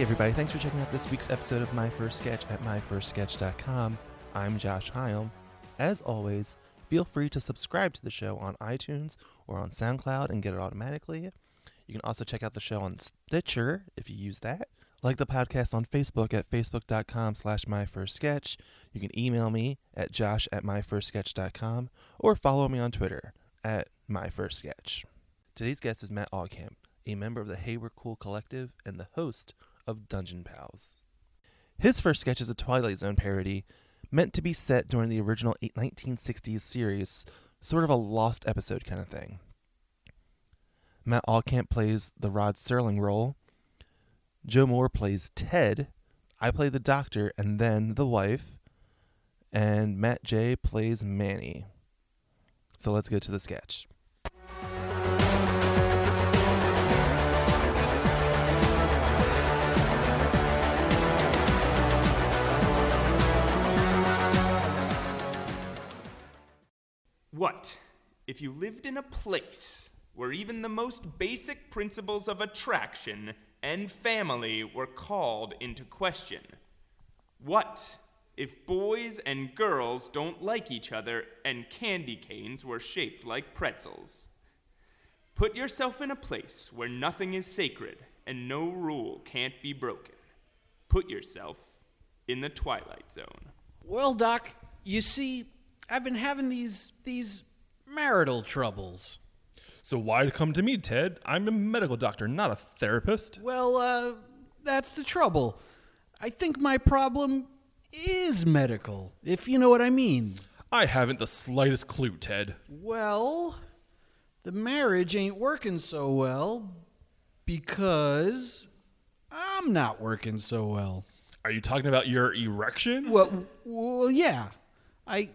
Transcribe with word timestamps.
Everybody, 0.00 0.30
thanks 0.30 0.52
for 0.52 0.58
checking 0.58 0.80
out 0.80 0.92
this 0.92 1.10
week's 1.10 1.28
episode 1.28 1.60
of 1.60 1.74
My 1.74 1.90
First 1.90 2.20
Sketch 2.20 2.46
at 2.50 2.62
myfirstsketch.com. 2.62 3.98
I'm 4.32 4.56
Josh 4.56 4.92
Hyam. 4.92 5.28
As 5.80 6.00
always, 6.02 6.56
feel 6.88 7.04
free 7.04 7.28
to 7.30 7.40
subscribe 7.40 7.94
to 7.94 8.04
the 8.04 8.10
show 8.10 8.36
on 8.36 8.54
iTunes 8.60 9.16
or 9.48 9.58
on 9.58 9.70
SoundCloud 9.70 10.28
and 10.30 10.40
get 10.40 10.54
it 10.54 10.60
automatically. 10.60 11.32
You 11.88 11.92
can 11.92 12.00
also 12.04 12.22
check 12.22 12.44
out 12.44 12.54
the 12.54 12.60
show 12.60 12.80
on 12.80 13.00
Stitcher 13.00 13.86
if 13.96 14.08
you 14.08 14.14
use 14.14 14.38
that. 14.38 14.68
Like 15.02 15.16
the 15.16 15.26
podcast 15.26 15.74
on 15.74 15.84
Facebook 15.84 16.32
at 16.32 16.48
facebook.com 16.48 17.34
slash 17.34 17.64
myfirstsketch. 17.64 18.56
You 18.92 19.00
can 19.00 19.18
email 19.18 19.50
me 19.50 19.78
at 19.96 20.12
josh 20.12 20.46
at 20.52 20.62
myfirstsketch.com 20.62 21.90
or 22.20 22.36
follow 22.36 22.68
me 22.68 22.78
on 22.78 22.92
Twitter 22.92 23.32
at 23.64 23.88
myfirstsketch. 24.08 25.04
Today's 25.56 25.80
guest 25.80 26.04
is 26.04 26.12
Matt 26.12 26.30
Allcamp, 26.30 26.74
a 27.04 27.16
member 27.16 27.40
of 27.40 27.48
the 27.48 27.56
Hey 27.56 27.76
We're 27.76 27.90
Cool 27.90 28.14
Collective 28.14 28.70
and 28.86 29.00
the 29.00 29.08
host 29.16 29.54
of 29.88 30.08
Dungeon 30.08 30.44
Pals. 30.44 30.94
His 31.78 31.98
first 31.98 32.20
sketch 32.20 32.40
is 32.40 32.50
a 32.50 32.54
Twilight 32.54 32.98
Zone 32.98 33.16
parody 33.16 33.64
meant 34.12 34.32
to 34.34 34.42
be 34.42 34.52
set 34.52 34.86
during 34.86 35.08
the 35.08 35.20
original 35.20 35.56
1960s 35.62 36.60
series, 36.60 37.24
sort 37.60 37.84
of 37.84 37.90
a 37.90 37.96
lost 37.96 38.44
episode 38.46 38.84
kind 38.84 39.00
of 39.00 39.08
thing. 39.08 39.40
Matt 41.04 41.24
Allcamp 41.26 41.70
plays 41.70 42.12
the 42.18 42.30
Rod 42.30 42.56
Serling 42.56 43.00
role. 43.00 43.36
Joe 44.44 44.66
Moore 44.66 44.90
plays 44.90 45.30
Ted. 45.34 45.88
I 46.38 46.50
play 46.50 46.68
the 46.68 46.78
doctor 46.78 47.32
and 47.38 47.58
then 47.58 47.94
the 47.94 48.06
wife. 48.06 48.58
And 49.50 49.98
Matt 49.98 50.22
J 50.22 50.54
plays 50.54 51.02
Manny. 51.02 51.64
So 52.76 52.92
let's 52.92 53.08
go 53.08 53.18
to 53.18 53.30
the 53.30 53.40
sketch. 53.40 53.88
What 67.38 67.78
if 68.26 68.42
you 68.42 68.50
lived 68.50 68.84
in 68.84 68.96
a 68.96 69.02
place 69.02 69.90
where 70.16 70.32
even 70.32 70.60
the 70.60 70.68
most 70.68 71.20
basic 71.20 71.70
principles 71.70 72.26
of 72.26 72.40
attraction 72.40 73.34
and 73.62 73.88
family 73.88 74.64
were 74.64 74.88
called 74.88 75.54
into 75.60 75.84
question? 75.84 76.40
What 77.38 77.98
if 78.36 78.66
boys 78.66 79.20
and 79.20 79.54
girls 79.54 80.08
don't 80.08 80.42
like 80.42 80.72
each 80.72 80.90
other 80.90 81.26
and 81.44 81.70
candy 81.70 82.16
canes 82.16 82.64
were 82.64 82.80
shaped 82.80 83.24
like 83.24 83.54
pretzels? 83.54 84.26
Put 85.36 85.54
yourself 85.54 86.00
in 86.00 86.10
a 86.10 86.16
place 86.16 86.72
where 86.74 86.88
nothing 86.88 87.34
is 87.34 87.46
sacred 87.46 87.98
and 88.26 88.48
no 88.48 88.68
rule 88.68 89.20
can't 89.20 89.54
be 89.62 89.72
broken. 89.72 90.16
Put 90.88 91.08
yourself 91.08 91.60
in 92.26 92.40
the 92.40 92.48
Twilight 92.48 93.12
Zone. 93.12 93.52
Well, 93.84 94.14
Doc, 94.14 94.50
you 94.82 95.00
see, 95.00 95.44
I've 95.90 96.04
been 96.04 96.14
having 96.14 96.48
these 96.48 96.92
these 97.04 97.44
marital 97.86 98.42
troubles. 98.42 99.18
So 99.82 99.98
why 99.98 100.28
come 100.30 100.52
to 100.52 100.62
me, 100.62 100.76
Ted? 100.76 101.18
I'm 101.24 101.48
a 101.48 101.50
medical 101.50 101.96
doctor, 101.96 102.28
not 102.28 102.50
a 102.50 102.56
therapist. 102.56 103.40
Well, 103.42 103.76
uh, 103.76 104.14
that's 104.62 104.92
the 104.92 105.04
trouble. 105.04 105.58
I 106.20 106.30
think 106.30 106.60
my 106.60 106.78
problem 106.78 107.46
is 107.92 108.44
medical, 108.44 109.14
if 109.24 109.48
you 109.48 109.58
know 109.58 109.70
what 109.70 109.80
I 109.80 109.88
mean. 109.88 110.34
I 110.70 110.84
haven't 110.84 111.18
the 111.18 111.26
slightest 111.26 111.86
clue, 111.86 112.16
Ted. 112.18 112.56
Well, 112.68 113.56
the 114.42 114.52
marriage 114.52 115.16
ain't 115.16 115.38
working 115.38 115.78
so 115.78 116.12
well 116.12 116.74
because 117.46 118.68
I'm 119.32 119.72
not 119.72 120.02
working 120.02 120.38
so 120.38 120.66
well. 120.66 121.06
Are 121.44 121.50
you 121.50 121.62
talking 121.62 121.86
about 121.86 122.08
your 122.08 122.34
erection? 122.34 123.10
Well, 123.10 123.46
well, 123.64 124.10
yeah. 124.10 124.48
I 125.06 125.30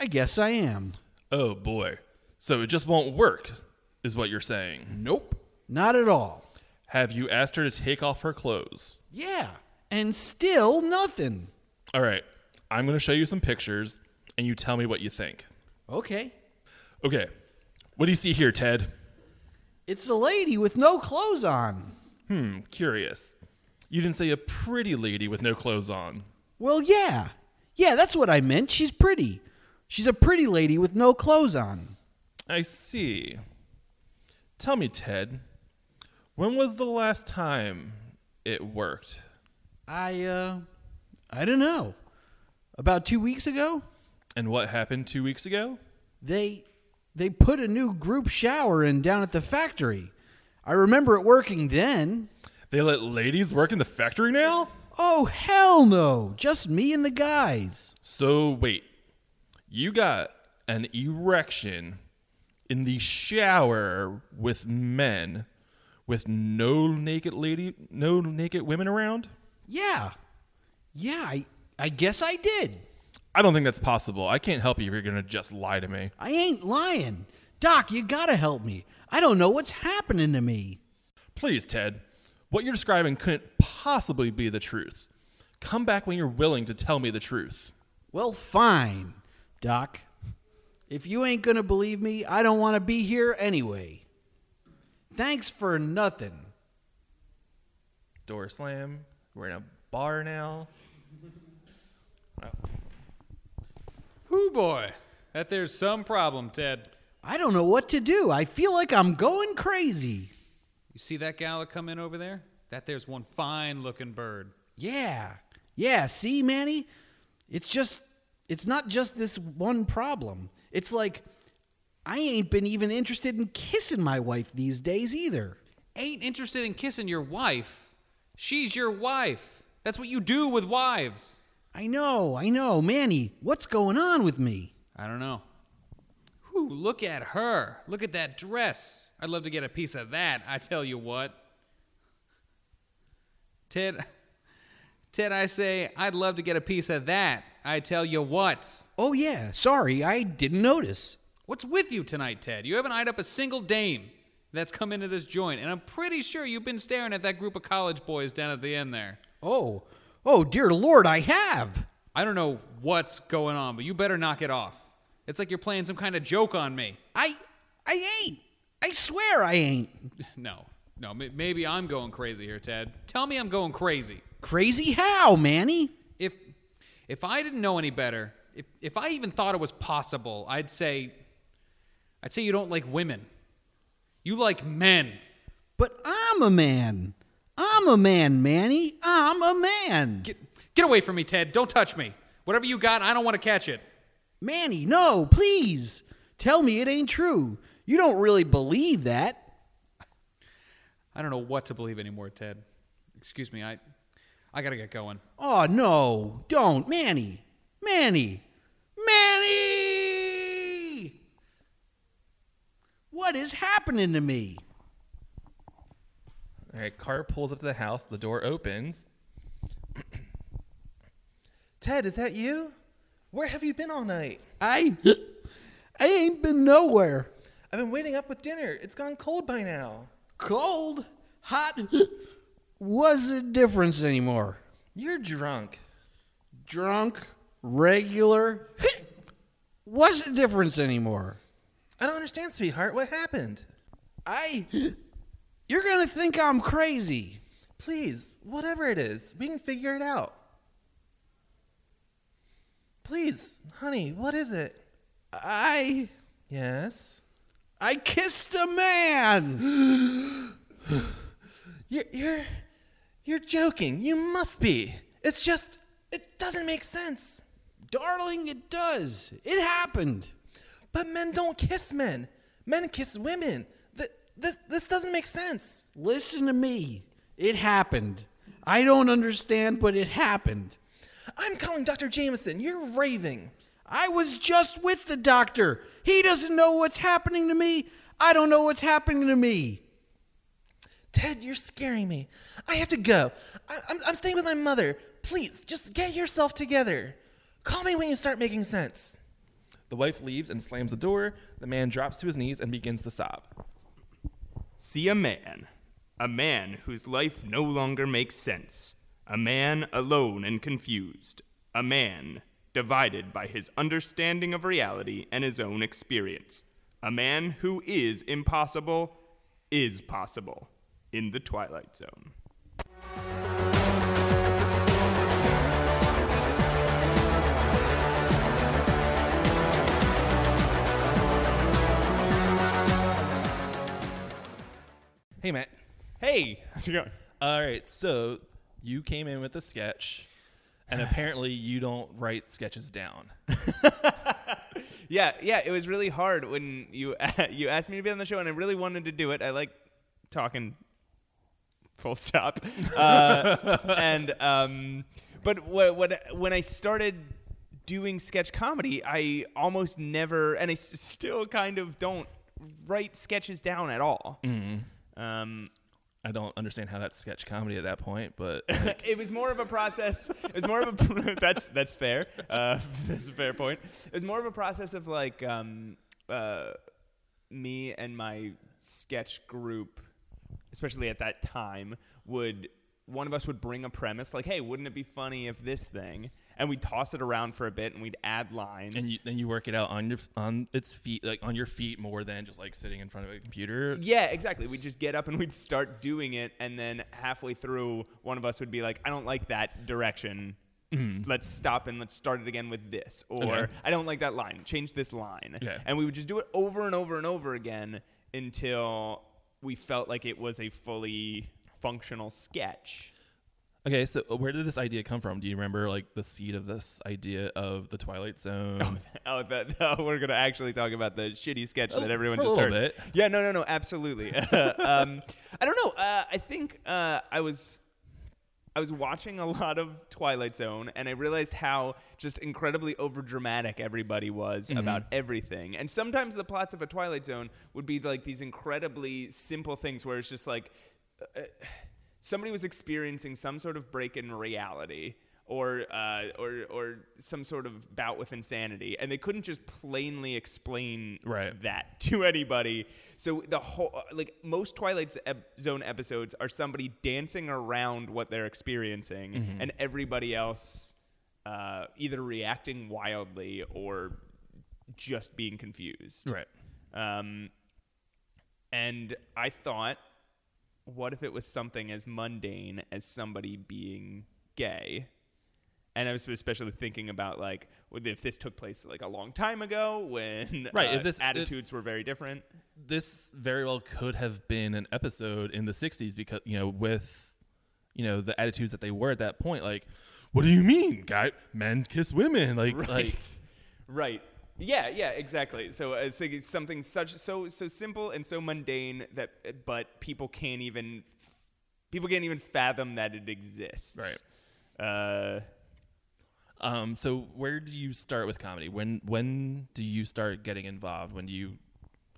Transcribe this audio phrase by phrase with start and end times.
[0.00, 0.92] I guess I am.
[1.30, 1.98] Oh boy.
[2.38, 3.50] So it just won't work,
[4.02, 4.86] is what you're saying.
[4.98, 5.34] Nope.
[5.68, 6.52] Not at all.
[6.88, 8.98] Have you asked her to take off her clothes?
[9.10, 9.48] Yeah.
[9.90, 11.48] And still nothing.
[11.94, 12.24] All right.
[12.70, 14.00] I'm going to show you some pictures
[14.36, 15.46] and you tell me what you think.
[15.88, 16.32] Okay.
[17.04, 17.26] Okay.
[17.96, 18.90] What do you see here, Ted?
[19.86, 21.96] It's a lady with no clothes on.
[22.28, 23.36] Hmm, curious.
[23.88, 26.24] You didn't say a pretty lady with no clothes on.
[26.58, 27.28] Well, yeah.
[27.76, 28.70] Yeah, that's what I meant.
[28.70, 29.40] She's pretty.
[29.92, 31.98] She's a pretty lady with no clothes on.
[32.48, 33.36] I see.
[34.56, 35.40] Tell me, Ted,
[36.34, 37.92] when was the last time
[38.42, 39.20] it worked?
[39.86, 40.60] I, uh,
[41.28, 41.92] I don't know.
[42.78, 43.82] About two weeks ago,
[44.34, 45.76] And what happened two weeks ago?
[46.22, 46.64] they,
[47.14, 50.10] they put a new group shower in down at the factory.
[50.64, 52.30] I remember it working then.
[52.70, 54.68] They let ladies work in the factory now?
[54.96, 56.32] Oh, hell no.
[56.38, 57.94] Just me and the guys.
[58.00, 58.84] So, wait.
[59.74, 60.32] You got
[60.68, 61.98] an erection
[62.68, 65.46] in the shower with men
[66.06, 69.30] with no naked lady, no naked women around?
[69.66, 70.10] Yeah.
[70.94, 71.46] Yeah, I,
[71.78, 72.80] I guess I did.
[73.34, 74.28] I don't think that's possible.
[74.28, 76.10] I can't help you if you're going to just lie to me.
[76.18, 77.24] I ain't lying.
[77.58, 78.84] Doc, you gotta help me.
[79.08, 80.80] I don't know what's happening to me.
[81.34, 82.02] Please, Ted.
[82.50, 85.08] What you're describing couldn't possibly be the truth.
[85.60, 87.72] Come back when you're willing to tell me the truth.
[88.12, 89.14] Well, fine,
[89.62, 90.00] Doc.
[90.90, 94.02] If you ain't gonna believe me, I don't want to be here anyway.
[95.14, 96.38] Thanks for nothing.
[98.26, 99.06] Door slam.
[99.34, 100.68] We're in a bar now.
[104.28, 104.90] Whoo boy,
[105.32, 106.88] that there's some problem, Ted.
[107.22, 108.30] I don't know what to do.
[108.30, 110.30] I feel like I'm going crazy.
[110.92, 112.42] You see that gal that come in over there?
[112.70, 114.50] That there's one fine looking bird.
[114.76, 115.36] Yeah.
[115.76, 116.88] Yeah, see, Manny?
[117.48, 118.00] It's just,
[118.48, 120.50] it's not just this one problem.
[120.70, 121.22] It's like,
[122.04, 125.58] I ain't been even interested in kissing my wife these days either.
[125.94, 127.92] Ain't interested in kissing your wife.
[128.36, 129.62] She's your wife.
[129.84, 131.38] That's what you do with wives.
[131.74, 132.82] I know, I know.
[132.82, 134.74] Manny, what's going on with me?
[134.96, 135.42] I don't know.
[136.50, 137.78] Whew, look at her.
[137.88, 139.06] Look at that dress.
[139.20, 141.32] I'd love to get a piece of that, I tell you what.
[143.68, 144.04] Ted,
[145.12, 148.84] Ted, I say, I'd love to get a piece of that, I tell you what.
[148.98, 151.16] Oh, yeah, sorry, I didn't notice.
[151.46, 152.66] What's with you tonight, Ted?
[152.66, 154.10] You haven't eyed up a single dame
[154.52, 157.56] that's come into this joint, and I'm pretty sure you've been staring at that group
[157.56, 159.18] of college boys down at the end there.
[159.42, 159.84] Oh,
[160.24, 161.86] oh, dear Lord, I have.
[162.14, 164.78] I don't know what's going on, but you better knock it off.
[165.26, 166.96] It's like you're playing some kind of joke on me.
[167.14, 167.34] I,
[167.86, 168.38] I ain't.
[168.82, 169.88] I swear I ain't.
[170.36, 170.66] No,
[170.98, 172.92] No, maybe I'm going crazy here, Ted.
[173.06, 174.20] Tell me I'm going crazy.
[174.40, 175.90] Crazy how, Manny?
[177.12, 180.70] If I didn't know any better, if if I even thought it was possible, I'd
[180.70, 181.12] say
[182.22, 183.26] I'd say you don't like women.
[184.24, 185.12] You like men.
[185.76, 187.12] But I'm a man.
[187.58, 188.94] I'm a man, Manny.
[189.02, 190.22] I'm a man.
[190.22, 190.38] Get
[190.74, 191.52] get away from me, Ted.
[191.52, 192.14] Don't touch me.
[192.44, 193.82] Whatever you got, I don't want to catch it.
[194.40, 196.02] Manny, no, please.
[196.38, 197.58] Tell me it ain't true.
[197.84, 199.52] You don't really believe that.
[201.14, 202.56] I don't know what to believe anymore, Ted.
[203.18, 203.62] Excuse me.
[203.62, 203.78] I
[204.54, 205.20] I got to get going.
[205.38, 206.88] Oh, no, don't.
[206.88, 207.42] Manny.
[207.82, 208.42] Manny.
[209.06, 209.52] Manny!
[213.10, 214.58] What is happening to me?
[216.74, 218.04] All right, car pulls up to the house.
[218.04, 219.06] The door opens.
[221.80, 222.72] Ted, is that you?
[223.30, 224.40] Where have you been all night?
[224.60, 224.96] I.
[225.98, 227.30] I ain't been nowhere.
[227.72, 228.78] I've been waiting up with dinner.
[228.82, 230.08] It's gone cold by now.
[230.38, 231.04] Cold,
[231.40, 231.78] hot.
[232.82, 234.58] What's the difference anymore?
[234.96, 235.78] You're drunk.
[236.66, 237.16] Drunk,
[237.62, 238.70] regular.
[239.84, 241.38] What's the difference anymore?
[242.00, 242.96] I don't understand, sweetheart.
[242.96, 243.64] What happened?
[244.26, 244.66] I.
[245.68, 247.38] You're gonna think I'm crazy.
[247.78, 250.34] Please, whatever it is, we can figure it out.
[253.04, 254.74] Please, honey, what is it?
[255.32, 256.08] I.
[256.48, 257.22] Yes.
[257.80, 260.58] I kissed a man.
[261.88, 262.44] You're you're
[263.24, 264.02] you're joking.
[264.02, 264.96] You must be.
[265.22, 265.78] It's just
[266.10, 267.42] it doesn't make sense.
[267.90, 269.34] Darling, it does.
[269.44, 270.26] It happened.
[270.92, 272.28] But men don't kiss men.
[272.66, 273.66] Men kiss women.
[273.96, 275.88] Th- this this doesn't make sense.
[275.94, 277.04] Listen to me.
[277.36, 278.22] It happened.
[278.64, 280.76] I don't understand, but it happened.
[281.36, 282.08] I'm calling Dr.
[282.08, 282.60] Jameson.
[282.60, 283.50] You're raving.
[283.86, 285.82] I was just with the doctor.
[286.02, 287.88] He doesn't know what's happening to me.
[288.18, 289.82] I don't know what's happening to me.
[291.12, 292.28] Ted, you're scaring me.
[292.66, 293.30] I have to go.
[293.68, 294.98] I, I'm, I'm staying with my mother.
[295.22, 297.14] Please, just get yourself together.
[297.64, 299.16] Call me when you start making sense.
[299.90, 301.34] The wife leaves and slams the door.
[301.60, 303.42] The man drops to his knees and begins to sob.
[304.78, 305.68] See a man.
[306.18, 308.96] A man whose life no longer makes sense.
[309.26, 311.42] A man alone and confused.
[311.74, 312.42] A man
[312.72, 316.64] divided by his understanding of reality and his own experience.
[317.02, 319.18] A man who is impossible
[319.70, 320.68] is possible
[321.12, 322.32] in the Twilight Zone.
[335.42, 335.68] Hey, Matt.
[336.20, 337.10] Hey, how's it going?
[337.40, 338.38] All right, so
[338.80, 340.28] you came in with a sketch,
[340.88, 343.30] and apparently you don't write sketches down.
[345.12, 347.14] Yeah, yeah, it was really hard when you
[347.50, 349.42] you asked me to be on the show, and I really wanted to do it.
[349.42, 349.68] I like
[350.30, 350.74] talking,
[351.98, 352.60] full stop.
[352.96, 355.04] Uh, and um,
[355.44, 357.14] but what what when I started
[357.86, 362.28] doing sketch comedy, I almost never, and I s- still kind of don't
[362.86, 364.40] write sketches down at all.
[365.16, 365.66] Um,
[366.24, 369.58] I don't understand how that's sketch comedy at that point, but it was more of
[369.58, 370.30] a process.
[370.44, 372.26] It was more of a that's that's fair.
[372.48, 373.80] Uh, that's a fair point.
[374.06, 375.96] It was more of a process of like um,
[376.28, 376.70] uh,
[377.50, 380.00] me and my sketch group,
[380.72, 382.68] especially at that time, would
[383.06, 385.88] one of us would bring a premise like, "Hey, wouldn't it be funny if this
[385.88, 388.94] thing?" And we'd toss it around for a bit, and we'd add lines.
[388.94, 391.66] and you, then you work it out on your on its feet, like on your
[391.66, 393.98] feet, more than just like sitting in front of a computer.
[394.00, 394.68] Yeah, exactly.
[394.68, 398.44] We'd just get up and we'd start doing it, and then halfway through, one of
[398.44, 400.54] us would be like, "I don't like that direction.
[400.92, 401.06] Mm-hmm.
[401.08, 403.72] S- Let's stop and let's start it again with this." Or Okay.
[403.82, 404.60] "I don't like that line.
[404.64, 405.78] Change this line." Yeah.
[405.86, 408.00] And we would just do it over and over and over again
[408.32, 409.22] until
[409.62, 411.50] we felt like it was a fully
[411.80, 413.12] functional sketch.
[413.84, 415.40] Okay, so uh, where did this idea come from?
[415.40, 419.00] Do you remember like the seed of this idea of the Twilight Zone?
[419.26, 422.56] Oh, that oh, we're gonna actually talk about the shitty sketch Oh, that everyone just
[422.56, 422.72] heard.
[422.72, 422.96] bit.
[423.12, 424.32] Yeah, no, no, no, absolutely.
[424.36, 425.20] um,
[425.60, 425.90] I don't know.
[426.00, 427.80] Uh, I think uh, I was
[428.74, 433.80] I was watching a lot of Twilight Zone, and I realized how just incredibly overdramatic
[433.80, 435.76] everybody was about everything.
[435.76, 440.06] And sometimes the plots of a Twilight Zone would be like these incredibly simple things,
[440.06, 440.72] where it's just like
[441.36, 441.42] uh,
[442.20, 445.14] somebody was experiencing some sort of break in reality
[445.46, 450.36] or uh, or or some sort of bout with insanity, and they couldn't just plainly
[450.36, 451.60] explain Right.
[451.62, 452.86] that to anybody.
[453.16, 455.16] So the whole uh, like most Twilight
[455.60, 460.94] Zone episodes are somebody dancing around what they're experiencing, and everybody else
[461.44, 464.12] uh, either reacting wildly or
[464.96, 466.30] just being confused.
[466.30, 466.46] right.
[466.94, 467.50] Um,
[468.72, 469.98] and I thought
[470.84, 474.24] what if it was something as mundane as somebody being
[474.56, 475.06] gay?
[475.94, 479.60] And I was especially thinking about like if this took place like a long time
[479.62, 482.42] ago when Right, uh, if this- attitudes were very different.
[482.86, 487.36] this very well could have been an episode in the 60s because you know with
[487.94, 489.84] you know the attitudes that they were at that point like
[490.32, 492.88] what do you mean guy men kiss women like Right.
[492.88, 493.14] like
[493.86, 494.22] right.
[494.58, 495.72] Yeah, yeah, exactly.
[495.72, 499.30] So uh, it's something such so so simple and so mundane that
[499.66, 501.02] but people can't even
[501.90, 503.96] people can't even fathom that it exists.
[503.98, 504.86] Right.
[504.86, 505.40] Uh
[506.62, 508.68] um so where do you start with comedy?
[508.68, 511.14] When when do you start getting involved?
[511.14, 511.58] When do you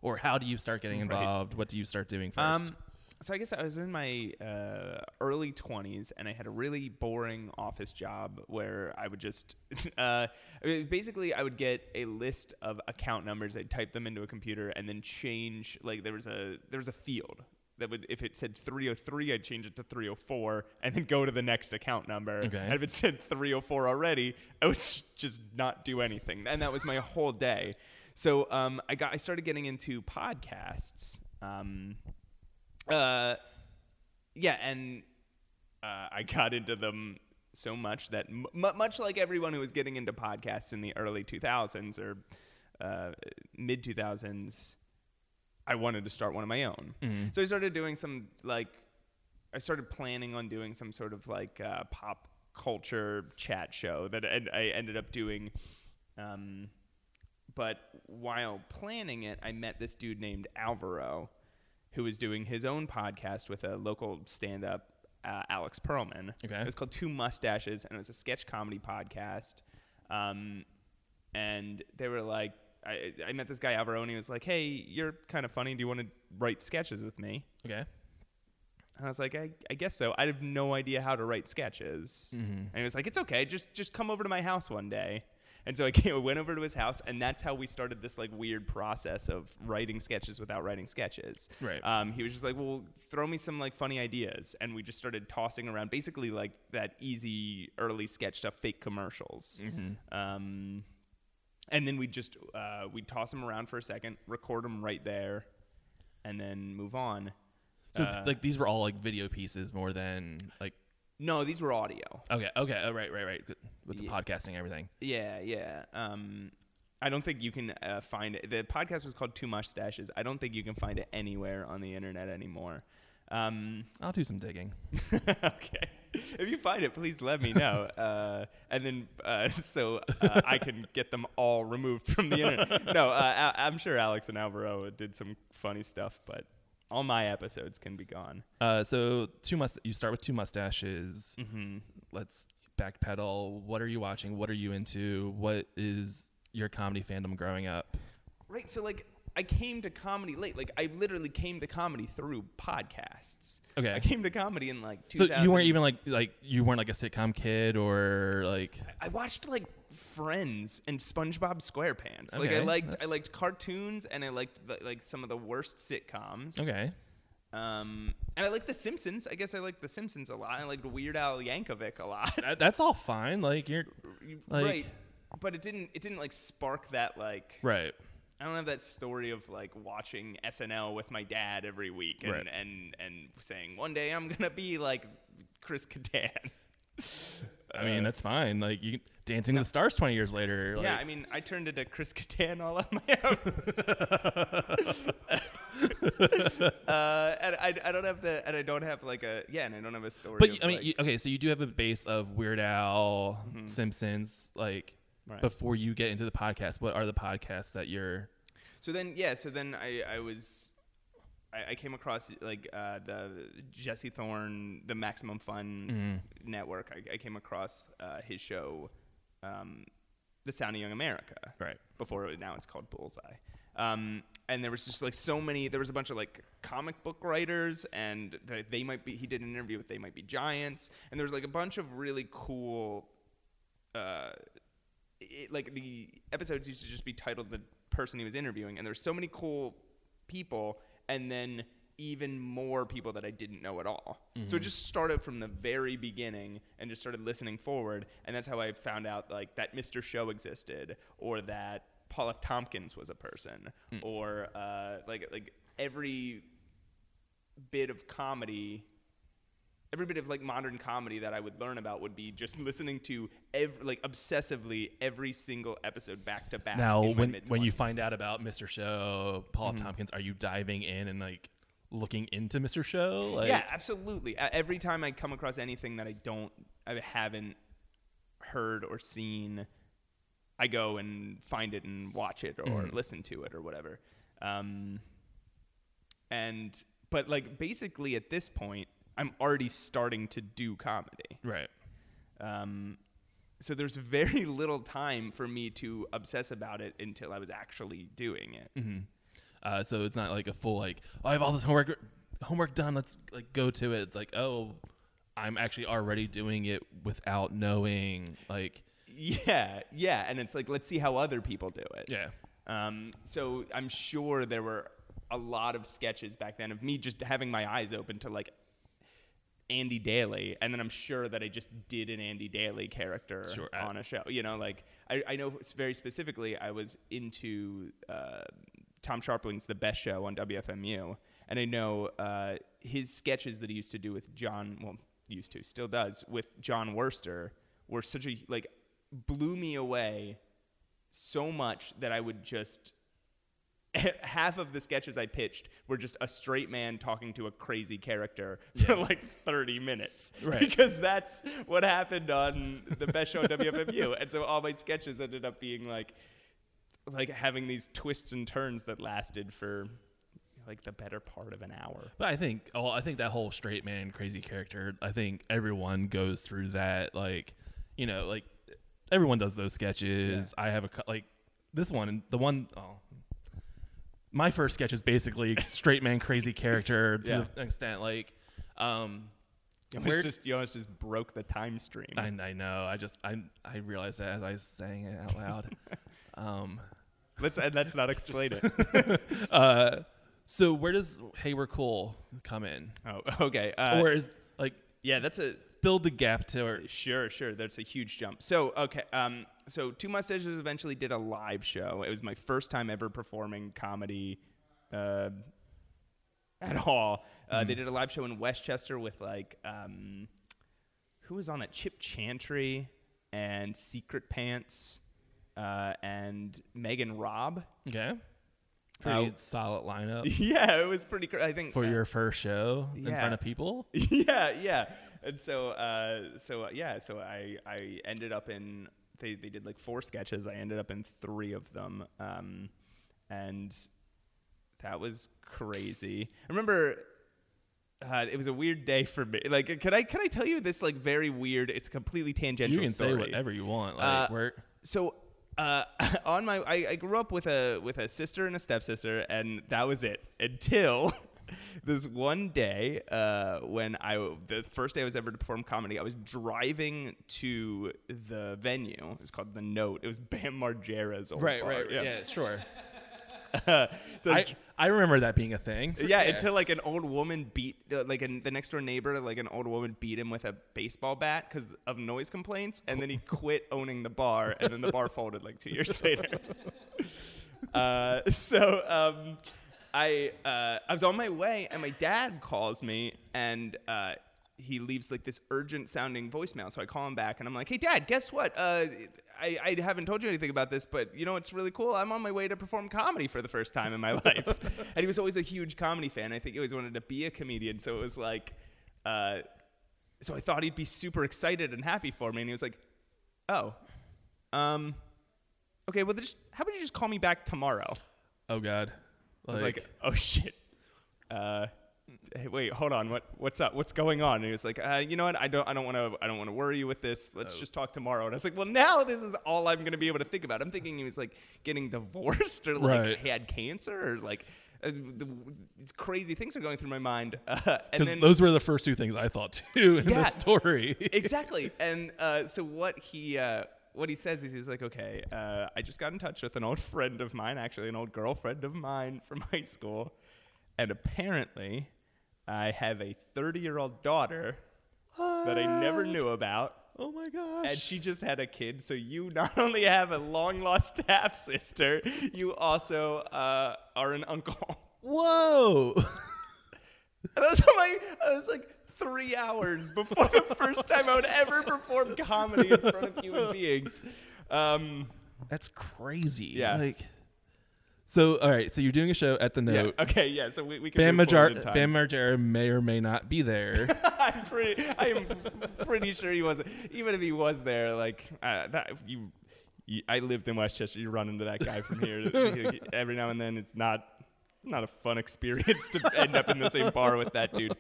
[0.03, 1.23] or how do you start getting Right.
[1.23, 1.55] involved?
[1.55, 2.67] What do you start doing first?
[2.69, 2.77] Um,
[3.23, 6.91] so I guess I was in my uh, early 20s and I had a really
[6.91, 9.55] boring office job where I would just
[9.99, 10.27] uh,
[10.63, 13.57] basically I would get a list of account numbers.
[13.57, 16.89] I'd type them into a computer and then change like there was a there was
[16.89, 17.43] a field
[17.79, 21.33] that would if it said 303 I'd change it to 304 and then go to
[21.33, 22.39] the next account number.
[22.45, 22.59] Okay.
[22.59, 24.81] And if it said 304 already, I would
[25.17, 26.45] just not do anything.
[26.47, 27.75] And that was my whole day.
[28.15, 31.19] So um, I got I started getting into podcasts.
[31.43, 31.97] Um,
[32.89, 33.35] uh,
[34.35, 35.03] yeah, and
[35.83, 37.17] uh, I got into them
[37.55, 41.25] so much that m- much like everyone who was getting into podcasts in the early
[41.25, 42.17] 2000s or
[42.81, 43.13] uh,
[43.57, 44.75] mid 2000s,
[45.67, 46.95] I wanted to start one of my own.
[47.33, 48.69] So I started doing some like
[49.55, 54.25] I started planning on doing some sort of like uh, pop culture chat show that
[54.25, 55.51] and I ended up doing.
[56.19, 56.69] Um,
[57.55, 61.31] but while planning it, I met this dude named Alvaro,
[61.93, 64.87] who was doing his own podcast with a local stand-up,
[65.25, 66.33] uh, Alex Perlman.
[66.45, 66.57] Okay.
[66.57, 69.57] It was called Two Mustaches, and it was a sketch comedy podcast.
[70.11, 70.65] Um,
[71.33, 72.53] and they were like,
[72.87, 75.75] I, I met this guy Alvaro, and he was like, "Hey, you're kind of funny.
[75.75, 76.07] Do you want to
[76.39, 77.85] write sketches with me?" okay
[78.97, 80.15] And I was like, I, I guess so.
[80.17, 82.29] I have no idea how to write sketches.
[82.73, 83.45] And he was like, it's okay.
[83.45, 85.25] Just just come over to my house one day.
[85.67, 88.19] And so I came, went over to his house, and that's how we started this
[88.19, 91.49] like weird process of writing sketches without writing sketches.
[91.61, 91.81] Right.
[91.83, 94.99] Um, he was just like, well, throw me some like funny ideas, and we just
[94.99, 99.61] started tossing around basically like that easy early sketch stuff, fake commercials.
[100.13, 100.85] Um,
[101.71, 105.03] and then we just uh, we toss them around for a second, record them right
[105.05, 105.47] there,
[106.25, 107.33] and then move on.
[107.93, 110.75] so Uh, like these were all like video pieces more than like
[111.19, 112.23] No, these were audio.
[112.31, 113.43] okay okay oh, right right right
[113.87, 114.11] with the Yeah.
[114.11, 115.85] podcasting and everything Yeah, yeah.
[115.93, 116.51] Um,
[117.03, 118.49] I don't think you can uh, find it.
[118.49, 120.11] The podcast was called Two Mustaches.
[120.17, 122.83] I don't think you can find it anywhere on the internet anymore.
[123.31, 124.73] Um, i'll do some digging
[125.29, 125.89] okay.
[126.39, 127.89] If you find it, please let me know.
[127.99, 132.93] Uh, and then uh, so uh, I can get them all removed from the internet.
[132.95, 136.45] No, uh, I- I'm sure Alex and Alvaro did some funny stuff, but
[136.91, 138.43] all my episodes can be gone.
[138.61, 141.37] Uh, so two must you start with two mustaches.
[141.39, 141.79] Mm-hmm.
[142.13, 142.47] Let's
[142.79, 143.63] backpedal.
[143.63, 144.37] What are you watching?
[144.37, 145.33] What are you into?
[145.37, 147.97] What is your comedy fandom growing up?
[148.49, 148.71] Right.
[148.71, 149.07] So like
[149.37, 150.57] I came to comedy late.
[150.57, 153.61] Like I literally came to comedy through podcasts.
[153.77, 153.93] Okay.
[153.93, 155.43] I came to comedy in like So 2000.
[155.45, 159.49] you weren't even like like you weren't like a sitcom kid or like I watched
[159.49, 159.65] like
[159.95, 162.37] Friends and SpongeBob SquarePants.
[162.39, 165.79] Like I liked I liked cartoons and I liked the, like some of the worst
[165.79, 166.59] sitcoms.
[166.61, 166.93] okay.
[167.53, 169.29] Um, and I liked The Simpsons.
[169.31, 170.51] I guess I liked The Simpsons a lot.
[170.51, 172.35] I liked Weird Al Yankovic a lot.
[172.37, 173.41] That, that's all fine.
[173.43, 173.85] Like you're
[174.49, 174.87] like right.
[175.41, 175.91] But it didn't.
[175.95, 177.59] It didn't like spark that like.
[177.63, 177.93] right.
[178.41, 182.33] I don't have that story of like watching SNL with my dad every week and
[182.33, 182.47] Right.
[182.53, 185.07] and, and saying one day I'm gonna be like
[185.61, 186.31] Chris Kattan.
[187.75, 188.61] I mean that's fine.
[188.61, 190.75] Like you Dancing with the Stars twenty years later.
[190.77, 193.37] Like, yeah, I mean I turned into Chris Kattan all on my own.
[196.89, 199.75] uh, and I, I don't have the and I don't have like a yeah and
[199.75, 200.37] I don't have a story.
[200.39, 202.61] but of, I mean, like- you, okay, so you do have a base of Weird
[202.61, 205.01] Al, Simpsons, like Mm-hmm.
[205.27, 205.41] Right.
[205.41, 206.81] before you get into the podcast.
[206.81, 208.29] What are the podcasts that you're?
[208.81, 209.35] So then, yeah.
[209.35, 210.71] So then I, I was,
[211.53, 216.93] I, I came across like uh, the Jesse Thorn, the Maximum Fun Network.
[216.95, 218.91] I, I came across uh, his show,
[219.43, 219.87] um,
[220.45, 221.37] The Sound of Young America.
[221.59, 221.79] Right.
[221.97, 223.37] Before it, now it's called Bullseye.
[223.77, 225.69] Um, and there was just like so many.
[225.69, 229.17] There was a bunch of like comic book writers, and they, they might be.
[229.17, 231.79] He did an interview with They Might Be Giants, and there was like a bunch
[231.79, 233.09] of really cool
[233.95, 234.31] uh,
[235.31, 238.87] it, like the episodes used to just be titled the person he was interviewing, and
[238.87, 239.77] there's so many cool
[240.29, 240.79] people,
[241.09, 241.65] and then
[241.97, 244.21] even more people that I didn't know at all.
[244.47, 248.49] So it just started from the very beginning and just started listening forward, and that's
[248.49, 250.03] how I found out like that Mr.
[250.03, 252.41] Show existed, or that Paul F.
[252.41, 253.71] Tompkins was a person,
[254.03, 256.43] or uh, like like every
[257.71, 258.85] bit of comedy
[259.95, 262.99] every bit of like modern comedy that I would learn about would be just listening
[263.01, 266.77] to every, like obsessively every single episode back to back.
[266.77, 268.67] Now, when when you find out about Mr.
[268.69, 269.85] Show, Paul Mm-hmm.
[269.85, 271.49] Tompkins, are you diving in and like
[271.93, 272.85] looking into Mr.
[272.85, 273.35] Show?
[273.37, 274.37] Like, yeah, absolutely.
[274.37, 276.51] Every time I come across anything that I don't,
[276.89, 277.55] I haven't
[278.41, 279.65] heard or seen,
[280.59, 282.97] I go and find it and watch it or Mm-hmm.
[282.97, 284.01] listen to it or whatever.
[284.43, 284.99] Um,
[286.31, 286.77] and
[287.11, 291.39] but like basically at this point, I'm already starting to do comedy.
[291.43, 291.69] right.
[292.41, 292.99] Um,
[293.61, 298.07] so there's very little time for me to obsess about it until I was actually
[298.17, 298.85] doing it.
[299.63, 301.99] Uh, so it's not like a full like oh, I have all this homework
[302.43, 302.95] homework done.
[302.95, 304.01] Let's like go to it.
[304.03, 304.75] It's like oh,
[305.37, 308.37] I'm actually already doing it without knowing.
[308.51, 312.07] Like Yeah, yeah, and it's like let's see how other people do it.
[312.09, 312.29] yeah,
[312.67, 314.91] Um, so I'm sure there were
[315.31, 318.51] a lot of sketches back then of me just having my eyes open to like
[319.71, 323.69] Andy Daly, and then I'm sure that I just did an Andy Daly character Sure,
[323.73, 324.23] I- on a show.
[324.27, 328.43] You know, like I, I know very specifically, I was into uh,
[329.03, 331.17] Tom Scharpling's The Best Show on WFMU,
[331.49, 334.97] and I know uh, his sketches that he used to do with John, well,
[335.29, 337.51] used to, still does, with Jon Wurster
[337.89, 338.67] were such a like
[339.27, 340.39] blew me away
[341.11, 342.93] so much that I would just
[344.23, 347.99] half of the sketches I pitched were just a straight man talking to a crazy
[347.99, 350.33] character for like 30 minutes.
[350.43, 350.61] Right.
[350.61, 354.15] Because that's what happened on the best show on WFMU.
[354.25, 356.15] And so all my sketches ended up being like
[357.13, 359.87] like having these twists and turns that lasted for
[360.67, 362.13] like the better part of an hour.
[362.17, 364.95] but I think oh, I think that whole straight man crazy character.
[365.03, 367.15] I think everyone goes through that.
[367.15, 367.55] Like
[367.97, 368.45] you know, like
[369.13, 370.55] everyone does those sketches.
[370.57, 371.25] I have a like
[371.75, 372.97] this one, the one oh.
[374.35, 377.45] My first sketch is basically straight man crazy character to Yeah.
[377.55, 378.33] the extent like
[378.77, 379.31] um
[379.97, 382.13] almost, just, you almost just broke the time stream.
[382.17, 382.85] I, I know.
[382.85, 385.77] I just I I realized that as I was saying it out loud.
[386.35, 386.81] um,
[387.41, 389.21] let's, and let's not explain it.
[389.51, 390.01] uh,
[390.47, 393.73] so where does Hey We're Cool come in, Oh, okay.
[393.79, 397.55] Uh, or is like yeah, that's a build the gap to or Sure, sure.
[397.55, 398.43] That's a huge jump.
[398.43, 399.03] So, okay.
[399.13, 402.03] Um, so Two Mustaches eventually did a live show.
[402.07, 404.39] It was my first time ever performing comedy
[404.93, 405.31] uh,
[406.61, 407.25] at all.
[407.51, 410.29] Uh, They did a live show in Westchester with like um,
[411.23, 411.73] who was on it?
[411.73, 412.89] Chip Chantry
[413.33, 415.01] and Secret Pants
[415.57, 417.63] uh, and Megan Robb.
[417.89, 418.13] okay,
[419.01, 421.27] pretty Uh, solid lineup yeah, it was pretty.
[421.27, 423.87] Cr- I think for uh, your first show in front of people.
[423.93, 424.87] yeah, yeah.
[425.23, 428.89] And so, uh, so uh, yeah, so I, I ended up in
[429.25, 430.47] they, they did like four sketches.
[430.47, 432.69] I ended up in three of them, um,
[433.31, 433.75] and
[434.83, 436.31] that was crazy.
[436.49, 436.97] I remember
[438.05, 439.41] uh, it was a weird day for me.
[439.49, 441.71] Like, can I can I tell you this like very weird?
[441.71, 442.77] It's completely tangential.
[442.77, 443.97] You can say whatever you want.
[443.97, 444.35] Like Uh,
[444.83, 445.15] So
[445.57, 445.85] uh,
[446.27, 449.63] on my, I, I grew up with a with a sister and a stepsister, and
[449.69, 451.13] that was it until
[451.83, 454.17] this one day uh, when I
[454.49, 455.99] the first day I was ever to perform comedy.
[455.99, 459.13] I was driving to the venue.
[459.13, 460.01] It was called the Note.
[460.03, 461.71] It was Bam Margera's old right, bar.
[461.71, 462.61] right, yeah, sure.
[463.67, 463.89] so
[464.27, 464.45] I
[464.77, 465.97] I remember that being a thing.
[466.05, 469.39] yeah, until like an old woman beat, uh, like an, the next door neighbor, like
[469.39, 473.09] an old woman beat him with a baseball bat because of noise complaints, and then
[473.09, 476.27] he quit owning the bar, and then the bar folded like two years later.
[477.75, 479.39] uh, so um,
[479.95, 484.15] I uh, I was on my way, and my dad calls me, and uh,
[484.59, 486.73] he leaves like this urgent sounding voicemail.
[486.73, 488.53] So I call him back, and I'm like, "Hey, Dad, guess what?
[488.57, 488.87] Uh,
[489.41, 491.95] I, I haven't told you anything about this, but you know it's really cool.
[491.95, 495.01] I'm on my way to perform comedy for the first time in my life." and
[495.01, 496.33] he was always a huge comedy fan.
[496.33, 497.79] I think he always wanted to be a comedian.
[497.79, 498.53] So it was like,
[499.07, 499.39] uh,
[500.23, 502.77] so I thought he'd be super excited and happy for me, and he was like,
[503.49, 503.75] "Oh,
[504.53, 504.97] um,
[505.89, 506.03] okay.
[506.03, 507.95] Well, just how about you just call me back tomorrow?"
[508.49, 508.93] Oh God.
[509.49, 510.55] I was like, "Oh shit."
[511.31, 511.67] Uh,
[512.37, 513.11] hey, wait, hold on.
[513.11, 513.75] What what's up?
[513.75, 514.37] What's going on?
[514.37, 515.41] And he was like, uh, "You know what?
[515.41, 517.33] I don't I don't want to I don't want to worry you with this.
[517.35, 517.39] Oh.
[517.39, 519.93] Let's just talk tomorrow." And I was like, "Well, now this is all I'm going
[519.93, 523.07] to be able to think about." I'm thinking he was like getting divorced or like
[523.07, 523.19] Right.
[523.19, 524.45] he had cancer or like
[524.83, 525.27] uh, the,
[525.79, 527.37] these crazy things are going through my mind.
[527.49, 530.25] Uh, and because then those were the first two things I thought too in Yeah.
[530.25, 530.97] the story.
[531.01, 531.71] exactly.
[531.81, 535.83] And uh, so what he uh, what he says is he's like, okay, uh, I
[535.83, 538.75] just got in touch with an old friend of mine, actually an old girlfriend of
[538.75, 540.13] mine from high school,
[540.79, 541.89] and apparently
[542.47, 544.59] I have a 30 year old daughter
[545.17, 546.75] that I never knew about.
[546.99, 547.67] oh my gosh.
[547.69, 551.37] And she just had a kid, so you not only have a long lost half
[551.37, 552.03] sister,
[552.33, 554.77] you also uh, are an uncle.
[555.01, 555.95] Whoa.
[557.37, 561.63] And was my, I was like three hours before the first time I would ever
[561.63, 564.03] perform comedy in front of human beings.
[564.51, 565.09] Um,
[565.49, 566.53] That's crazy.
[566.55, 566.77] Yeah.
[566.77, 566.99] Like,
[568.07, 568.73] so all right.
[568.73, 569.83] So you're doing a show at the yeah.
[569.83, 569.95] Note.
[569.99, 570.29] Okay.
[570.29, 570.51] Yeah.
[570.51, 571.75] So we, we can Bam move forward in Margera, time.
[571.75, 573.89] Bam Margera may or may not be there.
[574.19, 574.85] I'm pretty.
[574.99, 575.27] I am
[575.85, 576.69] pretty sure he wasn't.
[576.91, 579.31] Even if he was there, like uh, that, you,
[579.87, 580.03] you.
[580.09, 580.99] I lived in Westchester.
[580.99, 582.31] You run into that guy from here
[582.93, 583.57] every now and then.
[583.57, 584.07] It's not
[584.65, 587.77] not a fun experience to end up in the same bar with that dude.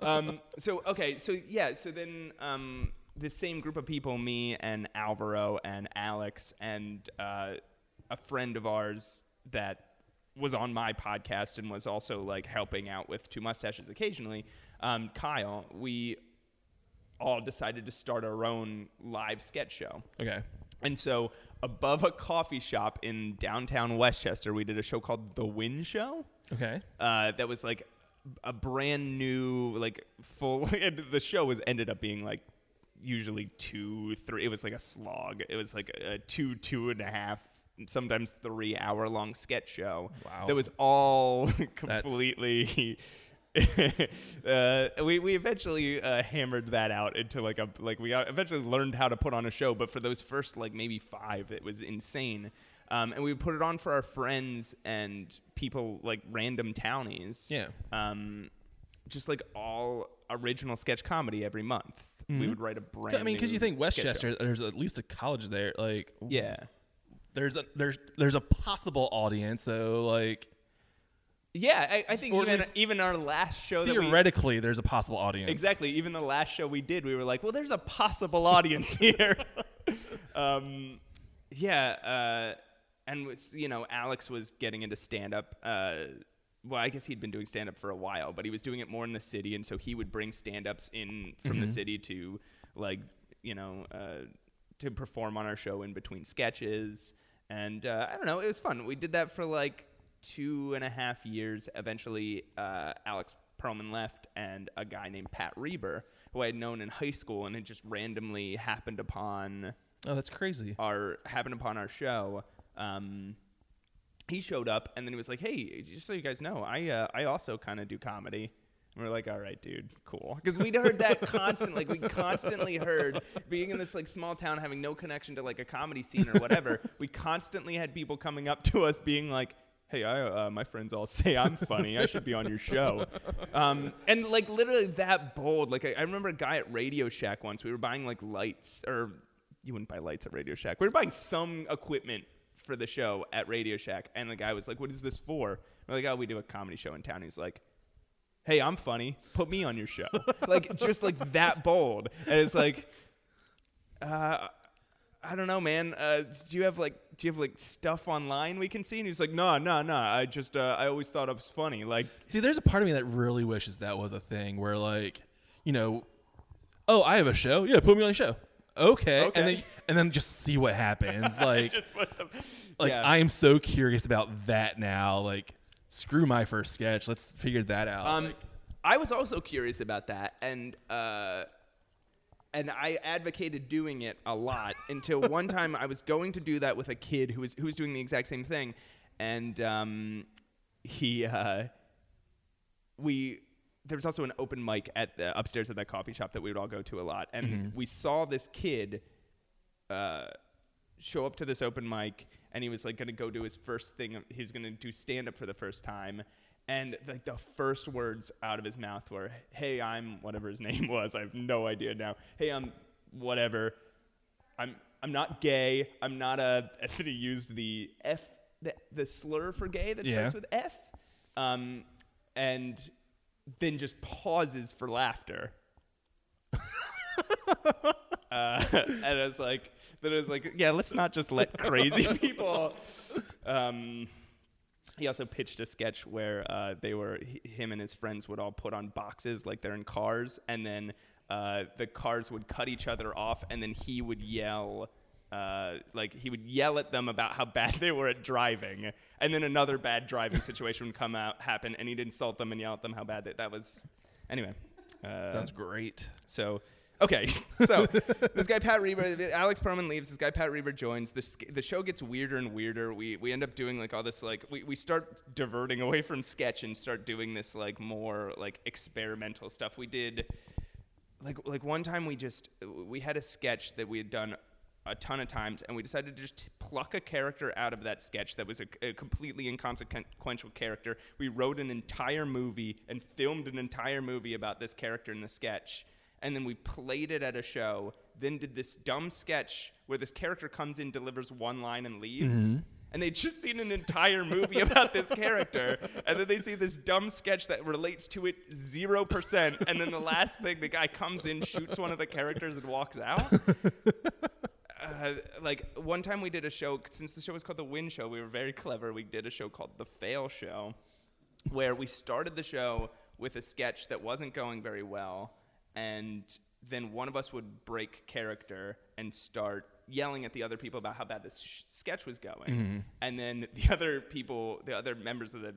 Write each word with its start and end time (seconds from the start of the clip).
Um, 0.00 0.40
so 0.58 0.82
okay, 0.86 1.18
so 1.18 1.36
yeah, 1.48 1.74
so 1.74 1.90
then 1.90 2.32
um, 2.40 2.92
the 3.16 3.30
same 3.30 3.60
group 3.60 3.76
of 3.76 3.86
people, 3.86 4.16
me 4.18 4.56
and 4.60 4.88
Alvaro 4.94 5.58
and 5.64 5.88
Alex 5.94 6.52
and 6.60 7.08
uh, 7.18 7.54
a 8.10 8.16
friend 8.16 8.56
of 8.56 8.66
ours 8.66 9.22
that 9.50 9.84
was 10.36 10.54
on 10.54 10.72
my 10.72 10.92
podcast 10.92 11.58
and 11.58 11.70
was 11.70 11.86
also 11.86 12.22
like 12.22 12.46
helping 12.46 12.88
out 12.88 13.08
with 13.08 13.28
Two 13.28 13.40
Mustaches 13.40 13.88
occasionally, 13.88 14.44
um, 14.80 15.10
Kyle, 15.14 15.64
we 15.72 16.16
all 17.20 17.40
decided 17.40 17.84
to 17.86 17.90
start 17.90 18.24
our 18.24 18.44
own 18.44 18.86
live 19.02 19.42
sketch 19.42 19.72
show. 19.72 20.02
okay. 20.20 20.42
And 20.80 20.96
so, 20.96 21.32
above 21.62 22.04
a 22.04 22.10
coffee 22.10 22.60
shop 22.60 22.98
in 23.02 23.36
downtown 23.38 23.96
Westchester, 23.98 24.52
we 24.52 24.64
did 24.64 24.78
a 24.78 24.82
show 24.82 25.00
called 25.00 25.34
The 25.36 25.44
Win 25.44 25.82
Show. 25.82 26.24
Okay. 26.52 26.80
Uh, 26.98 27.32
that 27.32 27.48
was 27.48 27.64
like 27.64 27.86
a 28.44 28.52
brand 28.52 29.18
new, 29.18 29.76
like 29.78 30.04
full. 30.22 30.68
And 30.80 31.04
the 31.10 31.20
show 31.20 31.44
was 31.44 31.60
ended 31.66 31.90
up 31.90 32.00
being 32.00 32.24
like 32.24 32.40
usually 33.02 33.46
two, 33.58 34.16
three. 34.26 34.44
It 34.44 34.48
was 34.48 34.64
like 34.64 34.72
a 34.72 34.78
slog. 34.78 35.42
It 35.48 35.56
was 35.56 35.74
like 35.74 35.90
a 36.04 36.18
two, 36.18 36.54
two 36.54 36.90
and 36.90 37.00
a 37.00 37.10
half, 37.10 37.42
sometimes 37.86 38.34
three 38.42 38.76
hour 38.76 39.08
long 39.08 39.34
sketch 39.34 39.68
show. 39.68 40.10
Wow. 40.24 40.46
That 40.46 40.54
was 40.54 40.70
all 40.78 41.50
completely. 41.76 42.98
uh, 44.46 44.88
we 45.02 45.18
we 45.18 45.34
eventually 45.34 46.00
uh, 46.00 46.22
hammered 46.22 46.70
that 46.70 46.90
out 46.90 47.16
into 47.16 47.40
like 47.42 47.58
a 47.58 47.68
like 47.78 47.98
we 47.98 48.12
eventually 48.14 48.60
learned 48.62 48.94
how 48.94 49.08
to 49.08 49.16
put 49.16 49.32
on 49.34 49.46
a 49.46 49.50
show, 49.50 49.74
but 49.74 49.90
for 49.90 50.00
those 50.00 50.20
first 50.22 50.56
like 50.56 50.72
maybe 50.74 50.98
five, 50.98 51.50
it 51.50 51.62
was 51.62 51.82
insane. 51.82 52.50
Um, 52.90 53.12
and 53.12 53.22
we 53.22 53.34
put 53.34 53.54
it 53.54 53.60
on 53.62 53.76
for 53.78 53.92
our 53.92 54.02
friends 54.02 54.74
and 54.84 55.26
people 55.54 56.00
like 56.02 56.22
random 56.30 56.72
townies. 56.72 57.48
Yeah. 57.50 57.66
Um, 57.92 58.50
just 59.08 59.28
like 59.28 59.42
all 59.54 60.06
original 60.30 60.76
sketch 60.76 61.04
comedy 61.04 61.44
every 61.44 61.62
month. 61.62 62.06
We 62.30 62.46
would 62.46 62.60
write 62.60 62.76
a 62.76 62.82
brand. 62.82 63.16
I 63.16 63.22
mean, 63.22 63.36
because 63.36 63.50
you 63.52 63.58
think. 63.58 63.80
Westchester, 63.80 64.34
there's 64.34 64.60
at 64.60 64.74
least 64.74 64.98
a 64.98 65.02
college 65.02 65.48
there. 65.48 65.72
Like, 65.78 66.12
Yeah. 66.28 66.56
there's 67.32 67.56
a 67.56 67.64
there's 67.74 67.96
there's 68.18 68.34
a 68.34 68.40
possible 68.42 69.08
audience. 69.12 69.62
So 69.62 70.04
like 70.04 70.46
Yeah, 71.54 71.86
I, 71.90 72.04
I 72.10 72.16
think 72.16 72.34
Or 72.34 72.42
at 72.42 72.48
even 72.48 72.60
least 72.60 72.76
even 72.76 73.00
our 73.00 73.16
last 73.16 73.64
show 73.64 73.84
that 73.84 73.94
we 73.94 74.00
theoretically, 74.00 74.60
there's 74.60 74.78
a 74.78 74.82
possible 74.82 75.16
audience. 75.16 75.50
Exactly. 75.50 75.90
Even 75.90 76.12
the 76.12 76.20
last 76.20 76.52
show 76.52 76.66
we 76.66 76.82
did, 76.82 77.04
we 77.04 77.14
were 77.14 77.24
like, 77.24 77.42
well, 77.42 77.52
there's 77.52 77.70
a 77.70 77.78
possible 77.78 78.46
audience 78.46 78.86
here. 78.96 79.36
um, 80.34 81.00
yeah. 81.50 82.54
Uh, 82.54 82.60
and, 83.06 83.26
was, 83.26 83.52
you 83.54 83.68
know, 83.68 83.86
Alex 83.88 84.28
was 84.28 84.52
getting 84.60 84.82
into 84.82 84.94
stand 84.94 85.32
up. 85.32 85.56
Uh, 85.62 85.94
well, 86.64 86.80
I 86.80 86.90
guess 86.90 87.06
he'd 87.06 87.20
been 87.20 87.30
doing 87.30 87.46
stand 87.46 87.70
up 87.70 87.78
for 87.78 87.90
a 87.90 87.96
while, 87.96 88.32
but 88.32 88.44
he 88.44 88.50
was 88.50 88.60
doing 88.60 88.80
it 88.80 88.88
more 88.90 89.04
in 89.04 89.14
the 89.14 89.20
city. 89.20 89.54
And 89.54 89.64
so 89.64 89.78
he 89.78 89.94
would 89.94 90.12
bring 90.12 90.32
stand 90.32 90.66
ups 90.66 90.90
in 90.92 91.32
from 91.46 91.60
the 91.60 91.68
city 91.68 91.96
to, 91.98 92.38
like, 92.74 93.00
you 93.42 93.54
know, 93.54 93.86
uh, 93.90 94.26
to 94.80 94.90
perform 94.90 95.38
on 95.38 95.46
our 95.46 95.56
show 95.56 95.82
in 95.82 95.94
between 95.94 96.24
sketches. 96.24 97.14
And 97.48 97.86
uh, 97.86 98.08
I 98.12 98.16
don't 98.16 98.26
know, 98.26 98.40
it 98.40 98.46
was 98.46 98.60
fun. 98.60 98.84
We 98.84 98.94
did 98.94 99.12
that 99.12 99.32
for 99.32 99.44
like 99.44 99.86
two 100.22 100.74
and 100.74 100.84
a 100.84 100.90
half 100.90 101.24
years. 101.26 101.68
Eventually, 101.74 102.44
uh, 102.56 102.92
Alex 103.06 103.34
Perlman 103.62 103.90
left, 103.90 104.26
and 104.36 104.70
a 104.76 104.84
guy 104.84 105.08
named 105.08 105.30
Pat 105.30 105.52
Reber, 105.56 106.04
who 106.32 106.42
I 106.42 106.46
had 106.46 106.54
known 106.54 106.80
in 106.80 106.88
high 106.88 107.10
school, 107.10 107.46
and 107.46 107.56
it 107.56 107.64
just 107.64 107.82
randomly 107.84 108.56
happened 108.56 109.00
upon 109.00 109.72
Oh, 110.06 110.14
that's 110.14 110.30
crazy. 110.30 110.76
our 110.78 111.18
happened 111.26 111.54
upon 111.54 111.76
our 111.76 111.88
show. 111.88 112.44
Um, 112.76 113.34
he 114.28 114.40
showed 114.40 114.68
up, 114.68 114.90
and 114.96 115.06
then 115.06 115.12
he 115.12 115.16
was 115.16 115.28
like, 115.28 115.40
"Hey, 115.40 115.82
just 115.82 116.06
so 116.06 116.12
you 116.12 116.22
guys 116.22 116.40
know, 116.40 116.62
I 116.62 116.86
uh, 116.88 117.06
I 117.14 117.24
also 117.24 117.56
kind 117.58 117.80
of 117.80 117.88
do 117.88 117.98
comedy." 117.98 118.52
And 118.94 119.04
we're 119.04 119.10
like, 119.10 119.26
"All 119.26 119.38
right, 119.40 119.60
dude, 119.62 119.90
cool," 120.04 120.38
because 120.42 120.56
we'd 120.58 120.76
heard 120.76 120.98
that 120.98 121.20
constantly. 121.22 121.84
Like 121.84 121.90
we 121.90 121.98
constantly 122.08 122.76
heard 122.76 123.22
being 123.48 123.70
in 123.70 123.78
this 123.78 123.94
like 123.94 124.06
small 124.06 124.34
town, 124.36 124.58
having 124.58 124.80
no 124.80 124.94
connection 124.94 125.34
to 125.36 125.42
like 125.42 125.58
a 125.58 125.64
comedy 125.64 126.02
scene 126.02 126.28
or 126.28 126.38
whatever. 126.38 126.80
we 126.98 127.08
constantly 127.08 127.74
had 127.74 127.92
people 127.94 128.16
coming 128.16 128.46
up 128.48 128.62
to 128.64 128.84
us, 128.84 129.00
being 129.00 129.30
like. 129.30 129.54
Hey, 129.90 130.04
I, 130.04 130.46
uh, 130.46 130.50
my 130.50 130.64
friends 130.64 130.92
all 130.92 131.06
say 131.06 131.36
I'm 131.36 131.56
funny. 131.56 131.98
I 131.98 132.06
should 132.06 132.24
be 132.24 132.34
on 132.34 132.46
your 132.46 132.58
show. 132.58 133.06
Um, 133.54 133.92
and 134.06 134.28
like 134.28 134.48
literally 134.48 134.86
that 134.86 135.34
bold. 135.34 135.70
Like 135.70 135.84
I, 135.84 135.94
I 135.96 136.02
remember 136.02 136.28
a 136.28 136.34
guy 136.34 136.58
at 136.58 136.70
Radio 136.72 137.08
Shack 137.08 137.42
once. 137.42 137.64
We 137.64 137.70
were 137.70 137.78
buying 137.78 138.04
like 138.04 138.18
lights, 138.20 138.82
or 138.86 139.12
you 139.64 139.72
wouldn't 139.72 139.88
buy 139.88 139.98
lights 139.98 140.26
at 140.26 140.32
Radio 140.32 140.54
Shack. 140.54 140.80
We 140.80 140.86
were 140.86 140.92
buying 140.92 141.10
some 141.10 141.66
equipment 141.70 142.24
for 142.66 142.76
the 142.76 142.86
show 142.86 143.24
at 143.32 143.48
Radio 143.48 143.78
Shack, 143.78 144.10
and 144.14 144.30
the 144.30 144.36
guy 144.36 144.52
was 144.52 144.68
like, 144.68 144.78
"What 144.78 144.90
is 144.90 145.00
this 145.00 145.18
for?" 145.18 145.60
We're 145.88 145.94
like, 145.94 146.04
"Oh, 146.04 146.16
we 146.16 146.26
do 146.26 146.36
a 146.36 146.42
comedy 146.42 146.76
show 146.76 146.92
in 146.92 147.00
town." 147.00 147.22
He's 147.22 147.38
like, 147.38 147.62
"Hey, 148.44 148.60
I'm 148.60 148.76
funny. 148.76 149.16
Put 149.32 149.48
me 149.48 149.64
on 149.64 149.78
your 149.78 149.86
show." 149.86 150.08
like 150.46 150.76
just 150.76 151.02
like 151.02 151.32
that 151.32 151.64
bold, 151.64 152.10
and 152.26 152.34
it's 152.34 152.54
like, 152.54 152.92
uh, 154.02 154.48
I 155.22 155.34
don't 155.34 155.46
know, 155.46 155.62
man. 155.62 155.94
Uh, 155.94 156.24
do 156.50 156.58
you 156.58 156.64
have 156.64 156.78
like 156.78 156.94
do 157.18 157.26
you 157.26 157.32
have 157.32 157.38
like 157.38 157.52
stuff 157.56 158.08
online 158.08 158.58
we 158.58 158.68
can 158.68 158.84
see? 158.84 158.98
And 158.98 159.06
he's 159.06 159.20
like, 159.20 159.32
"No, 159.32 159.58
no, 159.58 159.82
no. 159.82 159.96
I 159.96 160.24
just 160.24 160.56
uh, 160.56 160.76
I 160.78 160.86
always 160.86 161.08
thought 161.08 161.28
I 161.28 161.32
was 161.32 161.50
funny." 161.50 161.84
Like, 161.84 162.06
See, 162.28 162.40
there's 162.40 162.58
a 162.58 162.62
part 162.62 162.82
of 162.82 162.86
me 162.86 162.92
that 162.94 163.04
really 163.04 163.44
wishes 163.44 163.78
that 163.78 163.98
was 163.98 164.12
a 164.12 164.20
thing 164.20 164.56
where, 164.56 164.78
like, 164.78 165.20
you 165.64 165.72
know, 165.72 166.04
oh, 166.86 167.02
I 167.02 167.16
have 167.16 167.26
a 167.26 167.34
show. 167.34 167.64
Yeah, 167.64 167.80
put 167.80 167.96
me 167.96 168.02
on 168.04 168.08
the 168.10 168.14
show. 168.14 168.36
Okay, 168.76 169.24
Okay. 169.24 169.40
and 169.40 169.48
then 169.48 169.62
and 169.88 169.98
then 169.98 170.10
just 170.12 170.40
see 170.40 170.56
what 170.56 170.74
happens. 170.74 171.36
Like, 171.40 171.72
just 171.72 171.92
put 171.92 172.16
them, 172.16 172.28
like 172.78 172.90
yeah. 172.92 173.02
I 173.02 173.16
am 173.16 173.28
so 173.28 173.58
curious 173.58 174.06
about 174.06 174.46
that 174.46 174.78
now. 174.78 175.18
Like, 175.18 175.52
screw 175.88 176.24
my 176.26 176.44
first 176.44 176.72
sketch. 176.72 177.08
Let's 177.08 177.28
figure 177.30 177.64
that 177.64 177.88
out. 177.88 178.06
Um, 178.06 178.24
Like, 178.26 178.36
I 178.84 178.96
was 178.98 179.10
also 179.10 179.40
curious 179.40 179.80
about 179.80 180.06
that, 180.06 180.34
and 180.40 180.76
uh, 180.88 181.44
and 182.58 182.72
I 182.72 182.98
advocated 183.04 183.68
doing 183.68 184.02
it 184.02 184.18
a 184.26 184.34
lot 184.34 184.74
until 184.88 185.20
one 185.20 185.46
time 185.56 185.76
I 185.76 185.86
was 185.86 186.02
going 186.02 186.32
to 186.32 186.40
do 186.40 186.58
that 186.58 186.76
with 186.76 186.88
a 186.88 186.94
kid 186.94 187.30
who 187.30 187.42
was 187.42 187.54
who 187.54 187.66
was 187.66 187.76
doing 187.76 187.92
the 187.92 188.00
exact 188.00 188.26
same 188.26 188.42
thing, 188.42 188.74
and 189.20 189.60
um, 189.60 190.26
he 190.82 191.24
uh, 191.24 191.64
we 192.98 193.38
there 193.86 193.96
was 193.96 194.04
also 194.04 194.24
an 194.24 194.32
open 194.38 194.62
mic 194.62 194.90
at 194.96 195.16
the, 195.16 195.38
upstairs 195.38 195.70
at 195.70 195.76
that 195.76 195.86
coffee 195.86 196.12
shop 196.12 196.32
that 196.32 196.42
we 196.42 196.50
would 196.50 196.58
all 196.58 196.66
go 196.66 196.82
to 196.82 197.00
a 197.00 197.02
lot, 197.02 197.28
and 197.32 197.72
we 197.74 197.86
saw 197.86 198.24
this 198.24 198.48
kid. 198.52 199.02
Uh, 199.88 200.26
show 201.00 201.24
up 201.24 201.36
to 201.36 201.44
this 201.44 201.62
open 201.62 201.88
mic 201.88 202.26
and 202.50 202.64
he 202.64 202.68
was 202.68 202.84
like 202.84 202.96
gonna 202.96 203.12
go 203.12 203.30
do 203.30 203.44
his 203.44 203.54
first 203.54 203.96
thing 203.96 204.20
he's 204.30 204.50
gonna 204.50 204.68
do 204.68 204.90
stand 204.90 205.28
up 205.28 205.36
for 205.36 205.46
the 205.46 205.54
first 205.54 205.84
time 205.84 206.20
and 206.68 206.96
like 207.08 207.24
the 207.24 207.36
first 207.36 207.88
words 207.88 208.30
out 208.42 208.58
of 208.58 208.64
his 208.64 208.76
mouth 208.78 209.10
were 209.10 209.30
hey 209.50 209.80
i'm 209.80 210.18
whatever 210.22 210.48
his 210.48 210.60
name 210.68 210.86
was 210.88 211.14
i 211.14 211.20
have 211.20 211.34
no 211.34 211.66
idea 211.66 211.94
now 211.94 212.14
hey 212.38 212.50
i'm 212.50 212.72
whatever 213.18 213.74
i'm 214.58 214.76
i'm 215.02 215.10
not 215.12 215.40
gay 215.40 215.88
i'm 216.02 216.18
not 216.18 216.38
a 216.40 216.70
and 216.82 216.90
then 216.96 217.06
he 217.06 217.12
used 217.12 217.54
the 217.54 217.90
f 218.04 218.26
the, 218.62 218.74
the 218.92 219.06
slur 219.06 219.52
for 219.52 219.66
gay 219.68 219.92
that 219.94 220.04
Yeah. 220.04 220.28
starts 220.28 220.34
with 220.34 220.44
f 220.52 220.76
um, 221.36 221.84
and 222.36 222.76
then 223.60 223.78
just 223.78 224.00
pauses 224.00 224.72
for 224.72 224.88
laughter 224.90 225.52
uh, 228.30 228.64
and 228.72 229.04
I 229.06 229.26
was 229.26 229.38
like, 229.38 229.70
then 230.02 230.12
I 230.12 230.16
was 230.16 230.28
like, 230.28 230.52
yeah, 230.56 230.70
let's 230.70 230.92
not 230.94 231.12
just 231.12 231.32
let 231.32 231.56
crazy 231.58 232.06
people. 232.18 232.74
Um, 233.46 234.08
he 234.98 235.06
also 235.06 235.24
pitched 235.24 235.60
a 235.60 235.66
sketch 235.66 236.06
where 236.06 236.44
uh, 236.50 236.74
they 236.80 236.94
were 236.94 237.16
h- 237.16 237.40
him 237.44 237.72
and 237.72 237.80
his 237.80 237.94
friends 237.94 238.28
would 238.28 238.38
all 238.38 238.52
put 238.52 238.72
on 238.72 238.88
boxes 238.88 239.46
like 239.46 239.60
they're 239.60 239.74
in 239.74 239.84
cars, 239.84 240.38
and 240.48 240.64
then 240.64 240.92
uh, 241.30 241.64
the 241.76 241.86
cars 241.86 242.30
would 242.30 242.48
cut 242.48 242.68
each 242.68 242.88
other 242.88 243.16
off, 243.16 243.44
and 243.50 243.62
then 243.62 243.72
he 243.72 244.00
would 244.02 244.20
yell. 244.22 244.90
Uh, 245.30 245.74
like 245.92 246.14
he 246.14 246.30
would 246.30 246.46
yell 246.46 246.78
at 246.78 246.90
them 246.90 247.06
about 247.10 247.32
how 247.32 247.44
bad 247.60 247.74
they 247.74 247.90
were 247.90 248.08
at 248.08 248.24
driving, 248.24 248.90
and 249.20 249.34
then 249.34 249.42
another 249.42 249.76
bad 249.76 250.06
driving 250.06 250.40
situation 250.40 250.86
would 250.86 250.94
come 250.94 251.14
out 251.14 251.40
happen, 251.42 251.76
and 251.78 251.86
he'd 251.86 252.00
insult 252.00 252.38
them 252.38 252.50
and 252.50 252.60
yell 252.60 252.72
at 252.72 252.80
them 252.80 252.94
how 252.94 253.04
bad 253.04 253.24
they, 253.24 253.34
that 253.36 253.50
was. 253.52 253.86
Anyway, 254.30 254.54
uh, 255.04 255.30
sounds 255.30 255.52
great. 255.52 256.08
so 256.26 256.62
Okay, 257.00 257.28
so 257.66 257.86
this 258.34 258.46
guy 258.46 258.58
Pat 258.58 258.82
Reber, 258.82 259.16
Alex 259.32 259.60
Perlman 259.60 259.88
leaves. 259.88 260.08
This 260.08 260.18
guy 260.18 260.30
Pat 260.30 260.50
Reber 260.50 260.72
joins. 260.72 261.12
The 261.12 261.22
sk- 261.22 261.52
the 261.54 261.62
show 261.62 261.82
gets 261.82 262.02
weirder 262.02 262.36
and 262.36 262.52
weirder. 262.52 262.92
We 262.92 263.16
we 263.16 263.32
end 263.32 263.42
up 263.44 263.54
doing 263.54 263.78
like 263.78 263.94
all 263.94 264.02
this 264.02 264.22
like 264.22 264.44
we, 264.50 264.64
we 264.64 264.74
start 264.74 265.22
diverting 265.34 265.80
away 265.80 266.02
from 266.02 266.22
sketch 266.22 266.64
and 266.64 266.76
start 266.76 267.06
doing 267.06 267.34
this 267.34 267.54
like 267.54 267.78
more 267.78 268.32
like 268.36 268.60
experimental 268.66 269.48
stuff. 269.48 269.78
We 269.78 269.86
did 269.86 270.26
like 271.22 271.36
like 271.44 271.62
one 271.62 271.82
time 271.82 272.04
we 272.06 272.16
just 272.16 272.50
we 272.86 273.00
had 273.00 273.16
a 273.16 273.22
sketch 273.22 273.74
that 273.74 273.88
we 273.88 273.98
had 273.98 274.10
done 274.10 274.36
a 274.86 274.94
ton 274.94 275.20
of 275.20 275.28
times 275.28 275.62
and 275.62 275.76
we 275.76 275.82
decided 275.82 276.16
to 276.16 276.22
just 276.22 276.48
pluck 276.58 276.94
a 276.94 277.00
character 277.00 277.52
out 277.56 277.72
of 277.72 277.82
that 277.82 278.02
sketch 278.02 278.36
that 278.36 278.46
was 278.46 278.60
a, 278.60 278.66
a 278.80 278.92
completely 278.94 279.46
inconsequential 279.46 280.48
character 280.50 280.96
we 281.18 281.28
wrote 281.28 281.60
an 281.60 281.70
entire 281.70 282.24
movie 282.24 282.80
and 282.88 283.02
filmed 283.02 283.46
an 283.48 283.58
entire 283.58 284.00
movie 284.00 284.32
about 284.32 284.58
this 284.58 284.72
character 284.72 285.12
in 285.12 285.20
the 285.20 285.28
sketch 285.28 285.84
and 286.22 286.34
then 286.34 286.44
we 286.44 286.54
played 286.54 287.10
it 287.10 287.22
at 287.22 287.36
a 287.36 287.42
show 287.42 287.94
then 288.20 288.38
did 288.38 288.54
this 288.54 288.74
dumb 288.76 289.10
sketch 289.10 289.72
where 289.86 289.98
this 289.98 290.10
character 290.10 290.48
comes 290.48 290.78
in 290.78 290.90
delivers 290.90 291.30
one 291.30 291.62
line 291.62 291.86
and 291.86 292.00
leaves 292.00 292.50
and 292.92 293.02
they'd 293.02 293.14
just 293.14 293.42
seen 293.42 293.60
an 293.60 293.70
entire 293.70 294.24
movie 294.24 294.60
about 294.60 294.92
this 294.92 295.10
character, 295.10 295.78
and 296.06 296.18
then 296.18 296.26
they 296.26 296.38
see 296.38 296.54
this 296.54 296.76
dumb 296.78 297.10
sketch 297.10 297.46
that 297.48 297.64
relates 297.64 298.08
to 298.08 298.26
it 298.26 298.36
zero 298.54 299.04
percent, 299.04 299.56
and 299.66 299.80
then 299.80 299.90
the 299.90 300.00
last 300.00 300.38
thing, 300.40 300.58
the 300.60 300.68
guy 300.68 300.86
comes 300.86 301.26
in, 301.26 301.42
shoots 301.42 301.78
one 301.78 301.92
of 301.92 301.98
the 301.98 302.06
characters, 302.06 302.56
and 302.56 302.66
walks 302.66 302.98
out. 302.98 303.30
Uh, 304.80 305.14
like 305.42 305.66
one 305.76 306.02
time 306.02 306.20
we 306.20 306.30
did 306.30 306.44
a 306.44 306.50
show 306.50 306.80
since 306.90 307.14
the 307.14 307.20
show 307.20 307.32
was 307.32 307.42
called 307.42 307.58
the 307.58 307.64
Win 307.64 307.88
Show. 307.88 308.08
We 308.08 308.20
were 308.20 308.28
very 308.28 308.52
clever. 308.52 308.92
We 308.92 309.02
did 309.02 309.26
a 309.26 309.30
show 309.30 309.48
called 309.48 309.70
the 309.76 309.84
Fail 309.84 310.28
Show, 310.28 310.72
where 311.50 311.74
we 311.74 311.86
started 311.86 312.36
the 312.36 312.42
show 312.42 312.90
with 313.18 313.36
a 313.36 313.42
sketch 313.42 313.88
that 313.88 314.00
wasn't 314.00 314.32
going 314.32 314.62
very 314.62 314.82
well, 314.82 315.32
and 315.78 316.24
then 316.68 316.92
one 316.92 317.08
of 317.08 317.16
us 317.16 317.32
would 317.32 317.64
break 317.64 318.06
character 318.06 318.76
and 318.98 319.14
start 319.14 319.66
yelling 319.86 320.24
at 320.24 320.32
the 320.32 320.42
other 320.42 320.56
people 320.56 320.78
about 320.78 320.96
how 320.96 321.04
bad 321.04 321.22
this 321.22 321.38
sh- 321.38 321.62
sketch 321.68 322.04
was 322.04 322.18
going, 322.18 322.84
and 323.00 323.18
then 323.18 323.46
the 323.54 323.72
other 323.76 324.00
people, 324.00 324.60
the 324.66 324.76
other 324.76 324.94
members 324.94 325.32
of 325.34 325.40
the 325.40 325.54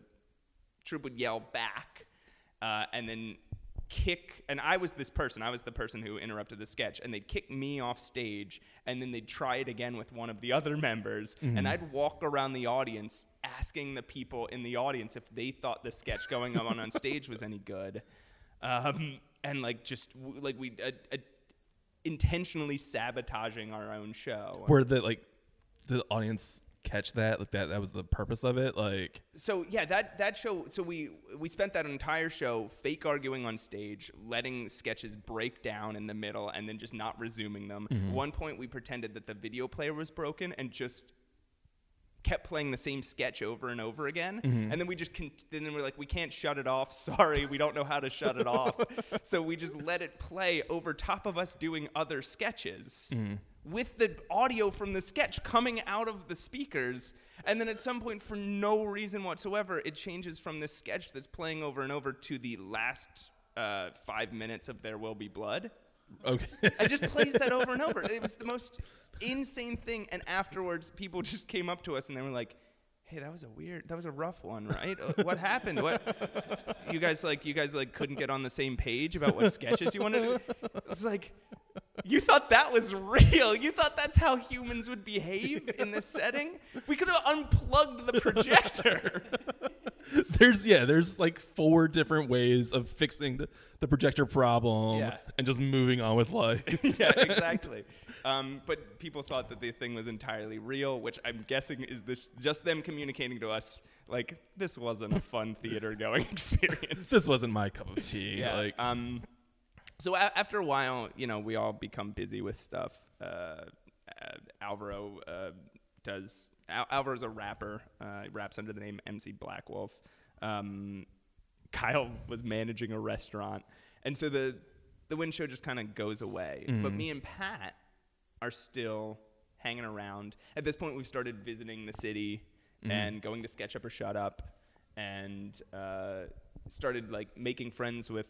troupe 0.85 1.03
would 1.03 1.17
yell 1.19 1.39
back, 1.39 2.05
uh, 2.61 2.85
and 2.93 3.09
then 3.09 3.35
kick. 3.89 4.43
And 4.47 4.61
I 4.61 4.77
was 4.77 4.93
this 4.93 5.09
person. 5.09 5.41
I 5.41 5.49
was 5.49 5.63
the 5.63 5.71
person 5.71 6.01
who 6.01 6.17
interrupted 6.17 6.59
the 6.59 6.65
sketch, 6.65 7.01
and 7.03 7.13
they'd 7.13 7.27
kick 7.27 7.49
me 7.51 7.79
off 7.81 7.99
stage, 7.99 8.61
and 8.85 9.01
then 9.01 9.11
they'd 9.11 9.27
try 9.27 9.57
it 9.57 9.67
again 9.67 9.97
with 9.97 10.13
one 10.13 10.29
of 10.29 10.39
the 10.39 10.53
other 10.59 10.77
members, 10.77 11.35
and 11.41 11.67
I'd 11.67 11.91
walk 11.91 12.19
around 12.21 12.53
the 12.53 12.67
audience 12.67 13.25
asking 13.43 13.95
the 13.95 14.03
people 14.03 14.45
in 14.47 14.61
the 14.63 14.75
audience 14.77 15.15
if 15.15 15.27
they 15.33 15.49
thought 15.51 15.83
the 15.83 15.91
sketch 15.91 16.29
going 16.29 16.57
on 16.57 16.79
on 16.79 16.91
stage 17.01 17.27
was 17.27 17.41
any 17.41 17.59
good, 17.59 18.01
um, 18.61 19.19
and 19.43 19.61
like 19.61 19.83
just 19.83 20.09
like 20.15 20.59
we. 20.59 20.75
Uh, 20.83 20.91
uh, 21.13 21.17
intentionally 22.03 22.77
sabotaging 22.77 23.71
our 23.73 23.93
own 23.93 24.11
show 24.13 24.63
Where 24.67 24.83
the 24.83 25.01
like 25.01 25.21
the 25.87 26.03
audience 26.09 26.61
catch 26.83 27.13
that 27.13 27.39
like 27.39 27.51
that 27.51 27.69
that 27.69 27.79
was 27.79 27.91
the 27.91 28.03
purpose 28.03 28.43
of 28.43 28.57
it 28.57 28.75
like 28.75 29.21
so 29.35 29.63
yeah 29.69 29.85
that 29.85 30.17
that 30.17 30.35
show 30.35 30.65
so 30.67 30.81
we 30.81 31.11
we 31.37 31.47
spent 31.47 31.73
that 31.73 31.85
entire 31.85 32.31
show 32.31 32.69
fake 32.69 33.05
arguing 33.05 33.45
on 33.45 33.55
stage 33.55 34.09
letting 34.25 34.67
sketches 34.67 35.15
break 35.15 35.61
down 35.61 35.95
in 35.95 36.07
the 36.07 36.13
middle 36.15 36.49
and 36.49 36.67
then 36.67 36.79
just 36.79 36.93
not 36.93 37.19
resuming 37.19 37.67
them 37.67 37.87
Mm-hmm. 37.91 38.13
one 38.13 38.31
point 38.31 38.57
we 38.57 38.65
pretended 38.65 39.13
that 39.13 39.27
the 39.27 39.33
video 39.35 39.67
player 39.67 39.93
was 39.93 40.09
broken 40.09 40.53
and 40.57 40.71
just 40.71 41.13
kept 42.23 42.43
playing 42.47 42.71
the 42.71 42.77
same 42.77 43.01
sketch 43.03 43.41
over 43.41 43.69
and 43.69 43.81
over 43.81 44.07
again. 44.07 44.41
Mm-hmm. 44.43 44.71
and 44.71 44.79
then 44.79 44.87
we 44.87 44.95
just 44.95 45.13
con- 45.13 45.31
then 45.51 45.73
we're 45.73 45.81
like 45.81 45.97
we 45.97 46.05
can't 46.05 46.31
shut 46.31 46.57
it 46.57 46.67
off. 46.67 46.93
Sorry 47.09 47.45
we 47.45 47.57
don't 47.57 47.75
know 47.75 47.83
how 47.83 47.99
to 47.99 48.09
shut 48.09 48.37
it 48.37 48.47
off. 48.47 48.79
So 49.23 49.41
we 49.41 49.55
just 49.55 49.75
let 49.81 50.01
it 50.01 50.19
play 50.19 50.63
over 50.69 50.93
top 50.93 51.25
of 51.25 51.37
us 51.37 51.53
doing 51.55 51.87
other 51.95 52.21
sketches 52.21 53.09
Mm-hmm. 53.13 53.35
with 53.71 53.97
the 53.97 54.15
audio 54.29 54.69
from 54.71 54.93
the 54.93 55.01
sketch 55.01 55.43
coming 55.43 55.81
out 55.87 56.07
of 56.07 56.27
the 56.27 56.35
speakers. 56.35 57.13
And 57.45 57.59
then 57.59 57.69
at 57.69 57.79
some 57.79 58.01
point 58.01 58.21
for 58.21 58.35
no 58.35 58.83
reason 58.83 59.23
whatsoever 59.23 59.81
it 59.85 59.95
changes 59.95 60.37
from 60.39 60.59
this 60.59 60.75
sketch 60.75 61.11
that's 61.11 61.27
playing 61.27 61.63
over 61.63 61.81
and 61.81 61.91
over 61.91 62.11
to 62.13 62.37
the 62.37 62.57
last 62.57 63.31
uh, 63.57 63.89
five 64.05 64.31
minutes 64.31 64.69
of 64.69 64.81
there 64.81 64.97
will 64.97 65.15
be 65.15 65.27
blood 65.27 65.71
okay 66.25 66.47
I 66.79 66.87
just 66.87 67.03
plays 67.03 67.33
that 67.33 67.51
over 67.51 67.71
and 67.71 67.81
over. 67.81 68.01
It 68.11 68.21
was 68.21 68.35
the 68.35 68.45
most 68.45 68.79
insane 69.21 69.77
thing. 69.77 70.07
And 70.11 70.21
afterwards, 70.27 70.91
people 70.91 71.21
just 71.21 71.47
came 71.47 71.69
up 71.69 71.81
to 71.83 71.95
us 71.95 72.07
and 72.09 72.17
they 72.17 72.21
were 72.21 72.29
like, 72.29 72.55
"Hey, 73.05 73.19
that 73.19 73.31
was 73.31 73.43
a 73.43 73.49
weird, 73.49 73.87
that 73.87 73.95
was 73.95 74.05
a 74.05 74.11
rough 74.11 74.43
one, 74.43 74.67
right? 74.67 74.97
Uh, 74.99 75.23
what 75.23 75.37
happened? 75.37 75.81
What? 75.81 76.01
You 76.91 76.99
guys 76.99 77.23
like, 77.23 77.45
you 77.45 77.53
guys 77.53 77.73
like 77.73 77.93
couldn't 77.93 78.17
get 78.17 78.29
on 78.29 78.43
the 78.43 78.49
same 78.49 78.75
page 78.77 79.15
about 79.15 79.35
what 79.35 79.53
sketches 79.53 79.93
you 79.95 80.01
wanted 80.01 80.21
to? 80.21 80.37
do? 80.37 80.81
It's 80.89 81.03
like." 81.03 81.31
You 82.03 82.19
thought 82.19 82.49
that 82.49 82.73
was 82.73 82.93
real. 82.93 83.55
You 83.55 83.71
thought 83.71 83.95
that's 83.95 84.17
how 84.17 84.35
humans 84.35 84.89
would 84.89 85.05
behave 85.05 85.69
in 85.77 85.91
this 85.91 86.05
setting? 86.05 86.59
We 86.87 86.95
could 86.95 87.07
have 87.07 87.21
unplugged 87.25 88.07
the 88.07 88.19
projector. 88.19 89.23
there's 90.31 90.65
yeah 90.65 90.85
there's 90.85 91.19
like 91.19 91.39
four 91.39 91.87
different 91.87 92.29
ways 92.29 92.71
of 92.71 92.89
fixing 92.89 93.37
the, 93.37 93.49
the 93.79 93.87
projector 93.87 94.25
problem 94.25 94.97
Yeah. 94.99 95.17
and 95.37 95.45
just 95.47 95.59
moving 95.59 96.01
on 96.01 96.15
with 96.15 96.31
life 96.31 96.63
yeah, 96.99 97.11
exactly. 97.17 97.83
Um, 98.23 98.61
but 98.67 98.99
people 98.99 99.23
thought 99.23 99.49
that 99.49 99.59
the 99.59 99.71
thing 99.71 99.95
was 99.95 100.05
entirely 100.07 100.59
real, 100.59 101.01
which 101.01 101.17
I'm 101.25 101.43
guessing 101.47 101.83
is 101.83 102.03
this 102.03 102.27
just 102.39 102.63
them 102.63 102.81
communicating 102.83 103.39
to 103.39 103.49
us 103.49 103.81
like 104.07 104.37
this 104.57 104.77
wasn't 104.77 105.13
a 105.13 105.19
fun 105.19 105.55
theater 105.61 105.95
going 105.95 106.21
experience. 106.31 107.09
this 107.09 107.27
wasn't 107.27 107.53
my 107.53 107.69
cup 107.69 107.97
of 107.97 108.03
tea 108.03 108.39
yeah. 108.39 108.55
like 108.55 108.75
um, 108.77 109.23
so 109.99 110.15
a- 110.15 110.31
after 110.35 110.57
a 110.57 110.65
while, 110.65 111.09
you 111.15 111.27
know, 111.27 111.39
we 111.39 111.55
all 111.55 111.73
become 111.73 112.09
busy 112.11 112.41
with 112.41 112.57
stuff. 112.59 112.93
Uh, 113.21 113.25
uh, 113.25 113.61
Alvaro 114.59 115.19
uh, 115.27 115.51
does. 116.03 116.49
Al- 116.71 117.03
Alvaro's 117.03 117.23
a 117.23 117.29
rapper. 117.29 117.81
Uh, 117.99 118.23
he 118.23 118.29
raps 118.29 118.57
under 118.57 118.73
the 118.73 118.79
name 118.79 118.99
MC 119.05 119.31
Black 119.31 119.69
Wolf. 119.69 119.91
Um, 120.41 121.05
Kyle 121.71 122.09
was 122.27 122.43
managing 122.43 122.91
a 122.91 122.99
restaurant, 122.99 123.63
and 124.03 124.17
so 124.17 124.29
the 124.29 124.55
the 125.09 125.15
win 125.17 125.31
show 125.31 125.45
just 125.47 125.63
kind 125.63 125.79
of 125.79 125.93
goes 125.95 126.21
away. 126.21 126.65
But 126.81 126.93
me 126.93 127.09
and 127.09 127.21
Pat 127.21 127.75
are 128.41 128.51
still 128.51 129.19
hanging 129.57 129.83
around. 129.85 130.35
At 130.55 130.63
this 130.63 130.75
point, 130.75 130.95
we've 130.95 131.05
started 131.07 131.43
visiting 131.45 131.85
the 131.85 131.93
city 131.93 132.41
and 132.83 133.21
going 133.21 133.43
to 133.43 133.47
Sketch 133.47 133.75
Up 133.75 133.85
or 133.85 133.89
Shut 133.91 134.15
Up, 134.15 134.41
and 134.97 135.61
uh, 135.71 136.23
started 136.67 137.11
like 137.11 137.37
making 137.37 137.69
friends 137.71 138.09
with 138.09 138.25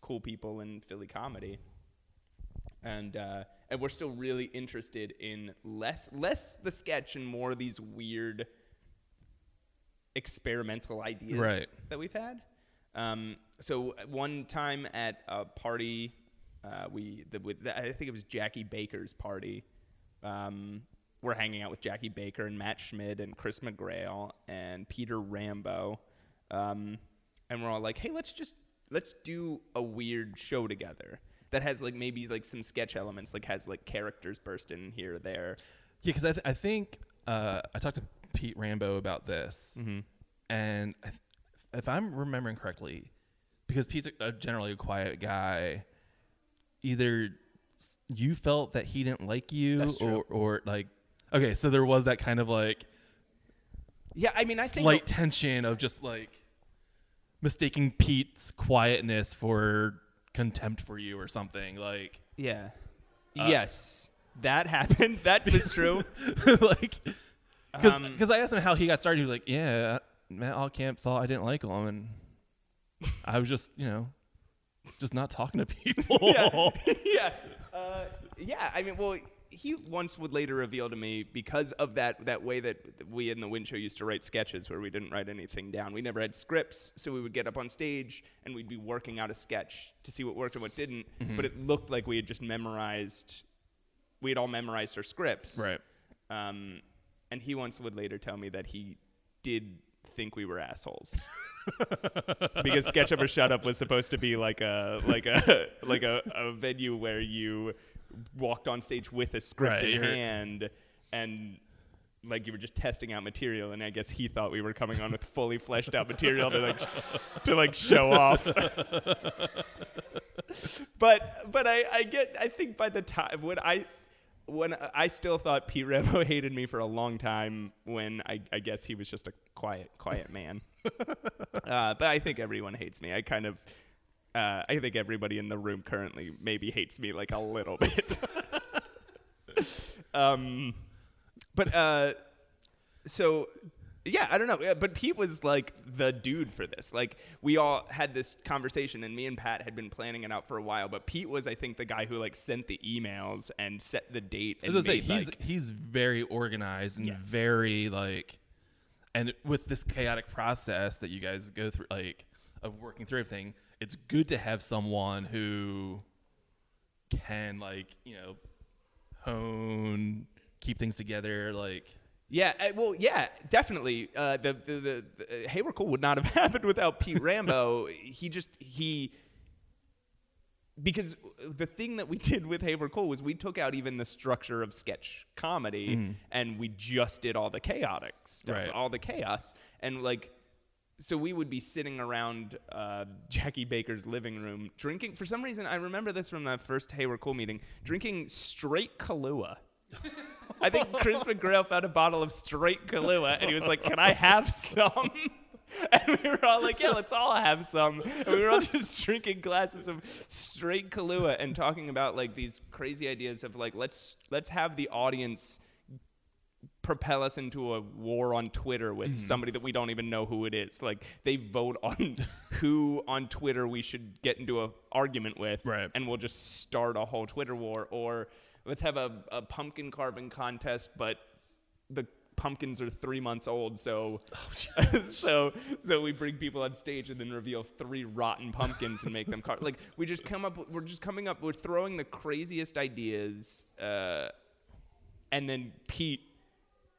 cool 0.00 0.18
people 0.20 0.60
in 0.60 0.80
Philly 0.80 1.06
comedy. 1.06 1.58
And 2.82 3.16
uh, 3.16 3.44
and 3.70 3.80
we're 3.80 3.88
still 3.88 4.10
really 4.10 4.44
interested 4.44 5.14
in 5.20 5.54
less 5.64 6.08
less 6.12 6.54
the 6.62 6.70
sketch 6.70 7.16
and 7.16 7.26
more 7.26 7.54
these 7.54 7.80
weird 7.80 8.46
experimental 10.14 11.02
ideas 11.02 11.38
Right. 11.38 11.66
that 11.88 11.98
we've 11.98 12.12
had. 12.12 12.40
Um, 12.94 13.36
so 13.60 13.94
one 14.08 14.44
time 14.46 14.86
at 14.94 15.18
a 15.28 15.44
party, 15.44 16.14
uh, 16.64 16.86
we 16.90 17.24
the, 17.30 17.38
with 17.40 17.62
the, 17.62 17.76
I 17.76 17.92
think 17.92 18.08
it 18.08 18.12
was 18.12 18.24
Jackie 18.24 18.64
Baker's 18.64 19.12
party. 19.12 19.64
Um, 20.22 20.82
we're 21.22 21.34
hanging 21.34 21.62
out 21.62 21.70
with 21.70 21.80
Jackie 21.80 22.08
Baker 22.08 22.46
and 22.46 22.58
Matt 22.58 22.80
Schmidt 22.80 23.20
and 23.20 23.36
Chris 23.36 23.60
McGrail 23.60 24.30
and 24.48 24.88
Peter 24.88 25.20
Rambo, 25.20 25.98
um, 26.50 26.96
and 27.50 27.62
we're 27.62 27.68
all 27.68 27.80
like, 27.80 27.98
"Hey, 27.98 28.10
let's 28.10 28.32
just 28.32 28.54
let's 28.90 29.14
do 29.24 29.60
a 29.74 29.82
weird 29.82 30.38
show 30.38 30.66
together 30.66 31.20
that 31.50 31.62
has 31.62 31.80
like 31.82 31.94
maybe 31.94 32.28
like 32.28 32.44
some 32.44 32.62
sketch 32.62 32.96
elements, 32.96 33.32
like 33.34 33.44
has 33.46 33.66
like 33.68 33.84
characters 33.84 34.38
burst 34.38 34.70
in 34.70 34.92
here 34.94 35.16
or 35.16 35.18
there." 35.18 35.56
Yeah, 36.02 36.10
because 36.10 36.24
I, 36.24 36.32
th- 36.32 36.42
I 36.44 36.52
think 36.52 36.98
uh, 37.26 37.60
I 37.74 37.78
talked 37.78 37.96
to 37.96 38.02
Pete 38.34 38.56
Rambo 38.56 38.96
about 38.96 39.26
this, 39.26 39.76
Mm-hmm. 39.80 40.00
and 40.50 40.94
I 41.02 41.08
th- 41.08 41.20
if 41.74 41.88
I'm 41.88 42.14
remembering 42.14 42.56
correctly, 42.56 43.10
because 43.66 43.86
Pete's 43.86 44.06
a, 44.20 44.26
a 44.28 44.32
generally 44.32 44.72
a 44.72 44.76
quiet 44.76 45.20
guy, 45.20 45.84
either 46.82 47.30
you 48.14 48.34
felt 48.34 48.72
that 48.72 48.86
he 48.86 49.04
didn't 49.04 49.26
like 49.26 49.52
you, 49.52 49.94
or 50.00 50.22
or 50.30 50.62
like 50.64 50.86
okay, 51.32 51.54
so 51.54 51.68
there 51.70 51.84
was 51.84 52.04
that 52.04 52.18
kind 52.18 52.40
of 52.40 52.48
like 52.48 52.84
Yeah, 54.14 54.30
I 54.34 54.44
mean, 54.44 54.58
I 54.60 54.66
think 54.66 54.84
slight 54.84 55.06
tension 55.06 55.64
of 55.64 55.78
just 55.78 56.02
like 56.02 56.30
mistaking 57.42 57.92
Pete's 57.92 58.50
quietness 58.50 59.34
for 59.34 60.00
contempt 60.38 60.80
for 60.80 60.96
you 60.98 61.18
or 61.18 61.26
something 61.28 61.74
like 61.76 62.20
yeah, 62.36 62.68
Uh, 63.38 63.46
yes, 63.48 64.08
that 64.42 64.66
happened. 64.68 65.18
That 65.24 65.44
was 65.50 65.68
true. 65.72 66.02
like 66.60 66.94
because 67.72 68.00
Um, 68.30 68.32
I 68.32 68.38
asked 68.38 68.52
him 68.52 68.60
how 68.62 68.74
he 68.76 68.86
got 68.86 69.00
started. 69.00 69.18
He 69.18 69.22
was 69.22 69.30
like, 69.30 69.42
"Yeah, 69.46 69.98
Matt 70.30 70.54
Allcamp 70.54 70.98
thought 70.98 71.22
I 71.22 71.26
didn't 71.26 71.44
like 71.44 71.62
him, 71.64 71.86
and 71.86 72.08
I 73.24 73.38
was 73.40 73.48
just, 73.48 73.70
you 73.76 73.86
know, 73.86 74.08
just 75.00 75.12
not 75.14 75.30
talking 75.30 75.58
to 75.58 75.66
people." 75.84 76.18
yeah, 76.22 76.70
yeah, 77.04 77.30
uh, 77.74 78.04
yeah. 78.38 78.70
I 78.74 78.82
mean, 78.82 78.96
well, 78.96 79.18
he, 79.58 79.74
once 79.74 80.18
would 80.18 80.32
later 80.32 80.54
reveal 80.54 80.88
to 80.88 80.96
me 80.96 81.24
because 81.24 81.72
of 81.72 81.94
that 81.94 82.24
that 82.26 82.42
way 82.42 82.60
that 82.60 82.76
we 83.10 83.30
in 83.30 83.40
the 83.40 83.48
Win 83.48 83.64
Show 83.64 83.76
used 83.76 83.98
to 83.98 84.04
write 84.04 84.24
sketches 84.24 84.70
where 84.70 84.80
we 84.80 84.90
didn't 84.90 85.10
write 85.10 85.28
anything 85.28 85.70
down. 85.70 85.92
We 85.92 86.00
never 86.00 86.20
had 86.20 86.34
scripts, 86.34 86.92
so 86.96 87.12
we 87.12 87.20
would 87.20 87.32
get 87.32 87.46
up 87.46 87.56
on 87.56 87.68
stage 87.68 88.22
and 88.44 88.54
we'd 88.54 88.68
be 88.68 88.76
working 88.76 89.18
out 89.18 89.30
a 89.30 89.34
sketch 89.34 89.94
to 90.04 90.12
see 90.12 90.24
what 90.24 90.36
worked 90.36 90.54
and 90.54 90.62
what 90.62 90.76
didn't. 90.76 91.06
But 91.36 91.44
it 91.44 91.58
looked 91.58 91.90
like 91.90 92.06
we 92.06 92.16
had 92.16 92.26
just 92.26 92.40
memorized. 92.40 93.42
We 94.20 94.30
had 94.30 94.38
all 94.38 94.48
memorized 94.48 94.96
our 94.96 95.02
scripts. 95.02 95.58
Right. 95.58 95.80
Um, 96.30 96.80
and 97.30 97.42
he 97.42 97.54
once 97.54 97.80
would 97.80 97.96
later 97.96 98.18
tell 98.18 98.36
me 98.36 98.48
that 98.50 98.66
he 98.66 98.96
did 99.42 99.78
think 100.16 100.36
we 100.36 100.44
were 100.44 100.58
assholes. 100.58 101.20
because 102.62 102.86
Sketch 102.86 103.12
Up 103.12 103.20
or 103.20 103.28
Shut 103.28 103.52
Up 103.52 103.64
was 103.64 103.76
supposed 103.76 104.10
to 104.10 104.18
be 104.18 104.36
like 104.36 104.60
a 104.60 105.00
like 105.06 105.26
a 105.26 105.66
like 105.82 106.02
a, 106.02 106.22
a 106.34 106.52
venue 106.52 106.96
where 106.96 107.20
you 107.20 107.74
walked 108.38 108.68
on 108.68 108.80
stage 108.80 109.12
with 109.12 109.34
a 109.34 109.40
script 109.40 109.82
Right, 109.82 109.84
in 109.84 110.02
hand 110.02 110.70
and 111.12 111.58
like 112.24 112.46
you 112.46 112.52
were 112.52 112.58
just 112.58 112.74
testing 112.74 113.12
out 113.12 113.22
material 113.22 113.72
and 113.72 113.82
I 113.82 113.90
guess 113.90 114.08
he 114.08 114.28
thought 114.28 114.50
we 114.50 114.60
were 114.60 114.72
coming 114.72 115.00
on 115.00 115.12
with 115.12 115.22
fully 115.24 115.58
fleshed 115.58 115.94
out 115.94 116.08
material 116.08 116.50
to 116.50 116.58
like 116.58 116.80
to 117.44 117.54
like 117.54 117.74
show 117.74 118.10
off. 118.10 118.44
but 120.98 121.50
but 121.50 121.66
I, 121.66 121.84
I 121.92 122.02
get 122.02 122.36
I 122.38 122.48
think 122.48 122.76
by 122.76 122.88
the 122.88 123.02
time 123.02 123.40
when 123.42 123.58
I 123.58 123.86
when 124.46 124.74
I 124.94 125.08
still 125.08 125.38
thought 125.38 125.68
Pete 125.68 125.86
Rambo 125.86 126.24
hated 126.26 126.52
me 126.52 126.66
for 126.66 126.78
a 126.78 126.86
long 126.86 127.18
time 127.18 127.72
when 127.84 128.22
I, 128.26 128.40
I 128.52 128.60
guess 128.60 128.82
he 128.82 128.94
was 128.94 129.08
just 129.08 129.28
a 129.28 129.32
quiet 129.54 129.90
quiet 129.98 130.30
man. 130.32 130.62
uh, 131.64 131.94
but 131.94 132.02
I 132.02 132.18
think 132.18 132.38
everyone 132.38 132.74
hates 132.74 133.00
me. 133.00 133.12
I 133.12 133.20
kind 133.22 133.44
of 133.46 133.58
uh, 134.34 134.62
I 134.68 134.78
think 134.80 134.96
everybody 134.96 135.38
in 135.38 135.48
the 135.48 135.58
room 135.58 135.82
currently 135.82 136.32
maybe 136.40 136.70
hates 136.70 136.98
me 137.00 137.12
like 137.12 137.32
a 137.32 137.38
little 137.38 137.76
bit. 137.76 138.18
um, 140.14 140.74
but 141.54 141.74
uh, 141.74 142.14
so 143.06 143.46
yeah, 144.04 144.26
I 144.30 144.38
don't 144.38 144.46
know. 144.46 144.58
Yeah, 144.60 144.74
But 144.74 144.94
Pete 144.94 145.16
was 145.16 145.44
like 145.44 145.72
the 145.96 146.12
dude 146.12 146.52
for 146.52 146.66
this. 146.66 146.92
Like 146.92 147.16
we 147.42 147.56
all 147.56 147.86
had 147.90 148.14
this 148.14 148.36
conversation, 148.44 149.04
and 149.04 149.14
me 149.14 149.26
and 149.26 149.36
Pat 149.36 149.62
had 149.62 149.74
been 149.76 149.90
planning 149.90 150.22
it 150.24 150.32
out 150.32 150.46
for 150.46 150.56
a 150.56 150.62
while. 150.62 150.88
But 150.88 151.06
Pete 151.06 151.28
was, 151.28 151.46
I 151.46 151.54
think, 151.54 151.76
the 151.76 151.84
guy 151.84 152.06
who 152.06 152.16
like 152.16 152.36
sent 152.36 152.66
the 152.66 152.80
emails 152.86 153.50
and 153.58 153.82
set 153.82 154.12
the 154.12 154.20
date. 154.20 154.60
I 154.62 154.66
was 154.66 154.74
gonna 154.74 154.82
say 154.82 155.00
he's 155.00 155.26
like, 155.26 155.40
he's 155.42 155.68
very 155.70 156.22
organized 156.22 156.98
and 156.98 157.06
Yes. 157.06 157.18
very 157.20 157.88
like, 157.88 158.38
and 159.14 159.32
with 159.44 159.66
this 159.66 159.84
chaotic 159.84 160.28
process 160.28 160.98
that 160.98 161.10
you 161.10 161.20
guys 161.20 161.50
go 161.50 161.70
through, 161.70 161.86
like 161.90 162.24
of 162.62 162.80
working 162.80 163.06
through 163.06 163.20
everything, 163.20 163.54
it's 163.80 163.94
good 163.96 164.28
to 164.28 164.38
have 164.38 164.62
someone 164.62 165.24
who 165.24 166.00
can 167.10 167.58
like 167.58 167.96
you 168.04 168.14
know 168.16 168.36
hone, 169.22 170.26
keep 170.60 170.78
things 170.78 170.96
together. 170.96 171.52
Like 171.52 171.86
Yeah, 172.28 172.52
uh, 172.60 172.68
well, 172.74 172.94
yeah, 172.98 173.28
definitely. 173.50 174.08
Uh, 174.14 174.36
the 174.36 174.52
the, 174.66 174.72
the, 174.80 175.04
the 175.18 175.44
uh, 175.44 175.48
Hey 175.48 175.62
We're 175.62 175.72
Cool 175.72 175.88
would 175.88 176.00
not 176.02 176.18
have 176.18 176.26
happened 176.34 176.64
without 176.64 177.00
Pete 177.00 177.20
Rambo. 177.20 177.86
he 177.86 178.28
just 178.28 178.50
he 178.58 179.12
because 180.80 181.16
the 181.56 181.66
thing 181.66 181.96
that 181.96 182.08
we 182.08 182.16
did 182.32 182.46
with 182.46 182.62
Hey 182.62 182.74
We're 182.76 182.88
Cool 182.88 183.08
was 183.08 183.20
we 183.22 183.34
took 183.34 183.58
out 183.58 183.74
even 183.74 183.96
the 183.96 184.04
structure 184.04 184.62
of 184.62 184.72
sketch 184.72 185.26
comedy 185.36 186.14
and 186.30 186.58
we 186.58 186.68
just 186.68 187.22
did 187.22 187.34
all 187.36 187.50
the 187.50 187.60
chaotic 187.60 188.14
stuff, 188.26 188.56
Right. 188.56 188.70
all 188.70 188.88
the 188.88 188.98
chaos, 188.98 189.54
and 189.80 190.02
like. 190.02 190.30
So 191.00 191.16
we 191.16 191.32
would 191.32 191.48
be 191.48 191.60
sitting 191.60 192.00
around 192.00 192.58
uh, 192.72 193.04
Jackie 193.28 193.64
Baker's 193.64 194.04
living 194.04 194.42
room 194.42 194.70
drinking. 194.76 195.12
For 195.12 195.24
some 195.24 195.42
reason, 195.42 195.64
I 195.64 195.76
remember 195.76 196.10
this 196.10 196.28
from 196.28 196.42
the 196.42 196.58
first 196.58 196.90
Hey 196.90 197.06
We're 197.06 197.18
Cool 197.18 197.34
meeting, 197.34 197.60
drinking 197.84 198.28
straight 198.28 198.98
Kahlua. 198.98 199.56
I 200.60 200.70
think 200.70 200.92
Chris 200.92 201.22
McGrail 201.22 201.64
found 201.66 201.84
a 201.84 201.88
bottle 201.88 202.22
of 202.22 202.32
straight 202.32 202.88
Kahlua 202.88 203.38
and 203.40 203.48
he 203.48 203.54
was 203.54 203.64
like, 203.64 203.84
Can 203.84 203.98
I 203.98 204.12
have 204.12 204.48
some? 204.48 205.10
And 205.92 206.18
we 206.24 206.30
were 206.30 206.42
all 206.46 206.62
like, 206.62 206.80
Yeah, 206.80 206.90
let's 206.90 207.12
all 207.12 207.34
have 207.34 207.66
some. 207.66 208.00
And 208.00 208.34
we 208.34 208.40
were 208.40 208.48
all 208.48 208.60
just 208.60 209.04
drinking 209.04 209.40
glasses 209.40 209.86
of 209.86 210.00
straight 210.26 210.90
Kahlua 210.90 211.36
and 211.38 211.54
talking 211.54 211.90
about 211.90 212.16
like 212.16 212.34
these 212.34 212.62
crazy 212.70 213.06
ideas 213.06 213.44
of 213.44 213.54
like, 213.54 213.74
let's 213.74 214.16
let's 214.30 214.48
have 214.48 214.76
the 214.76 214.88
audience 214.88 215.60
propel 216.88 217.22
us 217.22 217.36
into 217.36 217.74
a 217.74 217.80
war 217.82 218.32
on 218.32 218.48
Twitter 218.48 218.94
with 218.94 219.10
Mm-hmm. 219.10 219.16
somebody 219.18 219.52
that 219.52 219.60
we 219.62 219.72
don't 219.72 219.90
even 219.90 220.08
know 220.08 220.24
who 220.24 220.46
it 220.46 220.54
is. 220.54 220.80
Like 220.82 221.04
they 221.22 221.36
vote 221.36 221.76
on 221.82 222.16
who 222.60 223.02
on 223.06 223.28
Twitter 223.28 223.68
we 223.68 223.82
should 223.82 224.22
get 224.22 224.38
into 224.38 224.62
a 224.64 224.70
argument 224.90 225.38
with, 225.38 225.60
Right. 225.66 225.90
and 225.94 226.08
we'll 226.08 226.16
just 226.16 226.60
start 226.62 226.96
a 226.96 227.04
whole 227.04 227.26
Twitter 227.26 227.54
war. 227.54 227.88
Or 227.90 228.28
let's 228.64 228.80
have 228.80 228.96
a, 228.96 229.10
a 229.30 229.42
pumpkin 229.42 229.90
carving 229.90 230.30
contest, 230.30 230.88
but 230.96 231.18
the 231.90 232.06
pumpkins 232.36 232.80
are 232.80 232.88
three 232.88 233.20
months 233.20 233.46
old, 233.46 233.78
so 233.78 234.20
Oh, 234.34 235.02
so 235.10 235.52
so 235.82 236.00
we 236.00 236.12
bring 236.12 236.36
people 236.36 236.62
on 236.62 236.72
stage 236.74 237.10
and 237.10 237.20
then 237.20 237.30
reveal 237.30 237.62
three 237.64 238.04
rotten 238.06 238.50
pumpkins 238.50 239.02
and 239.04 239.12
make 239.12 239.26
them 239.26 239.42
car- 239.42 239.58
like 239.60 239.76
we 239.98 240.06
just 240.06 240.24
come 240.24 240.46
up. 240.46 240.56
We're 240.70 240.80
just 240.80 241.02
coming 241.02 241.28
up. 241.28 241.42
We're 241.42 241.52
throwing 241.52 241.98
the 241.98 242.04
craziest 242.04 242.78
ideas, 242.78 243.66
uh, 243.78 244.28
and 245.32 245.46
then 245.46 245.72
Pete 245.88 246.20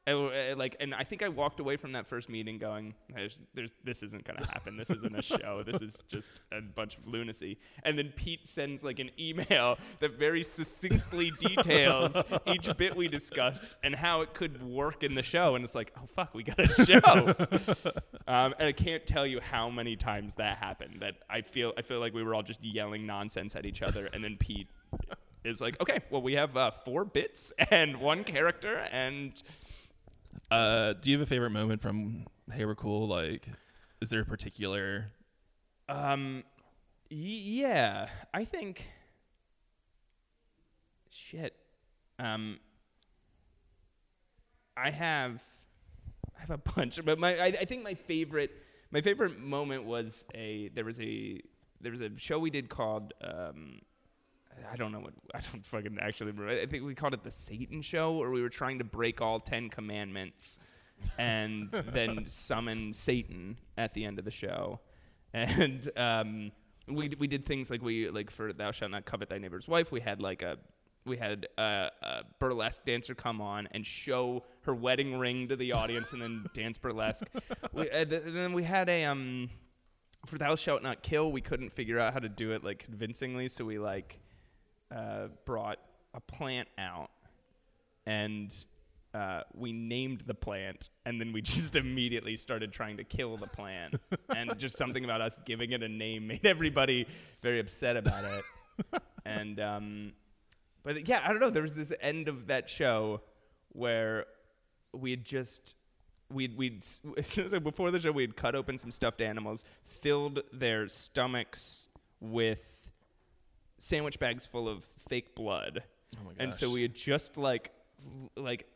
like, 0.06 0.76
and 0.80 0.94
I 0.94 1.04
think 1.04 1.22
I 1.22 1.28
walked 1.28 1.60
away 1.60 1.76
from 1.76 1.92
that 1.92 2.06
first 2.06 2.28
meeting 2.28 2.58
going, 2.58 2.94
"There's, 3.14 3.42
there's, 3.54 3.72
this 3.84 4.02
isn't 4.02 4.24
gonna 4.24 4.44
happen. 4.46 4.76
This 4.76 4.90
isn't 4.90 5.16
a 5.16 5.22
show. 5.22 5.62
This 5.64 5.80
is 5.82 6.02
just 6.08 6.40
a 6.52 6.60
bunch 6.60 6.96
of 6.96 7.06
lunacy." 7.06 7.58
And 7.84 7.98
then 7.98 8.12
Pete 8.16 8.48
sends 8.48 8.82
like 8.82 8.98
an 8.98 9.10
email 9.18 9.78
that 10.00 10.18
very 10.18 10.42
succinctly 10.42 11.30
details 11.40 12.16
each 12.46 12.68
bit 12.76 12.96
we 12.96 13.08
discussed 13.08 13.76
and 13.84 13.94
how 13.94 14.22
it 14.22 14.34
could 14.34 14.62
work 14.62 15.02
in 15.02 15.14
the 15.14 15.22
show. 15.22 15.54
And 15.54 15.64
it's 15.64 15.74
like, 15.74 15.92
"Oh 15.96 16.06
fuck, 16.06 16.34
we 16.34 16.42
got 16.42 16.58
a 16.58 16.84
show." 16.84 17.92
um, 18.26 18.54
and 18.58 18.68
I 18.68 18.72
can't 18.72 19.06
tell 19.06 19.26
you 19.26 19.40
how 19.40 19.68
many 19.68 19.96
times 19.96 20.34
that 20.34 20.58
happened. 20.58 20.98
That 21.00 21.16
I 21.28 21.42
feel, 21.42 21.72
I 21.76 21.82
feel 21.82 22.00
like 22.00 22.14
we 22.14 22.22
were 22.22 22.34
all 22.34 22.42
just 22.42 22.64
yelling 22.64 23.06
nonsense 23.06 23.54
at 23.54 23.66
each 23.66 23.82
other, 23.82 24.08
and 24.12 24.24
then 24.24 24.36
Pete 24.38 24.68
is 25.44 25.60
like, 25.60 25.80
"Okay, 25.80 26.00
well, 26.10 26.22
we 26.22 26.34
have 26.34 26.56
uh, 26.56 26.70
four 26.70 27.04
bits 27.04 27.52
and 27.70 27.98
one 27.98 28.24
character, 28.24 28.76
and." 28.90 29.40
Uh, 30.50 30.94
do 30.94 31.10
you 31.10 31.18
have 31.18 31.26
a 31.26 31.28
favorite 31.28 31.50
moment 31.50 31.80
from 31.80 32.26
Hey 32.52 32.64
We're 32.64 32.74
Cool? 32.74 33.06
Like, 33.06 33.46
is 34.00 34.10
there 34.10 34.20
a 34.20 34.24
particular? 34.24 35.12
Um, 35.88 36.42
y- 37.10 37.16
yeah, 37.18 38.08
I 38.34 38.44
think. 38.44 38.86
Shit. 41.10 41.54
Um, 42.18 42.58
I 44.76 44.90
have, 44.90 45.42
I 46.36 46.40
have 46.40 46.50
a 46.50 46.58
bunch, 46.76 46.98
but 47.04 47.18
my 47.18 47.38
I, 47.38 47.46
I 47.46 47.64
think 47.64 47.82
my 47.84 47.94
favorite 47.94 48.50
my 48.90 49.00
favorite 49.00 49.38
moment 49.38 49.84
was 49.84 50.26
a 50.34 50.68
there 50.74 50.84
was 50.84 51.00
a 51.00 51.40
there 51.80 51.92
was 51.92 52.00
a 52.00 52.10
show 52.18 52.38
we 52.38 52.50
did 52.50 52.68
called 52.68 53.12
um. 53.22 53.80
I 54.70 54.76
don't 54.76 54.92
know 54.92 55.00
what 55.00 55.12
I 55.34 55.40
don't 55.40 55.64
fucking 55.64 55.98
actually 56.00 56.32
remember. 56.32 56.60
I 56.60 56.66
think 56.66 56.84
we 56.84 56.94
called 56.94 57.14
it 57.14 57.22
the 57.22 57.30
Satan 57.30 57.82
Show, 57.82 58.14
or 58.14 58.30
we 58.30 58.42
were 58.42 58.48
trying 58.48 58.78
to 58.78 58.84
break 58.84 59.20
all 59.20 59.40
ten 59.40 59.68
commandments, 59.68 60.60
and 61.18 61.70
then 61.92 62.24
summon 62.28 62.92
Satan 62.92 63.56
at 63.76 63.94
the 63.94 64.04
end 64.04 64.18
of 64.18 64.24
the 64.24 64.30
show. 64.30 64.80
And 65.32 65.88
um, 65.96 66.52
we 66.88 67.10
we 67.18 67.26
did 67.26 67.46
things 67.46 67.70
like 67.70 67.82
we 67.82 68.08
like 68.10 68.30
for 68.30 68.52
Thou 68.52 68.70
shalt 68.72 68.90
not 68.90 69.04
covet 69.04 69.28
thy 69.28 69.38
neighbor's 69.38 69.68
wife. 69.68 69.92
We 69.92 70.00
had 70.00 70.20
like 70.20 70.42
a 70.42 70.58
we 71.06 71.16
had 71.16 71.48
a, 71.56 71.90
a 72.02 72.22
burlesque 72.38 72.84
dancer 72.84 73.14
come 73.14 73.40
on 73.40 73.68
and 73.72 73.86
show 73.86 74.44
her 74.62 74.74
wedding 74.74 75.18
ring 75.18 75.48
to 75.48 75.56
the 75.56 75.72
audience, 75.72 76.12
and 76.12 76.20
then 76.20 76.44
dance 76.54 76.78
burlesque. 76.78 77.26
we, 77.72 77.90
uh, 77.90 78.04
th- 78.04 78.22
then 78.26 78.52
we 78.52 78.64
had 78.64 78.88
a 78.88 79.04
um 79.04 79.48
for 80.26 80.36
Thou 80.36 80.54
shalt 80.56 80.82
not 80.82 81.02
kill. 81.02 81.32
We 81.32 81.40
couldn't 81.40 81.70
figure 81.72 81.98
out 81.98 82.12
how 82.12 82.18
to 82.18 82.28
do 82.28 82.52
it 82.52 82.62
like 82.62 82.84
convincingly, 82.84 83.48
so 83.48 83.64
we 83.64 83.78
like 83.78 84.20
uh, 84.94 85.28
brought 85.44 85.78
a 86.14 86.20
plant 86.20 86.68
out 86.78 87.10
and 88.06 88.64
uh, 89.14 89.42
we 89.54 89.72
named 89.72 90.22
the 90.22 90.34
plant 90.34 90.88
and 91.04 91.20
then 91.20 91.32
we 91.32 91.42
just 91.42 91.76
immediately 91.76 92.36
started 92.36 92.72
trying 92.72 92.96
to 92.96 93.04
kill 93.04 93.36
the 93.36 93.46
plant. 93.46 93.94
And 94.36 94.56
just 94.58 94.76
something 94.76 95.04
about 95.04 95.20
us 95.20 95.36
giving 95.44 95.72
it 95.72 95.82
a 95.82 95.88
name 95.88 96.28
made 96.28 96.46
everybody 96.46 97.06
very 97.42 97.58
upset 97.58 97.96
about 97.96 98.24
it. 98.24 98.44
And 99.26 99.60
um, 99.60 100.12
but 100.82 101.06
yeah 101.06 101.20
i 101.24 101.28
don't 101.28 101.40
know. 101.40 101.50
There 101.50 101.62
was 101.62 101.74
this 101.74 101.92
end 102.00 102.26
of 102.26 102.46
that 102.46 102.70
show 102.70 103.20
where 103.72 104.24
we 104.94 105.10
had 105.10 105.24
just 105.24 105.74
we'd 106.32 106.56
we'd 106.56 106.82
so 107.20 107.60
before 107.60 107.90
the 107.90 108.00
show 108.00 108.12
we'd 108.12 108.36
cut 108.36 108.54
open 108.54 108.78
some 108.78 108.90
stuffed 108.90 109.20
animals 109.20 109.64
filled 109.84 110.40
their 110.52 110.88
stomachs 110.88 111.88
with 112.20 112.79
sandwich 113.90 114.18
bags 114.18 114.46
full 114.46 114.68
of 114.68 114.84
fake 115.08 115.34
blood. 115.34 115.82
Oh 116.16 116.24
my 116.24 116.32
And 116.38 116.54
so 116.54 116.70
we 116.70 116.82
had 116.82 116.94
just 116.94 117.36
like, 117.36 117.72
like, 118.36 118.66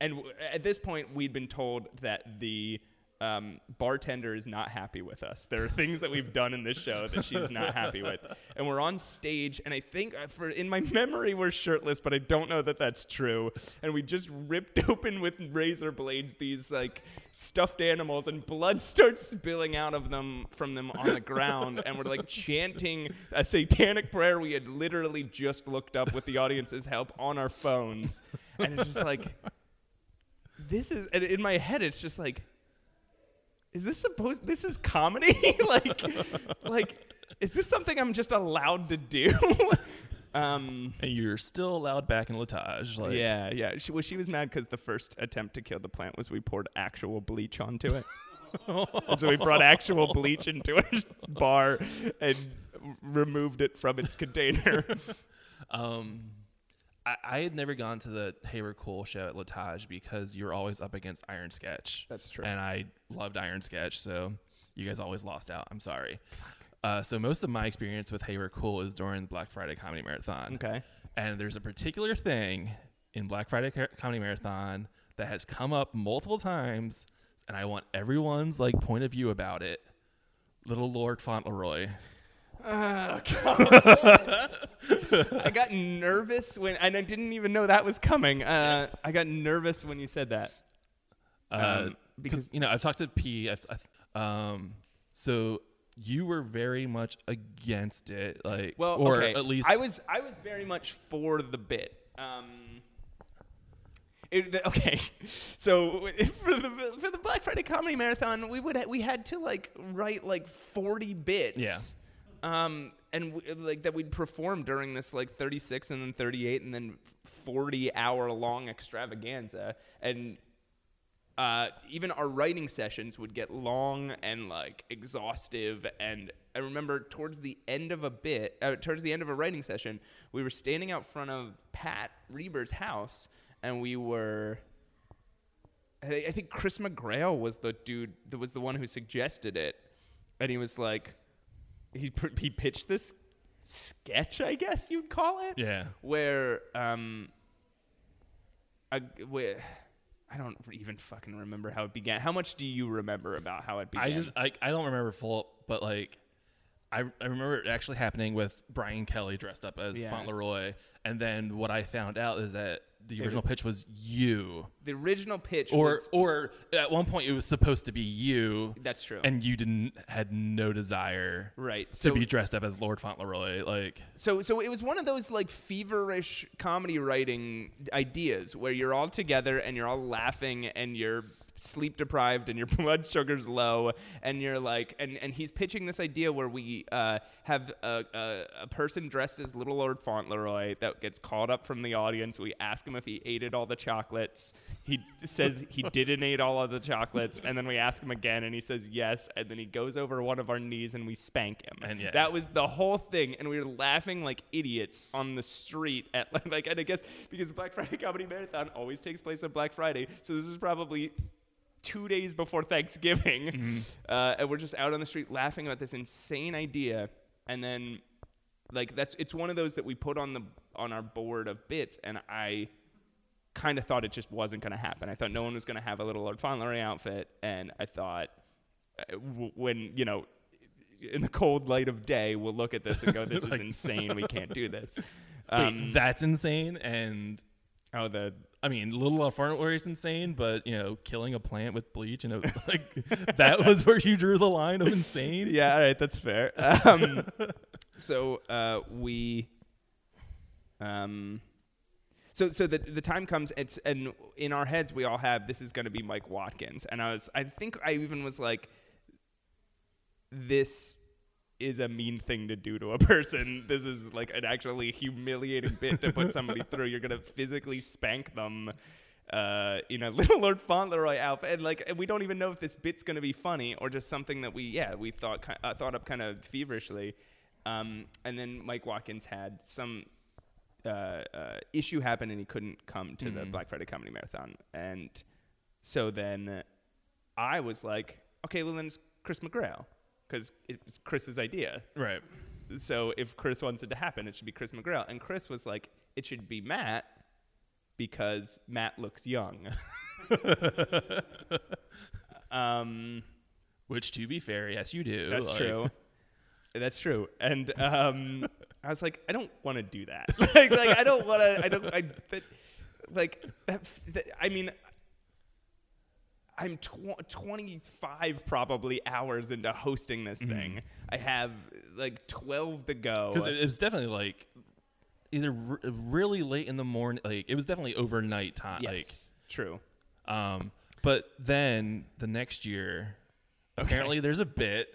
and 0.00 0.14
w- 0.16 0.34
at 0.52 0.62
this 0.62 0.78
point 0.78 1.12
we'd 1.14 1.32
been 1.32 1.48
told 1.48 1.86
that 2.00 2.38
the 2.40 2.80
um, 3.20 3.60
bartender 3.78 4.34
is 4.34 4.46
not 4.46 4.68
happy 4.68 5.02
with 5.02 5.22
us. 5.22 5.46
There 5.48 5.64
are 5.64 5.68
things 5.68 6.00
that 6.00 6.10
we've 6.10 6.32
done 6.32 6.52
in 6.52 6.62
this 6.62 6.76
show 6.76 7.08
that 7.08 7.24
she's 7.24 7.50
not 7.50 7.74
happy 7.74 8.02
with, 8.02 8.20
and 8.56 8.66
we're 8.66 8.80
on 8.80 8.98
stage, 8.98 9.60
and 9.64 9.72
I 9.72 9.80
think 9.80 10.14
uh, 10.14 10.26
for 10.26 10.50
in 10.50 10.68
my 10.68 10.80
memory 10.80 11.34
we're 11.34 11.50
shirtless, 11.50 12.00
but 12.00 12.12
I 12.12 12.18
don't 12.18 12.48
know 12.48 12.62
that 12.62 12.78
that's 12.78 13.04
true. 13.04 13.52
And 13.82 13.94
we 13.94 14.02
just 14.02 14.28
ripped 14.30 14.78
open 14.88 15.20
with 15.20 15.34
razor 15.50 15.92
blades 15.92 16.34
these 16.34 16.70
like 16.70 17.02
stuffed 17.32 17.80
animals, 17.80 18.28
and 18.28 18.44
blood 18.44 18.80
starts 18.80 19.26
spilling 19.26 19.76
out 19.76 19.94
of 19.94 20.10
them 20.10 20.46
from 20.50 20.74
them 20.74 20.90
on 20.92 21.14
the 21.14 21.20
ground, 21.20 21.82
and 21.86 21.96
we're 21.96 22.04
like 22.04 22.26
chanting 22.26 23.08
a 23.32 23.44
satanic 23.44 24.10
prayer 24.10 24.38
we 24.38 24.52
had 24.52 24.68
literally 24.68 25.22
just 25.22 25.66
looked 25.68 25.96
up 25.96 26.12
with 26.12 26.24
the 26.26 26.36
audience's 26.36 26.84
help 26.84 27.12
on 27.18 27.38
our 27.38 27.48
phones, 27.48 28.20
and 28.58 28.74
it's 28.74 28.92
just 28.92 29.04
like 29.04 29.34
this 30.58 30.90
is 30.90 31.06
in 31.12 31.40
my 31.40 31.58
head 31.58 31.82
it's 31.82 32.00
just 32.00 32.18
like 32.18 32.42
is 33.76 33.84
this 33.84 33.98
supposed 33.98 34.46
this 34.46 34.64
is 34.64 34.76
comedy? 34.78 35.36
Like 35.68 36.02
like 36.64 36.96
is 37.40 37.50
this 37.52 37.66
something 37.68 37.98
i'm 37.98 38.12
just 38.12 38.32
allowed 38.32 38.88
to 38.88 38.96
do? 38.96 39.32
Um 40.34 40.92
And 41.00 41.10
you're 41.10 41.38
still 41.38 41.74
allowed 41.76 42.06
back 42.06 42.28
in 42.30 42.38
L'Etage. 42.38 42.98
Like, 42.98 43.12
yeah 43.12 43.50
yeah. 43.54 43.72
She, 43.78 43.90
well, 43.92 44.02
she 44.02 44.16
was 44.18 44.28
mad 44.28 44.50
because 44.50 44.68
the 44.68 44.76
first 44.76 45.14
attempt 45.18 45.54
to 45.54 45.62
kill 45.62 45.78
the 45.78 45.88
plant 45.88 46.16
was 46.18 46.30
we 46.30 46.40
poured 46.40 46.68
actual 46.76 47.20
bleach 47.20 47.60
onto 47.60 47.94
it. 47.94 48.04
So 48.66 49.28
we 49.28 49.36
brought 49.36 49.60
actual 49.60 50.12
bleach 50.14 50.46
into 50.48 50.76
our 50.76 50.84
bar 51.28 51.78
and 52.20 52.36
removed 53.02 53.60
it 53.60 53.76
from 53.76 53.98
its 53.98 54.14
container. 54.14 54.84
Um, 55.70 56.30
I, 57.06 57.16
I 57.24 57.40
had 57.40 57.54
never 57.54 57.74
gone 57.74 57.98
to 58.00 58.08
the 58.10 58.34
Hey 58.46 58.60
We're 58.60 58.74
Cool 58.74 59.04
show 59.04 59.26
at 59.26 59.36
L'Etage 59.36 59.88
because 59.88 60.36
you're 60.36 60.52
always 60.52 60.80
up 60.80 60.92
against 60.92 61.24
Iron 61.28 61.50
Sketch. 61.50 62.06
That's 62.10 62.28
true. 62.28 62.44
And 62.44 62.58
I 62.60 62.84
loved 63.14 63.36
Iron 63.36 63.62
Sketch, 63.62 64.00
so 64.00 64.32
you 64.74 64.86
guys 64.86 64.98
always 65.00 65.24
lost 65.24 65.50
out. 65.50 65.68
I'm 65.70 65.80
sorry. 65.80 66.18
Uh, 66.84 67.02
so 67.02 67.18
most 67.18 67.42
of 67.42 67.50
my 67.50 67.66
experience 67.66 68.12
with 68.12 68.22
Hey 68.22 68.36
We're 68.36 68.48
Cool 68.48 68.82
is 68.82 68.92
during 68.92 69.26
Black 69.26 69.50
Friday 69.50 69.76
Comedy 69.76 70.02
Marathon. 70.02 70.56
okay 70.56 70.82
And 71.16 71.38
there's 71.38 71.56
a 71.56 71.60
particular 71.60 72.14
thing 72.14 72.70
in 73.14 73.28
Black 73.28 73.48
Friday 73.48 73.70
Co- 73.70 73.86
Comedy 73.98 74.18
Marathon 74.18 74.88
that 75.16 75.28
has 75.28 75.44
come 75.44 75.72
up 75.72 75.94
multiple 75.94 76.38
times, 76.38 77.06
and 77.48 77.56
I 77.56 77.64
want 77.64 77.84
everyone's 77.94 78.60
like 78.60 78.74
point 78.80 79.04
of 79.04 79.12
view 79.12 79.30
about 79.30 79.62
it. 79.62 79.80
Little 80.66 80.90
Lord 80.90 81.22
Fauntleroy. 81.22 81.88
I 85.42 85.50
got 85.52 85.72
nervous 85.72 86.58
when, 86.58 86.76
and 86.76 86.96
I 86.96 87.00
didn't 87.02 87.32
even 87.32 87.52
know 87.52 87.66
that 87.66 87.84
was 87.84 87.98
coming. 87.98 88.42
Uh, 88.42 88.88
I 89.04 89.12
got 89.12 89.26
nervous 89.26 89.84
when 89.84 89.98
you 89.98 90.06
said 90.06 90.30
that. 90.30 90.52
Uh, 91.50 91.54
Um, 91.54 91.96
because 92.20 92.38
because- 92.46 92.48
you 92.52 92.60
know 92.60 92.68
I've 92.68 92.80
talked 92.80 92.98
to 92.98 93.08
P. 93.08 93.50
I've, 93.50 93.64
I've, 93.68 94.20
um, 94.20 94.74
so 95.12 95.62
you 96.02 96.26
were 96.26 96.42
very 96.42 96.86
much 96.86 97.16
against 97.28 98.10
it, 98.10 98.40
like, 98.44 98.74
Well, 98.78 98.96
or 98.96 99.16
okay. 99.22 99.34
at 99.34 99.44
least 99.46 99.68
I 99.70 99.76
was. 99.76 100.00
I 100.08 100.20
was 100.20 100.32
very 100.42 100.64
much 100.64 100.92
for 100.92 101.42
the 101.42 101.58
bit. 101.58 101.94
Um, 102.18 102.80
it, 104.30 104.50
the- 104.52 104.66
okay, 104.68 104.98
so 105.58 106.08
for 106.42 106.54
the 106.54 106.94
for 106.98 107.10
the 107.10 107.18
Black 107.18 107.42
Friday 107.44 107.62
Comedy 107.62 107.96
Marathon, 107.96 108.48
we 108.48 108.58
would 108.60 108.76
ha- 108.76 108.84
we 108.88 109.00
had 109.02 109.26
to 109.26 109.38
like 109.38 109.70
write 109.92 110.24
like 110.24 110.48
forty 110.48 111.14
bits. 111.14 111.58
Yeah. 111.58 111.76
Um, 112.46 112.92
and 113.12 113.34
w- 113.34 113.54
like 113.58 113.82
that 113.82 113.92
we'd 113.92 114.12
perform 114.12 114.62
during 114.62 114.94
this 114.94 115.12
like 115.12 115.36
36 115.36 115.90
and 115.90 116.00
then 116.00 116.12
38 116.12 116.62
and 116.62 116.72
then 116.72 116.96
40 117.24 117.92
hour 117.94 118.30
long 118.30 118.68
extravaganza 118.68 119.74
and 120.00 120.38
uh, 121.38 121.68
even 121.90 122.12
our 122.12 122.28
writing 122.28 122.68
sessions 122.68 123.18
would 123.18 123.34
get 123.34 123.50
long 123.50 124.12
and 124.22 124.48
like 124.48 124.84
exhaustive. 124.90 125.84
And 125.98 126.32
I 126.54 126.60
remember 126.60 127.00
towards 127.00 127.40
the 127.40 127.58
end 127.66 127.90
of 127.90 128.04
a 128.04 128.10
bit, 128.10 128.56
uh, 128.62 128.76
towards 128.76 129.02
the 129.02 129.12
end 129.12 129.22
of 129.22 129.28
a 129.28 129.34
writing 129.34 129.64
session, 129.64 129.98
we 130.30 130.42
were 130.44 130.50
standing 130.50 130.92
out 130.92 131.04
front 131.04 131.30
of 131.30 131.58
Pat 131.72 132.10
Reber's 132.30 132.70
house, 132.70 133.28
and 133.62 133.80
we 133.82 133.96
were. 133.96 134.58
I 136.02 136.26
I 136.28 136.30
think 136.30 136.48
Chris 136.48 136.78
McGrail 136.78 137.38
was 137.38 137.58
the 137.58 137.74
dude 137.84 138.14
that 138.30 138.38
was 138.38 138.52
the 138.52 138.60
one 138.60 138.74
who 138.76 138.86
suggested 138.86 139.56
it, 139.56 139.76
and 140.40 140.50
he 140.50 140.56
was 140.56 140.78
like, 140.78 141.14
he 141.96 142.12
he 142.38 142.50
pitched 142.50 142.88
this 142.88 143.12
sketch, 143.62 144.40
I 144.40 144.54
guess 144.54 144.90
you'd 144.90 145.10
call 145.10 145.40
it 145.48 145.58
yeah. 145.58 145.86
where 146.00 146.60
um 146.74 147.28
a, 148.92 149.00
where, 149.28 149.62
I 150.30 150.36
don't 150.36 150.56
even 150.72 150.96
fucking 150.96 151.36
remember 151.36 151.70
how 151.70 151.84
it 151.84 151.92
began. 151.92 152.20
How 152.20 152.32
much 152.32 152.54
do 152.54 152.66
you 152.66 152.88
remember 152.88 153.34
about 153.34 153.64
how 153.64 153.80
it 153.80 153.90
began? 153.90 154.06
I 154.06 154.12
just 154.12 154.28
I, 154.36 154.52
I 154.62 154.70
don't 154.70 154.86
remember 154.86 155.12
full, 155.12 155.48
but 155.66 155.82
like 155.82 156.18
I, 156.96 157.04
I 157.20 157.24
remember 157.26 157.58
it 157.58 157.66
actually 157.66 157.96
happening 157.98 158.34
with 158.34 158.62
Brian 158.72 159.06
Kelly 159.06 159.36
dressed 159.36 159.64
up 159.64 159.78
as 159.78 160.02
Yeah. 160.02 160.10
Fauntleroy, 160.10 160.74
and 161.04 161.20
then 161.20 161.56
what 161.58 161.70
I 161.70 161.82
found 161.82 162.18
out 162.18 162.38
is 162.38 162.52
that 162.52 162.80
the 163.08 163.20
was- 163.20 163.26
original 163.26 163.42
pitch 163.42 163.62
was 163.62 163.86
you, 163.94 164.66
the 164.84 164.92
original 164.92 165.38
pitch 165.38 165.72
or 165.72 165.84
was, 165.84 166.08
or 166.10 166.50
at 166.72 166.90
one 166.90 167.04
point 167.04 167.28
it 167.28 167.32
was 167.32 167.44
supposed 167.44 167.84
to 167.84 167.92
be 167.92 168.00
you, 168.00 168.74
that's 168.82 169.04
true. 169.04 169.20
and 169.22 169.44
you 169.44 169.56
didn't 169.56 169.92
had 170.08 170.32
no 170.32 170.72
desire 170.72 171.52
right. 171.56 171.88
to 171.92 171.96
So 171.96 172.12
be 172.14 172.26
dressed 172.26 172.52
up 172.52 172.64
as 172.64 172.80
Lord 172.80 172.98
Fauntleroy, 173.00 173.62
like. 173.64 174.02
so 174.16 174.42
so 174.42 174.58
it 174.60 174.68
was 174.68 174.82
one 174.82 174.98
of 174.98 175.04
those 175.04 175.30
like 175.30 175.50
feverish 175.50 176.46
comedy 176.58 176.98
writing 176.98 177.70
ideas 177.92 178.56
where 178.56 178.72
you're 178.72 178.92
all 178.94 179.08
together 179.08 179.58
and 179.58 179.76
you're 179.76 179.86
all 179.86 180.02
laughing 180.04 180.66
and 180.66 180.96
you're 180.96 181.26
sleep 181.56 181.96
deprived 181.96 182.48
and 182.48 182.58
your 182.58 182.66
blood 182.78 183.06
sugar's 183.06 183.48
low 183.48 183.92
and 184.22 184.40
you're 184.40 184.60
like 184.60 184.94
and, 184.98 185.16
and 185.18 185.32
he's 185.32 185.50
pitching 185.50 185.86
this 185.86 186.00
idea 186.00 186.32
where 186.32 186.48
we 186.48 186.84
uh, 186.92 187.18
have 187.44 187.72
a, 187.82 188.04
a, 188.14 188.42
a 188.62 188.66
person 188.66 189.08
dressed 189.08 189.40
as 189.40 189.54
little 189.54 189.76
lord 189.76 189.98
fauntleroy 190.00 190.74
that 190.80 191.00
gets 191.00 191.18
called 191.18 191.50
up 191.50 191.66
from 191.66 191.82
the 191.82 191.94
audience. 191.94 192.38
We 192.38 192.54
ask 192.60 192.86
him 192.86 192.96
if 192.96 193.04
he 193.04 193.20
ate 193.24 193.54
all 193.54 193.66
the 193.66 193.76
chocolates. 193.76 194.52
He 194.84 195.00
says 195.24 195.64
he 195.68 195.82
didn't 195.82 196.22
eat 196.22 196.40
all 196.40 196.62
of 196.62 196.70
the 196.70 196.80
chocolates. 196.80 197.40
And 197.44 197.56
then 197.56 197.66
we 197.66 197.78
ask 197.78 198.02
him 198.02 198.10
again 198.10 198.44
and 198.44 198.54
he 198.54 198.60
says 198.60 198.88
yes. 198.88 199.28
And 199.36 199.48
then 199.48 199.58
he 199.58 199.66
goes 199.66 199.96
over 199.96 200.22
one 200.22 200.38
of 200.38 200.50
our 200.50 200.58
knees 200.58 200.94
and 200.94 201.06
we 201.06 201.14
spank 201.14 201.62
him. 201.64 201.88
And 201.88 202.00
yeah. 202.00 202.10
that 202.12 202.32
was 202.32 202.46
the 202.48 202.66
whole 202.66 202.98
thing. 202.98 203.34
And 203.38 203.48
we 203.48 203.58
were 203.58 203.66
laughing 203.66 204.22
like 204.22 204.42
idiots 204.52 205.08
on 205.12 205.34
the 205.34 205.42
street 205.42 206.08
at 206.14 206.28
like 206.50 206.66
and 206.66 206.78
i 206.78 206.82
guess 206.82 207.00
because 207.30 207.50
black 207.52 207.72
friday 207.74 207.96
comedy 207.96 208.26
marathon 208.26 208.68
always 208.74 209.00
takes 209.00 209.20
place 209.20 209.42
on 209.42 209.50
black 209.50 209.72
friday. 209.72 210.06
So 210.22 210.34
this 210.34 210.46
is 210.46 210.56
probably 210.56 211.12
two 211.86 212.08
days 212.08 212.34
before 212.34 212.62
thanksgiving 212.62 213.82
uh, 214.08 214.34
and 214.38 214.50
we're 214.50 214.56
just 214.56 214.74
out 214.74 214.92
on 214.92 215.00
the 215.00 215.06
street 215.06 215.30
laughing 215.30 215.66
about 215.66 215.78
this 215.78 215.94
insane 215.94 216.54
idea. 216.54 217.08
And 217.46 217.62
then 217.62 218.00
like 218.72 218.94
that's 218.96 219.14
it's 219.18 219.32
one 219.32 219.48
of 219.50 219.56
those 219.56 219.74
that 219.74 219.84
we 219.84 219.94
put 219.94 220.18
on 220.18 220.32
the 220.34 220.42
on 220.74 220.92
our 220.92 221.02
board 221.02 221.46
of 221.48 221.56
bits 221.68 221.96
and 222.02 222.18
i 222.28 222.68
kind 223.54 223.78
of 223.78 223.86
thought 223.86 224.04
it 224.04 224.10
just 224.12 224.30
wasn't 224.30 224.60
going 224.62 224.72
to 224.72 224.76
happen. 224.76 225.08
I 225.08 225.14
thought 225.14 225.30
no 225.30 225.42
one 225.44 225.54
was 225.54 225.64
going 225.64 225.76
to 225.76 225.82
have 225.82 226.00
a 226.00 226.04
little 226.04 226.22
lord 226.24 226.38
fauntleroy 226.40 226.80
outfit 226.80 227.28
and 227.42 227.72
i 227.80 227.86
thought 227.86 228.28
uh, 228.98 229.12
w- 229.12 229.52
when 229.54 229.92
you 229.94 230.04
know 230.04 230.26
in 231.00 231.22
the 231.22 231.28
cold 231.28 231.68
light 231.68 231.88
of 231.88 232.04
day 232.04 232.34
we'll 232.36 232.54
look 232.54 232.74
at 232.74 232.82
this 232.82 233.02
and 233.04 233.14
go 233.14 233.24
this 233.24 233.44
is 233.44 233.60
insane. 233.60 234.14
We 234.16 234.24
can't 234.26 234.52
do 234.52 234.68
this. 234.68 234.98
Wait, 234.98 235.58
Um, 235.58 235.90
that's 235.92 236.22
insane, 236.22 236.76
and 236.78 237.40
oh 237.94 238.08
the 238.08 238.32
I 238.66 238.68
mean, 238.68 238.90
Little 238.90 239.30
Fauntleroy 239.30 239.76
is 239.76 239.86
insane, 239.86 240.32
but 240.32 240.66
you 240.66 240.76
know, 240.76 240.96
killing 241.04 241.34
a 241.34 241.38
plant 241.38 241.72
with 241.72 241.92
bleach 241.92 242.24
and 242.24 242.32
it, 242.44 242.52
like 242.66 243.36
that 243.36 243.64
was 243.64 243.86
where 243.86 244.00
you 244.00 244.16
drew 244.16 244.38
the 244.38 244.48
line 244.48 244.82
of 244.82 244.88
insane. 244.88 245.46
yeah 245.52 245.74
all 245.74 245.80
right 245.82 245.96
that's 245.96 246.18
fair 246.18 246.50
um, 246.84 247.24
so 247.96 248.40
uh, 248.48 248.80
we 248.90 249.48
um 250.80 251.40
so 252.32 252.50
so 252.50 252.66
the 252.66 252.78
the 252.78 253.00
time 253.00 253.24
comes 253.24 253.52
it's 253.56 253.78
and 253.84 254.12
in 254.36 254.52
our 254.52 254.64
heads 254.64 254.92
we 254.92 255.04
all 255.04 255.16
have 255.16 255.46
this 255.46 255.62
is 255.62 255.70
going 255.70 255.84
to 255.84 255.90
be 255.90 256.02
Mike 256.02 256.28
Watkins 256.28 256.86
and 256.86 257.00
I 257.00 257.12
was 257.12 257.30
I 257.36 257.44
think 257.44 257.78
I 257.86 257.92
even 257.92 258.24
was 258.24 258.40
like 258.40 258.68
this 260.32 260.98
is 261.58 261.80
a 261.80 261.88
mean 261.88 262.20
thing 262.20 262.48
to 262.48 262.56
do 262.56 262.78
to 262.78 262.92
a 262.92 262.98
person. 263.12 263.64
This 263.68 263.86
is 263.86 264.12
like 264.12 264.30
an 264.34 264.44
actually 264.44 264.92
humiliating 264.92 265.76
bit 265.80 266.00
to 266.02 266.12
put 266.12 266.32
somebody 266.32 266.62
through. 266.70 266.86
You're 266.86 267.00
gonna 267.00 267.18
physically 267.18 267.80
spank 267.80 268.34
them 268.34 268.72
uh, 269.32 269.78
in 269.88 270.02
a 270.02 270.10
little 270.18 270.40
Lord 270.40 270.60
Fauntleroy 270.60 271.18
outfit. 271.18 271.54
And 271.54 271.62
like 271.62 271.90
we 271.96 272.06
don't 272.06 272.22
even 272.22 272.38
know 272.38 272.50
if 272.50 272.60
this 272.60 272.76
bit's 272.76 273.02
gonna 273.02 273.20
be 273.20 273.32
funny 273.32 273.74
or 273.76 273.88
just 273.88 274.08
something 274.08 274.40
that 274.42 274.54
we 274.54 274.64
yeah 274.64 274.94
we 274.94 275.10
thought 275.10 275.46
uh, 275.64 275.74
thought 275.74 275.94
up 275.94 276.04
kind 276.04 276.22
of 276.22 276.44
feverishly. 276.44 277.14
Um, 277.64 278.06
and 278.24 278.38
then 278.38 278.64
Mike 278.64 278.86
Watkins 278.86 279.24
had 279.24 279.58
some 279.64 280.04
uh, 280.84 281.22
uh, 281.34 281.58
issue 281.72 281.98
happen 281.98 282.30
and 282.30 282.38
he 282.38 282.44
couldn't 282.44 282.86
come 282.86 283.16
to 283.16 283.28
the 283.28 283.44
Black 283.44 283.68
Friday 283.68 283.86
Comedy 283.86 284.12
Marathon. 284.12 284.54
And 284.72 285.10
so 285.80 286.12
then 286.12 286.62
I 287.36 287.58
was 287.58 287.82
like, 287.82 288.20
okay, 288.44 288.62
well 288.62 288.74
then 288.74 288.86
it's 288.86 289.00
Chris 289.24 289.40
McGrail 289.40 289.84
because 290.28 290.52
it's 290.68 290.98
Chris's 290.98 291.38
idea. 291.38 291.82
Right. 291.96 292.20
So 292.76 293.12
if 293.16 293.36
Chris 293.36 293.62
wants 293.62 293.82
it 293.82 293.90
to 293.90 293.96
happen, 293.96 294.26
it 294.26 294.34
should 294.34 294.46
be 294.46 294.52
Chris 294.52 294.72
McGrail. 294.72 295.04
And 295.08 295.20
Chris 295.20 295.48
was 295.48 295.66
like, 295.66 295.88
it 296.16 296.26
should 296.26 296.48
be 296.48 296.60
Matt 296.60 297.04
because 297.96 298.58
Matt 298.68 298.98
looks 298.98 299.26
young. 299.26 299.68
Um, 302.50 303.22
Which, 303.88 304.12
to 304.12 304.26
be 304.26 304.40
fair, 304.40 304.68
yes, 304.70 304.94
you 304.94 305.04
do. 305.04 305.30
That's 305.30 305.48
Like, 305.48 305.56
true. 305.58 305.90
That's 306.74 306.98
true. 306.98 307.28
And 307.40 307.72
um, 307.82 308.46
I 308.82 308.88
was 308.88 309.02
like, 309.02 309.20
I 309.28 309.32
don't 309.32 309.50
want 309.62 309.76
to 309.76 309.82
do 309.82 310.06
that. 310.06 310.26
like, 310.54 310.70
like 310.70 310.98
I 310.98 311.04
don't 311.04 311.26
want 311.26 311.42
to. 311.42 311.64
I 311.64 311.68
don't. 311.68 311.86
I 311.94 312.02
that, 312.30 312.42
like 313.12 313.44
that, 313.66 313.88
that, 314.12 314.26
I 314.40 314.48
mean. 314.48 314.70
I'm 316.58 316.78
tw- 316.78 317.28
25 317.28 318.44
probably 318.46 319.00
hours 319.06 319.50
into 319.50 319.72
hosting 319.72 320.24
this 320.24 320.38
thing. 320.38 320.80
I 321.08 321.16
have 321.18 321.50
like 321.96 322.26
12 322.28 322.86
to 322.86 322.94
go. 322.94 323.32
Because 323.34 323.46
it, 323.48 323.58
it 323.58 323.64
was 323.64 323.76
definitely 323.78 324.08
like 324.08 324.46
either 325.32 325.54
r- 325.68 325.80
really 325.84 326.42
late 326.42 326.66
in 326.68 326.76
the 326.76 326.84
morning. 326.84 327.20
Like 327.24 327.44
it 327.48 327.54
was 327.54 327.66
definitely 327.66 327.94
overnight 327.94 328.56
time. 328.56 328.80
yes, 328.82 329.32
true. 329.48 329.80
Um, 330.28 330.72
but 331.02 331.30
then 331.38 332.06
the 332.18 332.26
next 332.26 332.64
year, 332.64 333.16
apparently 333.76 334.20
there's 334.20 334.40
a 334.40 334.46
bit 334.46 334.94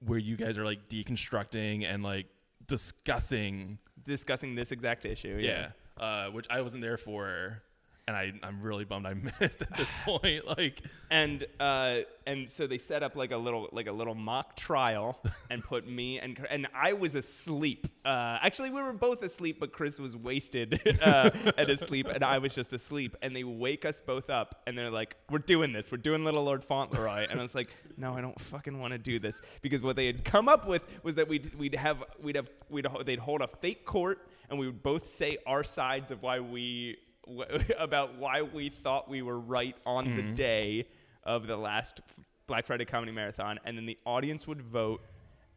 where 0.00 0.18
you 0.18 0.36
guys 0.36 0.56
are 0.58 0.64
like 0.64 0.88
deconstructing 0.88 1.84
and 1.84 2.02
like 2.02 2.26
discussing. 2.66 3.78
Discussing 4.04 4.54
this 4.54 4.72
exact 4.72 5.04
issue. 5.04 5.38
Yeah. 5.40 5.68
Uh, 5.98 6.26
which 6.28 6.46
I 6.50 6.60
wasn't 6.60 6.82
there 6.82 6.96
for. 6.98 7.62
And 8.08 8.16
I, 8.16 8.32
I'm 8.42 8.60
really 8.62 8.84
bummed 8.84 9.06
I 9.06 9.14
missed 9.40 9.62
at 9.62 9.76
this 9.76 9.92
point. 10.04 10.46
Like, 10.46 10.82
and 11.10 11.44
uh, 11.58 12.00
and 12.26 12.50
so 12.50 12.66
they 12.66 12.78
set 12.78 13.02
up 13.02 13.16
like 13.16 13.32
a 13.32 13.36
little 13.36 13.68
like 13.72 13.86
a 13.86 13.92
little 13.92 14.14
mock 14.14 14.56
trial 14.56 15.20
and 15.50 15.62
put 15.62 15.88
me 15.88 16.18
and 16.18 16.38
and 16.50 16.66
I 16.74 16.92
was 16.92 17.14
asleep. 17.14 17.88
Uh, 18.04 18.38
actually, 18.40 18.70
we 18.70 18.80
were 18.80 18.92
both 18.92 19.22
asleep, 19.22 19.58
but 19.58 19.72
Chris 19.72 19.98
was 19.98 20.16
wasted 20.16 20.80
uh, 21.02 21.30
and 21.58 21.68
asleep, 21.68 22.06
and 22.08 22.22
I 22.22 22.38
was 22.38 22.54
just 22.54 22.72
asleep. 22.72 23.16
And 23.22 23.34
they 23.34 23.44
wake 23.44 23.84
us 23.84 24.00
both 24.00 24.30
up, 24.30 24.62
and 24.66 24.78
they're 24.78 24.90
like, 24.90 25.16
"We're 25.30 25.38
doing 25.38 25.72
this. 25.72 25.90
We're 25.90 25.98
doing 25.98 26.24
Little 26.24 26.44
Lord 26.44 26.62
Fauntleroy." 26.62 27.26
And 27.28 27.38
I 27.40 27.42
was 27.42 27.54
like, 27.54 27.70
"No, 27.96 28.14
I 28.14 28.20
don't 28.20 28.40
fucking 28.40 28.78
want 28.78 28.92
to 28.92 28.98
do 28.98 29.18
this," 29.18 29.42
because 29.62 29.82
what 29.82 29.96
they 29.96 30.06
had 30.06 30.24
come 30.24 30.48
up 30.48 30.68
with 30.68 30.82
was 31.02 31.16
that 31.16 31.26
we'd 31.28 31.54
we'd 31.56 31.74
have 31.74 32.04
we'd 32.22 32.36
have 32.36 32.48
we'd 32.70 32.86
they'd 33.04 33.18
hold 33.18 33.40
a 33.40 33.48
fake 33.48 33.84
court, 33.84 34.28
and 34.50 34.58
we 34.58 34.66
would 34.66 34.82
both 34.82 35.08
say 35.08 35.38
our 35.46 35.64
sides 35.64 36.10
of 36.10 36.22
why 36.22 36.38
we 36.40 36.96
w- 37.26 37.46
about 37.78 38.16
why 38.18 38.42
we 38.42 38.68
thought 38.68 39.08
we 39.08 39.22
were 39.22 39.38
right 39.38 39.76
on 39.84 40.16
the 40.16 40.22
day 40.34 40.88
of 41.24 41.46
the 41.46 41.56
last 41.56 42.00
Black 42.46 42.66
Friday 42.66 42.84
Comedy 42.84 43.12
Marathon, 43.12 43.58
and 43.64 43.76
then 43.76 43.86
the 43.86 43.98
audience 44.06 44.46
would 44.46 44.62
vote, 44.62 45.00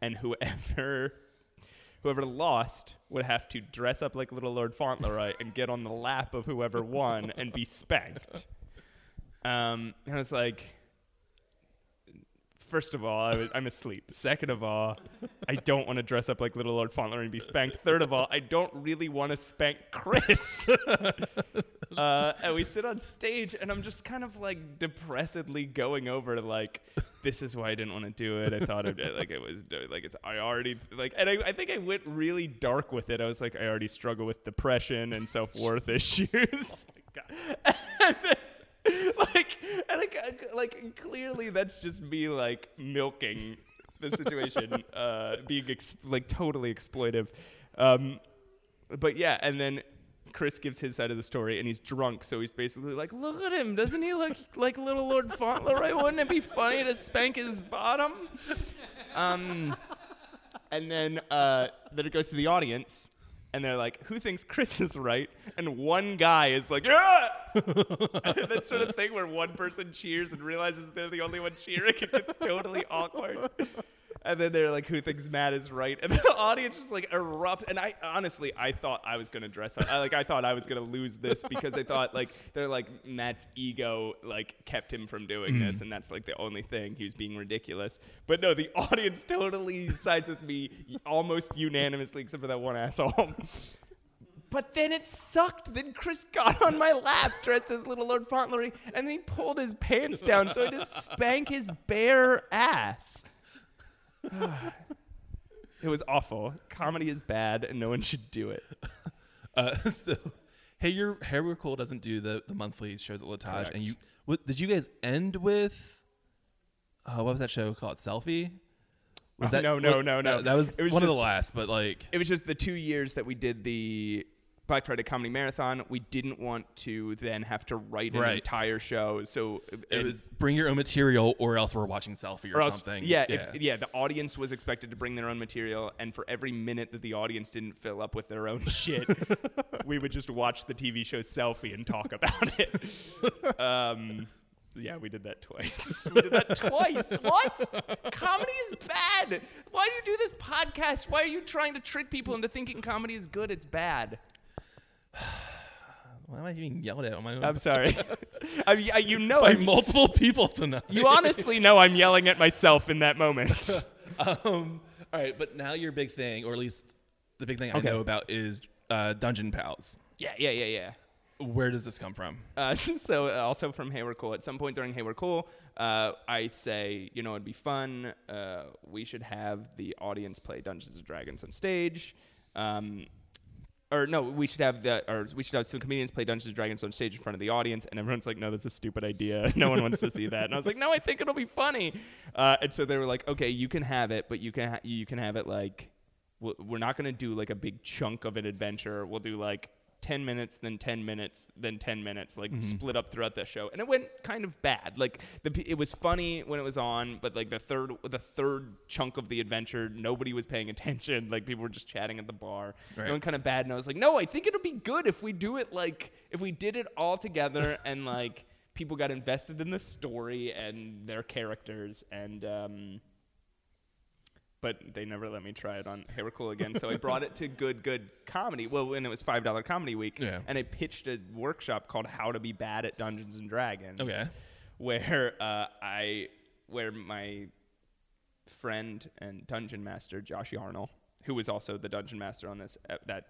and 0.01 0.17
whoever 0.17 1.13
whoever 2.03 2.23
lost 2.25 2.95
would 3.09 3.25
have 3.25 3.47
to 3.49 3.59
dress 3.61 4.01
up 4.01 4.15
like 4.15 4.31
Little 4.31 4.53
Lord 4.53 4.73
Fauntleroy 4.73 5.33
and 5.39 5.53
get 5.53 5.69
on 5.69 5.83
the 5.83 5.91
lap 5.91 6.33
of 6.33 6.45
whoever 6.45 6.81
won 6.81 7.31
and 7.37 7.51
be 7.53 7.65
spanked. 7.65 8.45
Um, 9.45 9.93
and 10.05 10.15
I 10.15 10.17
was 10.17 10.33
like, 10.33 10.63
first 12.69 12.93
of 12.93 13.03
all, 13.03 13.19
I 13.19 13.35
was, 13.35 13.49
I'm 13.53 13.67
asleep. 13.67 14.03
Second 14.11 14.49
of 14.49 14.63
all, 14.63 14.97
I 15.47 15.55
don't 15.55 15.87
want 15.87 15.97
to 15.97 16.03
dress 16.03 16.29
up 16.29 16.39
like 16.39 16.55
Little 16.55 16.75
Lord 16.75 16.93
Fauntleroy 16.93 17.23
and 17.23 17.31
be 17.31 17.39
spanked. 17.39 17.77
Third 17.83 18.01
of 18.01 18.13
all, 18.13 18.27
I 18.31 18.39
don't 18.39 18.71
really 18.73 19.09
want 19.09 19.31
to 19.31 19.37
spank 19.37 19.77
Chris. 19.91 20.69
uh, 21.97 22.33
and 22.43 22.55
we 22.55 22.63
sit 22.63 22.85
on 22.85 22.99
stage, 22.99 23.55
and 23.59 23.71
I'm 23.71 23.81
just 23.81 24.05
kind 24.05 24.23
of 24.23 24.37
like 24.37 24.79
depressedly 24.79 25.65
going 25.65 26.07
over 26.07 26.39
like, 26.41 26.81
this 27.23 27.41
is 27.41 27.55
why 27.55 27.71
I 27.71 27.75
didn't 27.75 27.93
want 27.93 28.05
to 28.05 28.11
do 28.11 28.41
it. 28.43 28.53
I 28.53 28.65
thought 28.65 28.85
it 28.85 28.97
like 29.17 29.29
it 29.31 29.39
was 29.39 29.57
like 29.89 30.05
it's 30.05 30.15
I 30.23 30.37
already 30.37 30.79
like, 30.91 31.13
and 31.17 31.29
I, 31.29 31.37
I 31.47 31.51
think 31.51 31.69
I 31.69 31.77
went 31.77 32.03
really 32.05 32.47
dark 32.47 32.91
with 32.91 33.09
it. 33.09 33.19
I 33.19 33.25
was 33.25 33.41
like, 33.41 33.55
I 33.55 33.65
already 33.65 33.87
struggle 33.87 34.25
with 34.25 34.45
depression 34.45 35.13
and 35.13 35.27
self 35.27 35.53
worth 35.59 35.89
issues. 35.89 36.85
And 38.01 38.15
then- 38.23 38.35
like 39.35 39.57
and 39.89 39.99
like, 39.99 40.49
like 40.53 40.95
clearly 40.95 41.49
that's 41.49 41.79
just 41.79 42.01
me 42.01 42.27
like 42.29 42.69
milking 42.77 43.57
the 43.99 44.15
situation 44.15 44.83
uh 44.93 45.35
being 45.47 45.65
ex- 45.69 45.95
like 46.03 46.27
totally 46.27 46.73
exploitive. 46.73 47.27
Um 47.77 48.19
but 48.99 49.17
yeah 49.17 49.37
and 49.41 49.59
then 49.59 49.81
chris 50.31 50.59
gives 50.59 50.79
his 50.79 50.95
side 50.95 51.09
of 51.09 51.17
the 51.17 51.23
story 51.23 51.57
and 51.57 51.67
he's 51.67 51.79
drunk 51.79 52.23
so 52.23 52.39
he's 52.39 52.51
basically 52.51 52.93
like 52.93 53.11
look 53.13 53.41
at 53.41 53.51
him. 53.53 53.75
Doesn't 53.75 54.01
he 54.01 54.13
look 54.13 54.37
like 54.55 54.77
little 54.77 55.07
lord 55.07 55.31
fauntleroy? 55.33 55.93
Wouldn't 55.95 56.19
it 56.19 56.29
be 56.29 56.39
funny 56.39 56.83
to 56.83 56.95
spank 56.95 57.35
his 57.35 57.57
bottom? 57.57 58.13
Um 59.15 59.75
and 60.71 60.89
then 60.89 61.19
uh 61.31 61.67
then 61.91 62.05
it 62.05 62.13
goes 62.13 62.29
to 62.29 62.35
the 62.35 62.47
audience 62.47 63.09
and 63.53 63.63
they're 63.63 63.77
like, 63.77 64.03
"Who 64.05 64.19
thinks 64.19 64.43
Chris 64.43 64.81
is 64.81 64.95
right?" 64.95 65.29
And 65.57 65.77
one 65.77 66.17
guy 66.17 66.51
is 66.51 66.69
like, 66.69 66.85
"Yeah!" 66.85 67.29
that 67.53 68.61
sort 68.65 68.81
of 68.81 68.95
thing 68.95 69.13
where 69.13 69.27
one 69.27 69.53
person 69.53 69.91
cheers 69.91 70.33
and 70.33 70.41
realizes 70.41 70.91
they're 70.91 71.09
the 71.09 71.21
only 71.21 71.39
one 71.39 71.53
cheering, 71.57 71.95
and 72.01 72.13
it's 72.13 72.37
totally 72.39 72.85
awkward. 72.89 73.49
And 74.23 74.39
then 74.39 74.51
they're 74.51 74.71
like, 74.71 74.85
"Who 74.87 75.01
thinks 75.01 75.29
Matt 75.29 75.53
is 75.53 75.71
right?" 75.71 75.97
And 76.03 76.11
the 76.13 76.35
audience 76.37 76.75
just 76.75 76.91
like 76.91 77.09
erupts. 77.11 77.63
And 77.67 77.79
I 77.79 77.93
honestly, 78.03 78.51
I 78.57 78.71
thought 78.71 79.01
I 79.05 79.17
was 79.17 79.29
gonna 79.29 79.47
dress 79.47 79.77
up. 79.77 79.91
I, 79.91 79.99
like 79.99 80.13
I 80.13 80.23
thought 80.23 80.45
I 80.45 80.53
was 80.53 80.65
gonna 80.65 80.81
lose 80.81 81.17
this 81.17 81.43
because 81.49 81.75
I 81.75 81.83
thought 81.83 82.13
like 82.13 82.29
they're 82.53 82.67
like 82.67 82.87
Matt's 83.05 83.47
ego 83.55 84.13
like 84.23 84.55
kept 84.65 84.93
him 84.93 85.07
from 85.07 85.25
doing 85.25 85.59
this, 85.59 85.77
mm. 85.77 85.81
and 85.83 85.91
that's 85.91 86.11
like 86.11 86.25
the 86.25 86.37
only 86.37 86.61
thing 86.61 86.95
he 86.95 87.05
was 87.05 87.13
being 87.13 87.37
ridiculous. 87.37 87.99
But 88.27 88.41
no, 88.41 88.53
the 88.53 88.69
audience 88.75 89.23
totally 89.23 89.89
sides 89.91 90.27
with 90.27 90.43
me 90.43 90.69
almost 91.05 91.57
unanimously, 91.57 92.21
except 92.21 92.41
for 92.41 92.47
that 92.47 92.59
one 92.59 92.75
asshole. 92.75 93.33
But 94.49 94.73
then 94.73 94.91
it 94.91 95.07
sucked. 95.07 95.73
Then 95.73 95.93
Chris 95.93 96.25
got 96.31 96.61
on 96.61 96.77
my 96.77 96.91
lap 96.91 97.31
dressed 97.43 97.69
as 97.71 97.85
Little 97.85 98.07
Lord 98.07 98.27
Fauntleroy, 98.27 98.71
and 98.93 99.05
then 99.05 99.11
he 99.11 99.19
pulled 99.19 99.59
his 99.59 99.75
pants 99.75 100.21
down 100.21 100.51
so 100.53 100.65
I 100.65 100.69
just 100.71 101.03
spank 101.03 101.49
his 101.49 101.69
bare 101.87 102.43
ass. 102.51 103.23
it 105.81 105.87
was 105.87 106.03
awful. 106.07 106.53
Comedy 106.69 107.09
is 107.09 107.21
bad, 107.21 107.63
and 107.63 107.79
no 107.79 107.89
one 107.89 108.01
should 108.01 108.31
do 108.31 108.49
it. 108.49 108.63
uh, 109.57 109.75
so, 109.93 110.15
hey, 110.79 110.89
your 110.89 111.17
Hey 111.23 111.39
We're 111.39 111.55
Cool 111.55 111.75
doesn't 111.75 112.01
do 112.01 112.19
the, 112.19 112.43
the 112.47 112.55
monthly 112.55 112.97
shows 112.97 113.21
at 113.21 113.27
L'Etage. 113.27 113.51
Correct. 113.51 113.75
And 113.75 113.83
you, 113.87 113.95
what, 114.25 114.45
did 114.45 114.59
you 114.59 114.67
guys 114.67 114.89
end 115.03 115.35
with, 115.35 115.99
uh, 117.05 117.15
what 117.17 117.25
was 117.31 117.39
that 117.39 117.51
show 117.51 117.73
called? 117.73 117.97
Selfie? 117.97 118.51
Was 119.37 119.53
Oh, 119.53 119.61
no, 119.61 119.79
no, 119.79 119.95
what- 119.97 120.05
no, 120.05 120.21
no. 120.21 120.35
That, 120.37 120.43
that 120.45 120.53
was, 120.55 120.75
It 120.75 120.83
was 120.83 120.93
one 120.93 121.03
of 121.03 121.07
the 121.07 121.15
just- 121.15 121.23
last, 121.23 121.53
but 121.55 121.69
like, 121.69 122.05
It 122.11 122.17
was 122.17 122.27
just 122.27 122.45
the 122.45 122.55
two 122.55 122.73
years 122.73 123.13
that 123.13 123.25
we 123.25 123.35
did 123.35 123.63
the 123.63 124.25
Black 124.69 124.85
Friday 124.85 125.03
Comedy 125.03 125.29
Marathon. 125.29 125.83
We 125.89 125.99
didn't 125.99 126.39
want 126.39 126.65
to 126.77 127.15
then 127.17 127.41
have 127.41 127.65
to 127.65 127.75
write 127.75 128.13
an 128.13 128.21
Right. 128.21 128.35
entire 128.35 128.79
show, 128.79 129.25
so 129.25 129.63
it 129.91 130.05
was 130.05 130.29
bring 130.39 130.55
your 130.55 130.69
own 130.69 130.77
material 130.77 131.35
or 131.39 131.57
else 131.57 131.75
we're 131.75 131.85
watching 131.85 132.13
Selfie 132.15 132.53
or, 132.53 132.59
or 132.59 132.61
else- 132.61 132.75
something. 132.75 133.03
Yeah, 133.03 133.25
If, 133.27 133.61
yeah. 133.61 133.75
The 133.75 133.89
audience 133.93 134.37
was 134.37 134.53
expected 134.53 134.91
to 134.91 134.95
bring 134.95 135.15
their 135.15 135.27
own 135.27 135.37
material, 135.39 135.91
and 135.99 136.15
for 136.15 136.23
every 136.29 136.53
minute 136.53 136.93
that 136.93 137.01
the 137.01 137.15
audience 137.15 137.51
didn't 137.51 137.73
fill 137.73 138.01
up 138.01 138.15
with 138.15 138.29
their 138.29 138.47
own 138.47 138.63
shit, 138.67 139.05
we 139.85 139.97
would 139.99 140.11
just 140.13 140.29
watch 140.29 140.65
the 140.65 140.73
TV 140.73 141.05
show 141.05 141.19
Selfie 141.19 141.73
and 141.73 141.85
talk 141.85 142.13
about 142.13 142.57
it. 142.59 142.73
Um, 143.59 144.27
yeah, 144.75 144.97
we 144.97 145.09
did 145.09 145.23
that 145.23 145.41
twice. 145.41 146.07
we 146.15 146.21
did 146.21 146.31
that 146.31 146.55
twice. 146.55 147.11
What? 147.21 148.11
Comedy 148.11 148.51
is 148.71 148.75
bad. 148.87 149.41
Why 149.71 149.87
do 149.89 150.11
you 150.11 150.15
do 150.15 150.23
this 150.23 150.33
podcast? 150.33 151.09
Why 151.09 151.23
are 151.23 151.27
you 151.27 151.41
trying 151.41 151.73
to 151.73 151.79
trick 151.79 152.09
people 152.09 152.35
into 152.35 152.47
thinking 152.47 152.81
comedy 152.81 153.15
is 153.15 153.27
good? 153.27 153.51
It's 153.51 153.65
bad. 153.65 154.19
Why 156.27 156.39
am 156.39 156.45
I 156.45 156.53
being 156.53 156.83
yelled 156.83 157.05
at 157.05 157.13
on 157.13 157.23
my 157.23 157.35
own? 157.35 157.43
I'm 157.43 157.57
sorry. 157.69 157.97
I 158.67 158.75
mean, 158.75 158.89
I- 158.93 158.99
you 158.99 159.19
know, 159.19 159.41
by 159.41 159.49
I'm- 159.51 159.65
multiple 159.65 160.07
people 160.07 160.47
tonight. 160.47 160.83
you 160.89 161.07
honestly 161.07 161.59
know 161.59 161.77
I'm 161.77 161.95
yelling 161.95 162.27
at 162.27 162.37
myself 162.37 162.89
in 162.89 162.99
that 162.99 163.17
moment. 163.17 163.83
um, 164.19 164.81
all 165.11 165.19
right, 165.21 165.37
but 165.37 165.55
now 165.55 165.73
your 165.73 165.91
big 165.91 166.11
thing, 166.11 166.45
or 166.45 166.53
at 166.53 166.59
least 166.59 166.93
the 167.39 167.45
big 167.45 167.57
thing 167.57 167.71
Okay. 167.73 167.87
I 167.87 167.91
know 167.91 167.99
about, 167.99 168.25
is 168.29 168.61
uh, 168.89 169.13
Dungeon 169.13 169.51
Pals. 169.51 169.97
yeah, 170.17 170.33
yeah, 170.37 170.51
yeah, 170.51 170.65
yeah. 170.65 170.91
Where 171.39 171.71
does 171.71 171.85
this 171.85 171.97
come 171.97 172.13
from? 172.13 172.37
Uh, 172.57 172.75
so 172.75 173.27
uh, 173.27 173.39
also 173.39 173.71
from 173.71 173.91
Hey 173.91 174.03
We're 174.03 174.13
Cool. 174.13 174.33
At 174.33 174.43
some 174.43 174.57
point 174.59 174.75
during 174.75 174.93
Hey 174.93 175.03
We're 175.03 175.13
Cool, 175.13 175.47
uh, 175.77 176.11
I 176.27 176.49
say, 176.53 177.09
you 177.13 177.23
know, 177.23 177.31
it'd 177.31 177.45
be 177.45 177.53
fun. 177.53 178.13
Uh, 178.27 178.63
we 178.85 179.05
should 179.05 179.23
have 179.23 179.69
the 179.77 179.95
audience 180.01 180.37
play 180.37 180.59
Dungeons 180.59 180.97
and 180.97 181.05
Dragons 181.05 181.41
on 181.45 181.51
stage. 181.53 182.13
Um, 182.57 183.05
or 183.91 184.05
no, 184.05 184.21
we 184.21 184.45
should 184.47 184.61
have 184.61 184.83
the, 184.83 185.03
or 185.11 185.27
we 185.35 185.43
should 185.43 185.55
have 185.55 185.67
some 185.67 185.79
comedians 185.79 186.11
play 186.11 186.23
Dungeons 186.23 186.47
and 186.47 186.55
Dragons 186.55 186.83
on 186.83 186.91
stage 186.91 187.15
in 187.15 187.21
front 187.21 187.35
of 187.35 187.39
the 187.39 187.49
audience, 187.49 187.85
and 187.85 187.99
everyone's 187.99 188.27
like, 188.27 188.37
"No, 188.37 188.51
that's 188.51 188.65
a 188.65 188.69
stupid 188.69 189.03
idea. 189.03 189.51
No 189.55 189.69
one 189.69 189.81
wants 189.81 189.99
to 190.01 190.11
see 190.11 190.27
that." 190.27 190.45
And 190.45 190.53
I 190.53 190.57
was 190.57 190.65
like, 190.65 190.77
"No, 190.77 190.91
I 190.91 190.99
think 190.99 191.21
it'll 191.21 191.33
be 191.33 191.45
funny." 191.45 191.93
Uh, 192.35 192.57
and 192.61 192.73
so 192.73 192.85
they 192.85 192.97
were 192.97 193.05
like, 193.05 193.27
"Okay, 193.27 193.49
you 193.49 193.67
can 193.67 193.83
have 193.83 194.11
it, 194.11 194.25
but 194.29 194.39
you 194.39 194.51
can 194.51 194.69
ha- 194.71 194.79
you 194.83 195.05
can 195.05 195.17
have 195.17 195.35
it 195.35 195.47
like, 195.47 195.89
we're 196.39 196.77
not 196.77 196.95
gonna 196.97 197.11
do 197.11 197.33
like 197.33 197.49
a 197.49 197.55
big 197.55 197.81
chunk 197.83 198.25
of 198.25 198.37
an 198.37 198.45
adventure. 198.45 199.05
We'll 199.05 199.19
do 199.19 199.37
like 199.37 199.69
10 200.01 200.23
minutes, 200.23 200.57
then 200.61 200.77
10 200.77 201.03
minutes, 201.03 201.47
then 201.57 201.77
10 201.77 202.03
minutes, 202.03 202.37
like 202.37 202.51
split 202.61 202.95
up 202.95 203.11
throughout 203.11 203.35
the 203.35 203.45
show. 203.45 203.69
And 203.71 203.81
it 203.81 203.87
went 203.87 204.05
kind 204.23 204.43
of 204.43 204.59
bad. 204.61 204.97
Like 204.97 205.21
the 205.43 205.51
it 205.69 205.77
was 205.77 205.91
funny 205.91 206.41
when 206.41 206.59
it 206.59 206.63
was 206.63 206.77
on, 206.77 207.19
but 207.21 207.35
like 207.35 207.49
the 207.49 207.59
third 207.59 207.91
the 208.09 208.19
third 208.19 208.75
chunk 208.87 209.17
of 209.17 209.29
the 209.29 209.39
adventure, 209.39 209.89
nobody 209.89 210.33
was 210.33 210.45
paying 210.45 210.69
attention. 210.69 211.29
Like 211.39 211.45
people 211.45 211.61
were 211.61 211.69
just 211.69 211.87
chatting 211.87 212.17
at 212.17 212.27
the 212.27 212.33
bar. 212.33 212.75
Right. 212.95 213.07
It 213.07 213.11
went 213.11 213.23
kind 213.23 213.35
of 213.35 213.43
bad 213.43 213.65
and 213.65 213.73
I 213.73 213.75
was 213.75 213.87
like, 213.87 213.95
"No, 213.95 214.17
I 214.17 214.25
think 214.25 214.47
it'll 214.47 214.61
be 214.61 214.71
good 214.71 215.05
if 215.05 215.21
we 215.21 215.31
do 215.31 215.57
it 215.57 215.71
like 215.71 216.11
if 216.31 216.41
we 216.41 216.51
did 216.51 216.75
it 216.75 216.87
all 216.97 217.17
together 217.17 217.77
and 217.85 218.05
like 218.05 218.45
people 218.73 218.95
got 218.95 219.11
invested 219.11 219.59
in 219.61 219.69
the 219.69 219.79
story 219.79 220.53
and 220.53 221.07
their 221.07 221.21
characters 221.21 222.03
and 222.11 222.45
um, 222.45 223.01
but 224.61 224.77
they 224.93 225.05
never 225.05 225.29
let 225.29 225.43
me 225.43 225.51
try 225.53 225.77
it 225.77 225.87
on 225.87 226.05
Hey 226.15 226.23
We're 226.23 226.31
Cool 226.31 226.51
again. 226.51 226.77
So 226.77 226.89
I 226.89 226.97
brought 226.97 227.23
it 227.23 227.35
to 227.35 227.47
Good 227.47 227.83
Good 227.83 228.09
Comedy. 228.25 228.67
Well, 228.67 228.87
when 228.87 229.05
it 229.05 229.09
was 229.09 229.21
five 229.21 229.43
dollar 229.43 229.63
comedy 229.63 229.95
week, 229.95 230.19
Yeah. 230.19 230.39
and 230.47 230.57
I 230.57 230.63
pitched 230.63 231.07
a 231.07 231.19
workshop 231.33 231.87
called 231.87 232.05
How 232.07 232.31
to 232.31 232.39
Be 232.39 232.51
Bad 232.51 232.85
at 232.85 232.97
Dungeons 232.97 233.37
and 233.37 233.49
Dragons. 233.49 234.01
Okay. 234.01 234.23
Where 234.77 235.33
uh, 235.41 235.65
I 235.81 236.27
where 236.67 236.91
my 236.91 237.47
friend 238.47 239.09
and 239.19 239.45
dungeon 239.47 239.83
master 239.83 240.21
Josh 240.21 240.51
Yarnell, 240.51 240.89
who 241.23 241.33
was 241.35 241.49
also 241.49 241.77
the 241.77 241.89
dungeon 241.89 242.17
master 242.19 242.49
on 242.49 242.57
this 242.57 242.77
uh, 242.89 242.95
that 243.07 243.25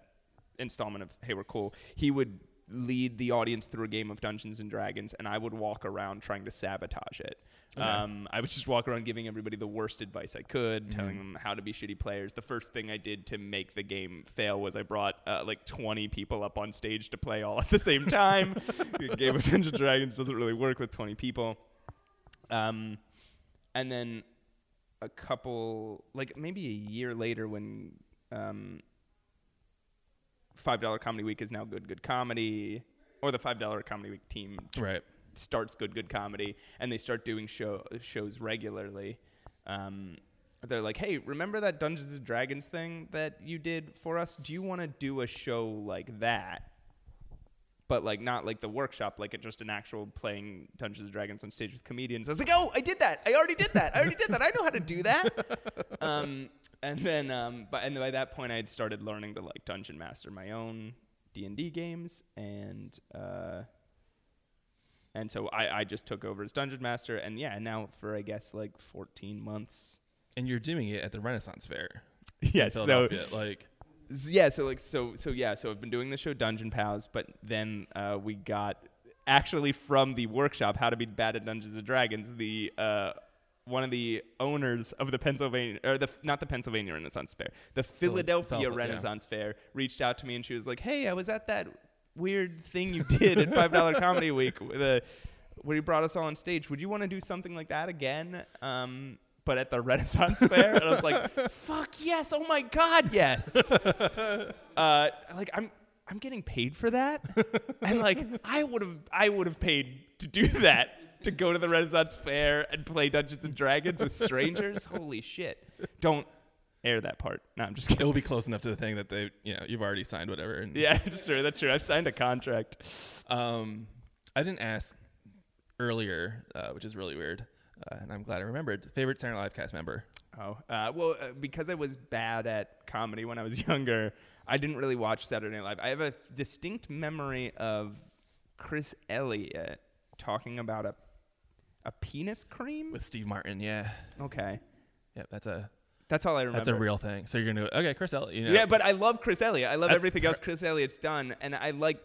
installment 0.58 1.02
of 1.02 1.10
Hey 1.22 1.34
We're 1.34 1.44
Cool, 1.44 1.74
he 1.94 2.10
would 2.10 2.40
lead 2.68 3.18
the 3.18 3.32
audience 3.32 3.66
through 3.66 3.84
a 3.84 3.88
game 3.88 4.10
of 4.12 4.20
Dungeons 4.20 4.60
and 4.60 4.70
Dragons, 4.70 5.12
and 5.18 5.26
I 5.26 5.38
would 5.38 5.52
walk 5.52 5.84
around 5.84 6.22
trying 6.22 6.44
to 6.44 6.50
sabotage 6.52 7.18
it. 7.20 7.38
Um, 7.76 8.28
I 8.32 8.40
would 8.40 8.50
just 8.50 8.66
walk 8.66 8.88
around 8.88 9.04
giving 9.04 9.28
everybody 9.28 9.56
the 9.56 9.66
worst 9.66 10.02
advice 10.02 10.34
I 10.34 10.42
could, 10.42 10.90
telling 10.90 11.16
them 11.16 11.38
how 11.40 11.54
to 11.54 11.62
be 11.62 11.72
shitty 11.72 11.98
players. 11.98 12.32
The 12.32 12.42
first 12.42 12.72
thing 12.72 12.90
I 12.90 12.96
did 12.96 13.26
to 13.28 13.38
make 13.38 13.74
the 13.74 13.84
game 13.84 14.24
fail 14.26 14.60
was 14.60 14.74
I 14.74 14.82
brought 14.82 15.14
uh, 15.26 15.44
like 15.46 15.64
20 15.66 16.08
people 16.08 16.42
up 16.42 16.58
on 16.58 16.72
stage 16.72 17.10
to 17.10 17.16
play 17.16 17.42
all 17.42 17.60
at 17.60 17.70
the 17.70 17.78
same 17.78 18.06
time. 18.06 18.56
game 19.16 19.36
of 19.36 19.44
Dungeons 19.44 19.78
Dragons 19.78 20.16
doesn't 20.16 20.34
really 20.34 20.52
work 20.52 20.80
with 20.80 20.90
20 20.90 21.14
people. 21.14 21.56
Um, 22.50 22.98
and 23.74 23.90
then 23.90 24.24
a 25.00 25.08
couple, 25.08 26.04
like 26.12 26.36
maybe 26.36 26.66
a 26.66 26.90
year 26.90 27.14
later, 27.14 27.46
when 27.46 27.92
um, 28.32 28.80
Five 30.56 30.80
Dollar 30.80 30.98
Comedy 30.98 31.24
Week 31.24 31.40
is 31.40 31.50
now 31.50 31.64
Good 31.64 31.88
Good 31.88 32.02
Comedy, 32.02 32.82
or 33.22 33.30
the 33.30 33.38
Five 33.38 33.58
Dollar 33.58 33.82
Comedy 33.82 34.10
Week 34.10 34.28
team 34.28 34.58
Right. 34.76 35.02
Starts 35.34 35.74
Good 35.74 35.94
Good 35.94 36.08
Comedy, 36.08 36.56
and 36.78 36.90
they 36.90 36.98
start 36.98 37.24
doing 37.24 37.46
show 37.46 37.82
shows 38.00 38.40
regularly. 38.40 39.18
Um, 39.66 40.16
they're 40.66 40.82
like, 40.82 40.96
"Hey, 40.96 41.18
remember 41.18 41.60
that 41.60 41.80
Dungeons 41.80 42.12
and 42.12 42.24
Dragons 42.24 42.66
thing 42.66 43.08
that 43.12 43.38
you 43.42 43.58
did 43.58 43.98
for 43.98 44.18
us? 44.18 44.36
Do 44.36 44.52
you 44.52 44.62
want 44.62 44.80
to 44.80 44.86
do 44.86 45.22
a 45.22 45.26
show 45.26 45.68
like 45.68 46.18
that?" 46.20 46.70
But 47.88 48.04
like 48.04 48.20
not 48.20 48.44
like 48.44 48.60
the 48.60 48.68
workshop, 48.68 49.18
like 49.18 49.34
it 49.34 49.42
just 49.42 49.62
an 49.62 49.70
actual 49.70 50.06
playing 50.06 50.68
Dungeons 50.76 51.06
and 51.06 51.12
Dragons 51.12 51.42
on 51.42 51.50
stage 51.50 51.72
with 51.72 51.82
comedians. 51.82 52.28
I 52.28 52.32
was 52.32 52.38
like, 52.38 52.50
"Oh, 52.52 52.70
I 52.74 52.80
did 52.80 52.98
that! 53.00 53.22
I 53.26 53.34
already 53.34 53.54
did 53.54 53.72
that! 53.72 53.96
I 53.96 54.00
already 54.00 54.16
did 54.16 54.28
that! 54.28 54.42
I 54.42 54.50
know 54.56 54.64
how 54.64 54.70
to 54.70 54.80
do 54.80 55.02
that!" 55.02 55.96
um, 56.00 56.50
and 56.82 56.98
then, 56.98 57.30
um, 57.30 57.66
but 57.70 57.82
and 57.82 57.94
by 57.96 58.10
that 58.10 58.32
point, 58.32 58.52
I 58.52 58.56
had 58.56 58.68
started 58.68 59.02
learning 59.02 59.34
to 59.34 59.40
like 59.40 59.64
dungeon 59.64 59.98
master 59.98 60.30
my 60.30 60.50
own 60.50 60.92
D 61.32 61.44
and 61.46 61.56
D 61.56 61.70
games, 61.70 62.22
and 62.36 62.98
uh, 63.14 63.62
and 65.14 65.30
so 65.30 65.48
I, 65.48 65.80
I 65.80 65.84
just 65.84 66.06
took 66.06 66.24
over 66.24 66.42
as 66.42 66.52
dungeon 66.52 66.82
master, 66.82 67.16
and 67.16 67.38
yeah, 67.38 67.58
now 67.58 67.88
for 68.00 68.16
I 68.16 68.22
guess 68.22 68.54
like 68.54 68.78
14 68.78 69.40
months. 69.40 69.98
And 70.36 70.48
you're 70.48 70.60
doing 70.60 70.88
it 70.88 71.02
at 71.02 71.12
the 71.12 71.20
Renaissance 71.20 71.66
Fair. 71.66 72.02
yeah 72.40 72.68
so 72.70 73.08
like 73.32 73.66
yeah 74.24 74.48
so 74.48 74.64
like 74.64 74.80
so 74.80 75.14
so 75.14 75.30
yeah 75.30 75.54
so 75.54 75.70
i've 75.70 75.80
been 75.80 75.90
doing 75.90 76.10
the 76.10 76.16
show 76.16 76.32
dungeon 76.32 76.70
pals 76.70 77.08
but 77.12 77.26
then 77.42 77.86
uh, 77.94 78.18
we 78.22 78.34
got 78.34 78.88
actually 79.26 79.72
from 79.72 80.14
the 80.14 80.26
workshop 80.26 80.76
how 80.76 80.90
to 80.90 80.96
be 80.96 81.04
bad 81.04 81.36
at 81.36 81.44
dungeons 81.44 81.76
and 81.76 81.86
dragons 81.86 82.26
the 82.36 82.72
uh, 82.78 83.12
one 83.66 83.84
of 83.84 83.90
the 83.90 84.22
owners 84.40 84.92
of 84.92 85.10
the 85.10 85.18
pennsylvania 85.18 85.78
or 85.84 85.98
the 85.98 86.08
not 86.22 86.40
the 86.40 86.46
pennsylvania 86.46 86.94
renaissance 86.94 87.34
fair 87.34 87.48
the 87.74 87.82
philadelphia 87.82 88.58
Philadelphia, 88.58 88.70
yeah. 88.70 88.88
renaissance 88.88 89.26
fair 89.26 89.54
reached 89.74 90.00
out 90.00 90.16
to 90.18 90.26
me 90.26 90.34
and 90.34 90.44
she 90.44 90.54
was 90.54 90.66
like 90.66 90.80
hey 90.80 91.06
i 91.06 91.12
was 91.12 91.28
at 91.28 91.46
that 91.46 91.68
weird 92.16 92.64
thing 92.66 92.92
you 92.92 93.02
did 93.04 93.38
at 93.38 93.54
five 93.54 93.72
dollar 93.72 93.94
comedy 93.94 94.30
week 94.30 94.58
where 94.58 95.76
you 95.76 95.82
brought 95.82 96.04
us 96.04 96.16
all 96.16 96.24
on 96.24 96.36
stage 96.36 96.68
would 96.70 96.80
you 96.80 96.88
want 96.88 97.02
to 97.02 97.08
do 97.08 97.20
something 97.20 97.54
like 97.54 97.68
that 97.68 97.88
again 97.88 98.44
um, 98.62 99.18
but 99.44 99.58
at 99.58 99.70
the 99.70 99.80
Renaissance 99.80 100.38
Fair, 100.38 100.74
and 100.74 100.84
I 100.84 100.90
was 100.90 101.02
like, 101.02 101.50
"Fuck 101.50 101.94
yes! 101.98 102.32
Oh 102.32 102.44
my 102.48 102.62
god, 102.62 103.12
yes!" 103.12 103.56
uh, 104.76 105.08
like 105.34 105.50
I'm 105.54 105.70
I'm 106.08 106.18
getting 106.18 106.42
paid 106.42 106.76
for 106.76 106.90
that, 106.90 107.22
and 107.82 108.00
like 108.00 108.24
I 108.44 108.62
would 108.62 108.82
have 108.82 108.96
I 109.12 109.28
would 109.28 109.46
have 109.46 109.60
paid 109.60 109.98
to 110.18 110.28
do 110.28 110.46
that 110.46 111.22
to 111.24 111.30
go 111.30 111.52
to 111.52 111.58
the 111.58 111.68
Renaissance 111.68 112.14
Fair 112.16 112.66
and 112.72 112.84
play 112.86 113.08
Dungeons 113.08 113.44
and 113.44 113.54
Dragons 113.54 114.02
with 114.02 114.14
strangers. 114.14 114.84
Holy 114.84 115.20
shit! 115.20 115.66
Don't 116.00 116.26
air 116.84 117.00
that 117.00 117.18
part. 117.18 117.42
No, 117.56 117.64
I'm 117.64 117.74
just 117.74 117.88
kidding. 117.88 118.00
It'll 118.00 118.12
be 118.12 118.22
close 118.22 118.46
enough 118.46 118.62
to 118.62 118.70
the 118.70 118.76
thing 118.76 118.96
that 118.96 119.08
they, 119.08 119.30
you 119.42 119.54
know, 119.54 119.64
you've 119.68 119.82
already 119.82 120.04
signed 120.04 120.30
whatever. 120.30 120.54
And, 120.54 120.76
Yeah, 120.76 120.98
that's 121.04 121.24
true. 121.26 121.42
That's 121.42 121.58
true. 121.58 121.72
I've 121.72 121.82
signed 121.82 122.06
a 122.06 122.12
contract. 122.12 122.86
Um, 123.28 123.86
I 124.34 124.42
didn't 124.42 124.60
ask 124.60 124.96
earlier, 125.78 126.44
uh, 126.54 126.68
which 126.68 126.84
is 126.84 126.96
really 126.96 127.16
weird, 127.16 127.46
uh, 127.90 127.96
and 128.00 128.12
I'm 128.12 128.22
glad 128.22 128.38
I 128.38 128.44
remembered. 128.44 128.90
Favorite 128.94 129.20
Saturday 129.20 129.36
Night 129.36 129.44
Live 129.44 129.54
cast 129.54 129.74
member? 129.74 130.04
Oh, 130.40 130.56
uh, 130.68 130.92
well, 130.94 131.16
uh, 131.20 131.28
because 131.38 131.68
I 131.68 131.74
was 131.74 131.96
bad 131.96 132.46
at 132.46 132.86
comedy 132.86 133.24
when 133.24 133.38
I 133.38 133.42
was 133.42 133.66
younger, 133.66 134.12
I 134.46 134.56
didn't 134.56 134.76
really 134.76 134.96
watch 134.96 135.26
Saturday 135.26 135.56
Night 135.56 135.64
Live. 135.64 135.78
I 135.80 135.88
have 135.88 136.00
a 136.00 136.12
distinct 136.34 136.88
memory 136.88 137.52
of 137.56 137.96
Chris 138.56 138.94
Elliott 139.08 139.80
talking 140.18 140.58
about 140.58 140.86
a 140.86 140.94
a 141.86 141.92
penis 141.92 142.44
cream. 142.44 142.92
With 142.92 143.02
Steve 143.02 143.26
Martin, 143.26 143.58
yeah, 143.58 143.88
okay, 144.20 144.60
Yep, 145.16 145.28
that's 145.30 145.46
a 145.46 145.70
that's 146.10 146.26
all 146.26 146.36
I 146.36 146.42
remember. 146.42 146.58
that's 146.58 146.68
a 146.68 146.74
real 146.74 146.98
thing. 146.98 147.24
So 147.26 147.38
you're 147.38 147.46
gonna 147.54 147.68
go, 147.70 147.78
okay, 147.78 147.94
Chris 147.94 148.12
Elliott, 148.12 148.34
you 148.34 148.44
know, 148.44 148.52
Yeah, 148.52 148.66
but 148.66 148.84
I 148.84 148.90
love 148.90 149.20
Chris 149.22 149.40
Elliott. 149.40 149.70
I 149.70 149.76
love 149.76 149.88
That's 149.88 149.98
everything 150.00 150.26
else 150.26 150.38
Chris 150.38 150.62
Elliott's 150.62 150.98
done, 150.98 151.34
and 151.40 151.54
I 151.54 151.70
like, 151.70 151.98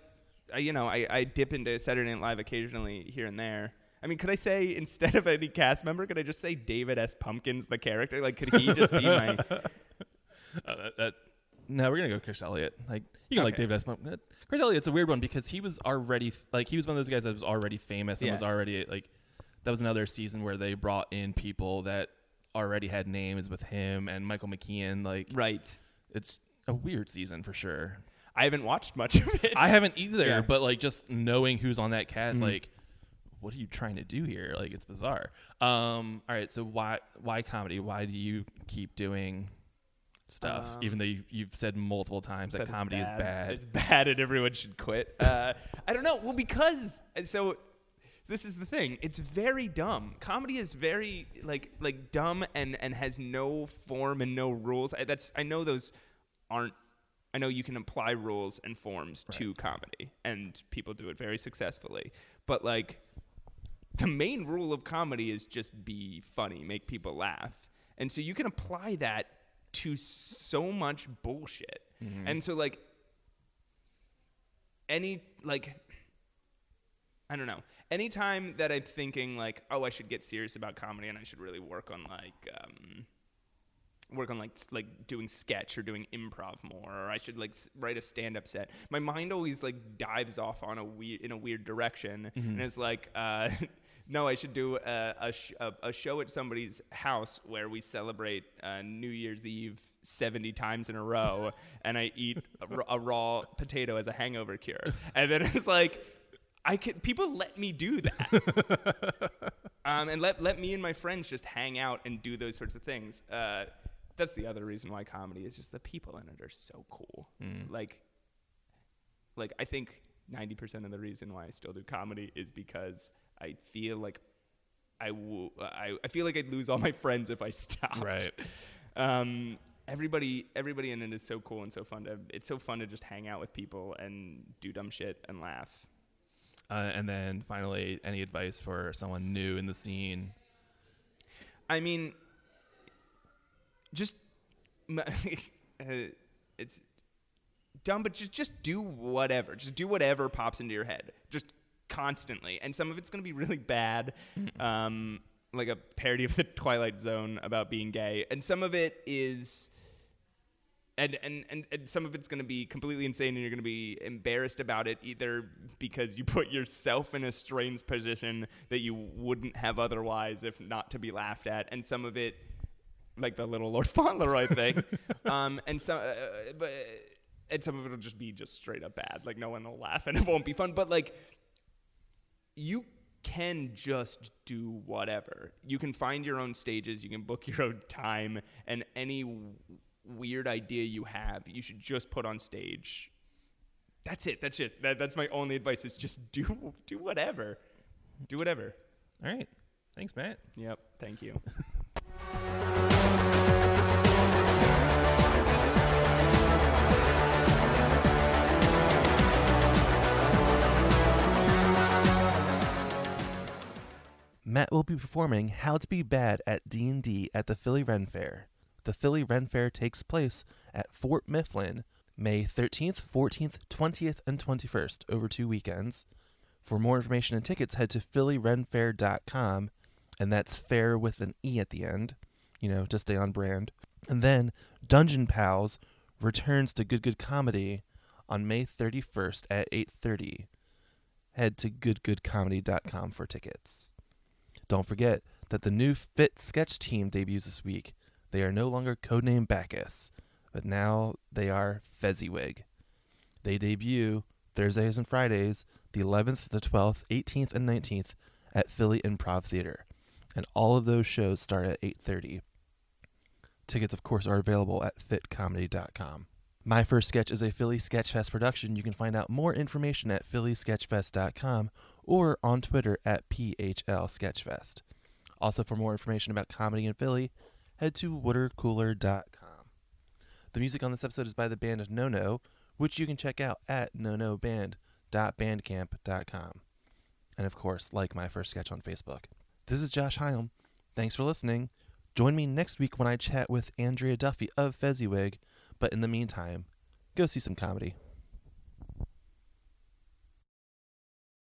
I, 0.53 0.59
you 0.59 0.71
know, 0.71 0.87
I, 0.87 1.05
I 1.09 1.23
dip 1.25 1.51
into 1.53 1.77
Saturday 1.79 2.09
Night 2.13 2.21
Live 2.21 2.39
occasionally 2.39 3.11
here 3.13 3.25
and 3.25 3.37
there. 3.37 3.73
I 4.01 4.07
mean, 4.07 4.17
could 4.17 4.29
I 4.29 4.35
say 4.35 4.73
instead 4.77 5.15
of 5.15 5.27
any 5.27 5.47
cast 5.49 5.83
member, 5.83 6.05
could 6.05 6.17
I 6.17 6.21
just 6.23 6.39
say 6.39 6.55
David 6.55 6.97
S. 6.97 7.15
Pumpkins, 7.19 7.65
the 7.67 7.77
character? 7.77 8.21
Like, 8.21 8.37
could 8.37 8.53
he 8.53 8.71
just 8.73 8.91
be 8.91 9.01
my? 9.01 9.29
uh, 9.29 9.35
that, 10.65 10.97
that, 10.97 11.13
no, 11.67 11.89
we're 11.89 11.97
gonna 11.97 12.09
go 12.09 12.19
Chris 12.19 12.41
Elliott. 12.41 12.73
Like 12.89 13.03
you 13.29 13.37
can 13.37 13.43
like 13.43 13.55
David 13.55 13.73
S. 13.73 13.83
Pumpkins. 13.83 14.17
Chris 14.47 14.61
Elliott's 14.61 14.87
a 14.87 14.91
weird 14.91 15.09
one 15.09 15.19
because 15.19 15.47
he 15.47 15.61
was 15.61 15.79
already 15.83 16.31
like 16.53 16.67
he 16.69 16.75
was 16.75 16.85
one 16.85 16.95
of 16.95 16.97
those 16.99 17.09
guys 17.09 17.23
that 17.23 17.33
was 17.33 17.43
already 17.43 17.77
famous 17.77 18.21
and 18.21 18.27
Yeah. 18.27 18.33
was 18.33 18.43
already 18.43 18.85
like 18.87 19.09
that 19.63 19.71
was 19.71 19.81
another 19.81 20.05
season 20.05 20.43
where 20.43 20.57
they 20.57 20.75
brought 20.75 21.07
in 21.11 21.33
people 21.33 21.81
that 21.83 22.09
already 22.55 22.87
had 22.87 23.07
names 23.07 23.49
with 23.49 23.61
him 23.63 24.07
and 24.07 24.25
Michael 24.25 24.47
McKean. 24.47 25.05
Like 25.05 25.27
right. 25.33 25.77
it's 26.11 26.39
a 26.67 26.73
weird 26.73 27.09
season 27.09 27.43
for 27.43 27.53
sure. 27.53 27.97
I 28.35 28.43
haven't 28.45 28.63
watched 28.63 28.95
much 28.95 29.15
of 29.15 29.27
it. 29.43 29.53
I 29.55 29.67
haven't 29.69 29.93
either, 29.97 30.25
Yeah. 30.25 30.39
Mm-hmm. 30.39 30.47
but 30.47 30.61
like 30.61 30.79
just 30.79 31.09
knowing 31.09 31.57
who's 31.57 31.79
on 31.79 31.91
that 31.91 32.07
cast, 32.07 32.39
like, 32.39 32.69
what 33.39 33.53
are 33.53 33.57
you 33.57 33.67
trying 33.67 33.97
to 33.97 34.03
do 34.03 34.23
here? 34.23 34.55
Like, 34.57 34.73
it's 34.73 34.85
bizarre. 34.85 35.29
Um, 35.61 36.21
all 36.27 36.35
right, 36.35 36.51
so 36.51 36.63
why 36.63 36.99
why 37.21 37.43
comedy? 37.43 37.79
Why 37.79 38.05
do 38.05 38.13
you 38.13 38.43
keep 38.67 38.95
doing 38.95 39.49
stuff, 40.27 40.73
Um, 40.75 40.79
even 40.83 40.97
though 40.97 41.05
you, 41.05 41.23
you've 41.29 41.55
said 41.55 41.77
multiple 41.77 42.21
times 42.21 42.53
that, 42.53 42.65
That 42.65 42.69
comedy 42.69 42.97
is 42.97 43.09
bad? 43.09 43.51
It's 43.51 43.65
bad, 43.65 44.07
and 44.07 44.19
everyone 44.19 44.53
should 44.53 44.77
quit. 44.77 45.15
Uh, 45.19 45.53
I 45.87 45.93
don't 45.93 46.03
know. 46.03 46.17
Well, 46.17 46.33
because 46.33 47.01
so 47.23 47.57
this 48.27 48.45
is 48.45 48.55
the 48.55 48.65
thing. 48.65 48.97
It's 49.01 49.19
very 49.19 49.67
dumb. 49.67 50.15
Comedy 50.19 50.57
is 50.57 50.73
very 50.73 51.27
like 51.43 51.71
like 51.79 52.11
dumb 52.11 52.45
and 52.55 52.77
and 52.81 52.93
has 52.93 53.19
no 53.19 53.67
form 53.67 54.21
and 54.21 54.35
no 54.35 54.51
rules. 54.51 54.93
I, 54.93 55.03
that's 55.03 55.31
I 55.35 55.43
know 55.43 55.63
those 55.63 55.91
aren't. 56.49 56.73
I 57.33 57.37
know 57.37 57.49
you 57.49 57.63
can 57.63 57.75
apply 57.75 58.11
rules 58.11 58.59
and 58.63 58.77
forms 58.77 59.25
to 59.31 59.53
comedy, 59.55 60.09
and 60.23 60.61
people 60.71 60.93
do 60.93 61.09
it 61.09 61.17
very 61.17 61.37
successfully. 61.37 62.11
But 62.47 62.63
like 62.63 62.99
the 63.97 64.07
main 64.07 64.45
rule 64.45 64.73
of 64.73 64.83
comedy 64.83 65.31
is 65.31 65.43
just 65.43 65.85
be 65.85 66.21
funny, 66.21 66.63
make 66.63 66.87
people 66.87 67.15
laugh. 67.15 67.53
And 67.97 68.11
so 68.11 68.21
you 68.21 68.33
can 68.33 68.45
apply 68.45 68.95
that 68.97 69.27
to 69.73 69.95
so 69.95 70.71
much 70.71 71.07
bullshit. 71.23 71.81
Mm-hmm. 72.03 72.27
And 72.27 72.43
so 72.43 72.55
like 72.55 72.79
any 74.89 75.21
like 75.43 75.75
I 77.29 77.35
don't 77.35 77.47
know. 77.47 77.61
Anytime 77.91 78.55
that 78.57 78.71
I'm 78.71 78.81
thinking 78.81 79.37
like, 79.37 79.63
oh, 79.69 79.83
I 79.83 79.89
should 79.89 80.09
get 80.09 80.23
serious 80.23 80.55
about 80.55 80.75
comedy 80.75 81.07
and 81.07 81.17
I 81.17 81.23
should 81.23 81.39
really 81.39 81.59
work 81.59 81.91
on 81.91 82.03
like 82.09 82.49
um 82.61 83.05
work 84.13 84.29
on 84.29 84.37
like 84.37 84.51
like 84.71 84.85
doing 85.07 85.27
sketch 85.27 85.77
or 85.77 85.81
doing 85.83 86.05
improv 86.13 86.55
more 86.63 86.91
or 86.91 87.09
I 87.09 87.17
should 87.17 87.37
like 87.37 87.51
s- 87.51 87.67
write 87.79 87.97
a 87.97 88.01
stand 88.01 88.37
up 88.37 88.47
set. 88.47 88.69
My 88.89 88.99
mind 88.99 89.33
always 89.33 89.63
like 89.63 89.97
dives 89.97 90.37
off 90.39 90.63
on 90.63 90.77
a 90.77 90.83
weird 90.83 91.21
in 91.21 91.31
a 91.31 91.37
weird 91.37 91.63
direction 91.65 92.31
and 92.35 92.61
it's 92.61 92.77
like 92.77 93.09
uh 93.15 93.49
no, 94.07 94.27
I 94.27 94.35
should 94.35 94.53
do 94.53 94.77
a, 94.77 95.15
a, 95.19 95.31
sh- 95.31 95.53
a, 95.59 95.71
a 95.81 95.91
show 95.91 96.21
at 96.21 96.29
somebody's 96.29 96.79
house 96.91 97.39
where 97.43 97.67
we 97.69 97.81
celebrate 97.81 98.43
uh, 98.61 98.83
New 98.83 99.09
Year's 99.09 99.43
Eve 99.43 99.81
70 100.03 100.51
times 100.51 100.91
in 100.91 100.95
a 100.95 101.01
row 101.03 101.49
and 101.83 101.97
I 101.97 102.11
eat 102.15 102.37
a, 102.61 102.67
r- 102.77 102.85
a 102.87 102.99
raw 102.99 103.41
potato 103.57 103.95
as 103.95 104.05
a 104.05 104.11
hangover 104.13 104.57
cure. 104.57 104.93
And 105.15 105.31
then 105.31 105.41
it's 105.41 105.65
like 105.65 106.05
I 106.65 106.77
could 106.77 107.03
people 107.03 107.35
let 107.35 107.57
me 107.57 107.71
do 107.71 108.01
that. 108.01 109.31
um, 109.85 110.09
and 110.09 110.21
let 110.21 110.41
let 110.41 110.59
me 110.59 110.73
and 110.73 110.81
my 110.81 110.93
friends 110.93 111.29
just 111.29 111.45
hang 111.45 111.77
out 111.77 112.01
and 112.05 112.21
do 112.21 112.37
those 112.37 112.55
sorts 112.57 112.75
of 112.75 112.81
things. 112.81 113.23
Uh, 113.31 113.65
that's 114.17 114.33
the 114.33 114.47
other 114.47 114.65
reason 114.65 114.91
why 114.91 115.03
comedy 115.03 115.41
is 115.41 115.55
just 115.55 115.71
the 115.71 115.79
people 115.79 116.17
in 116.17 116.27
it 116.27 116.41
are 116.41 116.49
so 116.49 116.85
cool. 116.89 117.29
Like, 117.69 117.99
like 119.35 119.53
I 119.59 119.65
think 119.65 120.01
ninety 120.29 120.55
percent 120.55 120.85
of 120.85 120.91
the 120.91 120.99
reason 120.99 121.33
why 121.33 121.45
I 121.45 121.51
still 121.51 121.73
do 121.73 121.83
comedy 121.83 122.31
is 122.35 122.51
because 122.51 123.11
I 123.41 123.55
feel 123.71 123.97
like 123.97 124.19
I, 124.99 125.07
w- 125.09 125.51
I, 125.59 125.97
I 126.03 126.07
feel 126.07 126.25
like 126.25 126.37
I'd 126.37 126.51
lose 126.51 126.69
all 126.69 126.77
my 126.77 126.93
friends 126.93 127.29
if 127.29 127.41
I 127.41 127.49
stopped. 127.51 128.03
Right. 128.03 128.31
Um, 128.97 129.57
everybody 129.89 130.45
everybody 130.55 130.91
in 130.91 131.01
it 131.01 131.11
is 131.11 131.21
so 131.21 131.41
cool 131.41 131.63
and 131.63 131.73
so 131.73 131.83
fun 131.83 132.05
to 132.05 132.17
it's 132.29 132.47
so 132.47 132.57
fun 132.57 132.79
to 132.79 132.87
just 132.87 133.03
hang 133.03 133.27
out 133.27 133.41
with 133.41 133.51
people 133.51 133.93
and 133.99 134.41
do 134.61 134.71
dumb 134.71 134.89
shit 134.89 135.23
and 135.27 135.41
laugh. 135.41 135.69
Uh, 136.69 136.91
and 136.95 137.07
then 137.07 137.43
finally, 137.47 137.99
any 138.03 138.21
advice 138.21 138.59
for 138.59 138.91
someone 138.93 139.33
new 139.33 139.57
in 139.57 139.65
the 139.65 139.73
scene? 139.73 140.31
I 141.69 141.79
mean, 141.79 142.13
just 143.93 144.15
uh, 144.97 145.03
it's 146.57 146.79
dumb, 147.83 148.03
but 148.03 148.13
just 148.13 148.31
just 148.31 148.51
do 148.63 148.81
whatever. 148.81 149.55
Just 149.55 149.75
do 149.75 149.87
whatever 149.87 150.29
pops 150.29 150.59
into 150.59 150.73
your 150.73 150.83
head, 150.83 151.11
just 151.29 151.53
constantly. 151.87 152.59
And 152.61 152.75
some 152.75 152.91
of 152.91 152.97
it's 152.97 153.09
gonna 153.09 153.23
be 153.23 153.33
really 153.33 153.57
bad, 153.57 154.13
um, 154.59 155.19
like 155.53 155.67
a 155.67 155.75
parody 155.75 156.23
of 156.23 156.35
the 156.35 156.43
Twilight 156.43 156.99
Zone 156.99 157.39
about 157.43 157.69
being 157.69 157.91
gay, 157.91 158.25
and 158.31 158.43
some 158.43 158.63
of 158.63 158.75
it 158.75 159.01
is. 159.05 159.69
And, 160.97 161.17
and, 161.21 161.43
and, 161.49 161.65
and 161.73 161.89
some 161.89 162.05
of 162.05 162.15
it's 162.15 162.29
going 162.29 162.37
to 162.37 162.45
be 162.45 162.65
completely 162.65 163.05
insane 163.05 163.29
and 163.29 163.39
you're 163.39 163.49
going 163.49 163.57
to 163.57 163.63
be 163.63 163.97
embarrassed 164.01 164.61
about 164.61 164.87
it 164.87 164.97
either 165.03 165.49
because 165.77 166.17
you 166.17 166.23
put 166.25 166.49
yourself 166.49 167.13
in 167.13 167.25
a 167.25 167.31
strange 167.31 167.85
position 167.85 168.47
that 168.69 168.79
you 168.79 168.93
wouldn't 168.93 169.57
have 169.57 169.77
otherwise 169.77 170.43
if 170.45 170.59
not 170.61 170.91
to 170.91 170.99
be 170.99 171.11
laughed 171.11 171.47
at 171.47 171.67
and 171.73 171.85
some 171.85 172.05
of 172.05 172.15
it 172.15 172.35
like 173.17 173.35
the 173.35 173.45
little 173.45 173.71
Lord 173.71 173.87
Fauntleroy 173.95 174.47
thing, 174.47 174.83
um, 175.25 175.59
and 175.67 175.81
some, 175.81 175.99
uh, 175.99 176.53
but 176.57 176.71
and 177.49 177.63
some 177.63 177.79
of 177.79 177.85
it 177.85 177.89
will 177.89 177.97
just 177.97 178.17
be 178.17 178.31
just 178.31 178.55
straight 178.55 178.83
up 178.83 178.95
bad. 178.95 179.21
Like 179.23 179.37
no 179.37 179.49
one 179.49 179.63
will 179.63 179.77
laugh 179.77 180.07
and 180.07 180.17
it 180.17 180.25
won't 180.25 180.45
be 180.45 180.53
fun. 180.53 180.73
But 180.73 180.89
like, 180.89 181.15
you 182.55 182.83
can 183.23 183.71
just 183.73 184.31
do 184.45 184.81
whatever. 184.85 185.51
You 185.65 185.79
can 185.79 185.93
find 185.93 186.25
your 186.25 186.39
own 186.39 186.53
stages. 186.53 187.03
You 187.03 187.09
can 187.09 187.21
book 187.21 187.47
your 187.47 187.61
own 187.61 187.81
time, 187.87 188.41
and 188.67 188.83
any 188.95 189.23
weird 190.07 190.47
idea 190.47 190.83
you 190.83 191.03
have, 191.05 191.43
you 191.45 191.61
should 191.61 191.79
just 191.79 192.09
put 192.09 192.25
on 192.25 192.39
stage. 192.39 193.11
That's 194.03 194.27
it. 194.27 194.41
That's 194.41 194.57
just 194.57 194.81
that, 194.81 194.99
that's 194.99 195.15
my 195.15 195.27
only 195.29 195.55
advice. 195.55 195.83
Is 195.83 195.95
just 195.95 196.31
do 196.31 196.73
do 196.85 196.97
whatever, 196.99 197.57
do 198.27 198.37
whatever. 198.37 198.75
All 199.23 199.31
right. 199.31 199.49
Thanks, 199.95 200.15
Matt. 200.15 200.39
Yep. 200.55 200.79
Thank 200.99 201.21
you. 201.21 201.41
Matt 214.47 214.71
will 214.71 214.83
be 214.83 214.95
performing 214.95 215.49
How 215.49 215.75
to 215.75 215.87
Be 215.87 216.01
Bad 216.01 216.41
at 216.47 216.69
D&D 216.69 217.29
at 217.33 217.47
the 217.47 217.55
Philly 217.55 217.83
Ren 217.83 218.05
Fair. 218.05 218.47
The 218.85 218.93
Philly 218.93 219.23
Ren 219.23 219.47
Fair 219.47 219.69
takes 219.69 220.03
place 220.03 220.45
at 220.73 220.93
Fort 220.93 221.27
Mifflin 221.27 221.83
May 222.17 222.43
13th, 222.43 223.01
14th, 223.01 223.57
20th, 223.69 224.19
and 224.25 224.43
21st 224.43 224.99
over 225.09 225.27
two 225.27 225.47
weekends. 225.47 226.07
For 226.63 226.79
more 226.79 226.97
information 226.97 227.35
and 227.35 227.43
tickets, 227.43 227.75
head 227.75 227.89
to 227.89 227.99
phillyrenfair.com, 227.99 229.69
and 230.19 230.33
that's 230.33 230.57
fair 230.57 230.97
with 230.97 231.19
an 231.19 231.33
E 231.43 231.59
at 231.59 231.71
the 231.71 231.83
end, 231.83 232.15
you 232.61 232.69
know, 232.69 232.85
to 232.85 232.99
stay 232.99 233.17
on 233.17 233.31
brand. 233.31 233.71
And 234.07 234.21
then 234.21 234.51
Dungeon 234.85 235.27
Pals 235.27 235.77
returns 236.21 236.71
to 236.73 236.85
Good 236.85 237.01
Good 237.01 237.17
Comedy 237.17 237.83
on 238.29 238.47
May 238.47 238.65
31st 238.65 239.45
at 239.51 239.69
8.30. 239.71 240.45
Head 241.33 241.57
to 241.57 241.69
goodgoodcomedy.com 241.69 243.11
for 243.11 243.25
tickets. 243.25 243.91
Don't 244.67 244.87
forget 244.87 245.21
that 245.49 245.63
the 245.63 245.71
new 245.71 245.93
PHIT 245.93 246.39
Sketch 246.39 246.79
team 246.79 247.09
debuts 247.09 247.45
this 247.45 247.63
week. 247.65 247.93
They 248.35 248.43
are 248.43 248.51
no 248.51 248.67
longer 248.67 248.97
codenamed 249.01 249.47
Bacchus, 249.47 250.11
but 250.51 250.65
now 250.65 251.15
they 251.31 251.49
are 251.49 251.81
Fezziwig. 251.85 252.65
They 253.43 253.57
debut 253.57 254.23
Thursdays 254.57 254.97
and 254.97 255.07
Fridays, 255.07 255.65
the 255.93 256.01
11th, 256.01 256.49
the 256.49 256.59
12th, 256.59 257.05
18th, 257.09 257.53
and 257.53 257.65
19th 257.65 258.15
at 258.53 258.69
Philly 258.69 258.99
Improv 259.05 259.45
Theater, 259.45 259.85
and 260.35 260.45
all 260.53 260.75
of 260.75 260.83
those 260.83 261.07
shows 261.07 261.39
start 261.39 261.65
at 261.65 261.79
8:30. 261.81 262.41
Tickets, 263.67 263.93
of 263.93 264.03
course, 264.03 264.27
are 264.27 264.35
available 264.35 264.83
at 264.83 264.97
phitcomedy.com. 264.97 266.27
My 266.65 266.83
First 266.83 267.07
Sketch 267.07 267.31
is 267.31 267.41
a 267.41 267.51
Philly 267.51 267.77
Sketchfest 267.77 268.31
production. 268.31 268.75
You 268.75 268.83
can 268.83 268.91
find 268.91 269.15
out 269.15 269.29
more 269.29 269.53
information 269.53 270.11
at 270.11 270.29
phillysketchfest.com 270.29 271.69
or 272.03 272.37
on 272.43 272.59
Twitter 272.59 272.97
at 273.05 273.29
PHL 273.29 274.09
Sketchfest. 274.09 274.81
Also, 275.39 275.63
for 275.63 275.77
more 275.77 275.93
information 275.93 276.31
about 276.31 276.49
comedy 276.49 276.85
in 276.85 276.93
Philly, 276.93 277.31
head 277.77 277.95
to 277.95 278.17
watercooler.com. 278.17 279.23
The 280.53 280.59
music 280.59 280.83
on 280.83 280.91
this 280.91 281.03
episode 281.03 281.27
is 281.27 281.33
by 281.33 281.47
the 281.47 281.57
band 281.57 281.89
No 281.89 282.07
No, 282.07 282.41
which 282.77 282.99
you 282.99 283.05
can 283.05 283.17
check 283.17 283.41
out 283.41 283.59
at 283.67 283.95
nonoband.bandcamp.com. 283.97 286.51
And 287.37 287.45
of 287.45 287.55
course, 287.55 287.91
like 287.91 288.15
My 288.15 288.29
First 288.29 288.51
Sketch 288.51 288.71
on 288.71 288.81
Facebook. 288.81 289.25
This 289.67 289.81
is 289.81 289.89
Josh 289.89 290.17
Hyam. 290.17 290.49
Thanks 290.95 291.15
for 291.15 291.23
listening. 291.23 291.69
Join 292.15 292.35
me 292.35 292.45
next 292.45 292.79
week 292.79 292.97
when 292.97 293.07
I 293.07 293.17
chat 293.17 293.49
with 293.49 293.71
Andrea 293.77 294.15
Duffy 294.15 294.47
of 294.57 294.75
Fezziwig. 294.75 295.37
But 295.79 295.91
in 295.91 295.99
the 295.99 296.07
meantime, 296.07 296.65
go 297.15 297.25
see 297.25 297.41
some 297.41 297.55
comedy. 297.55 297.95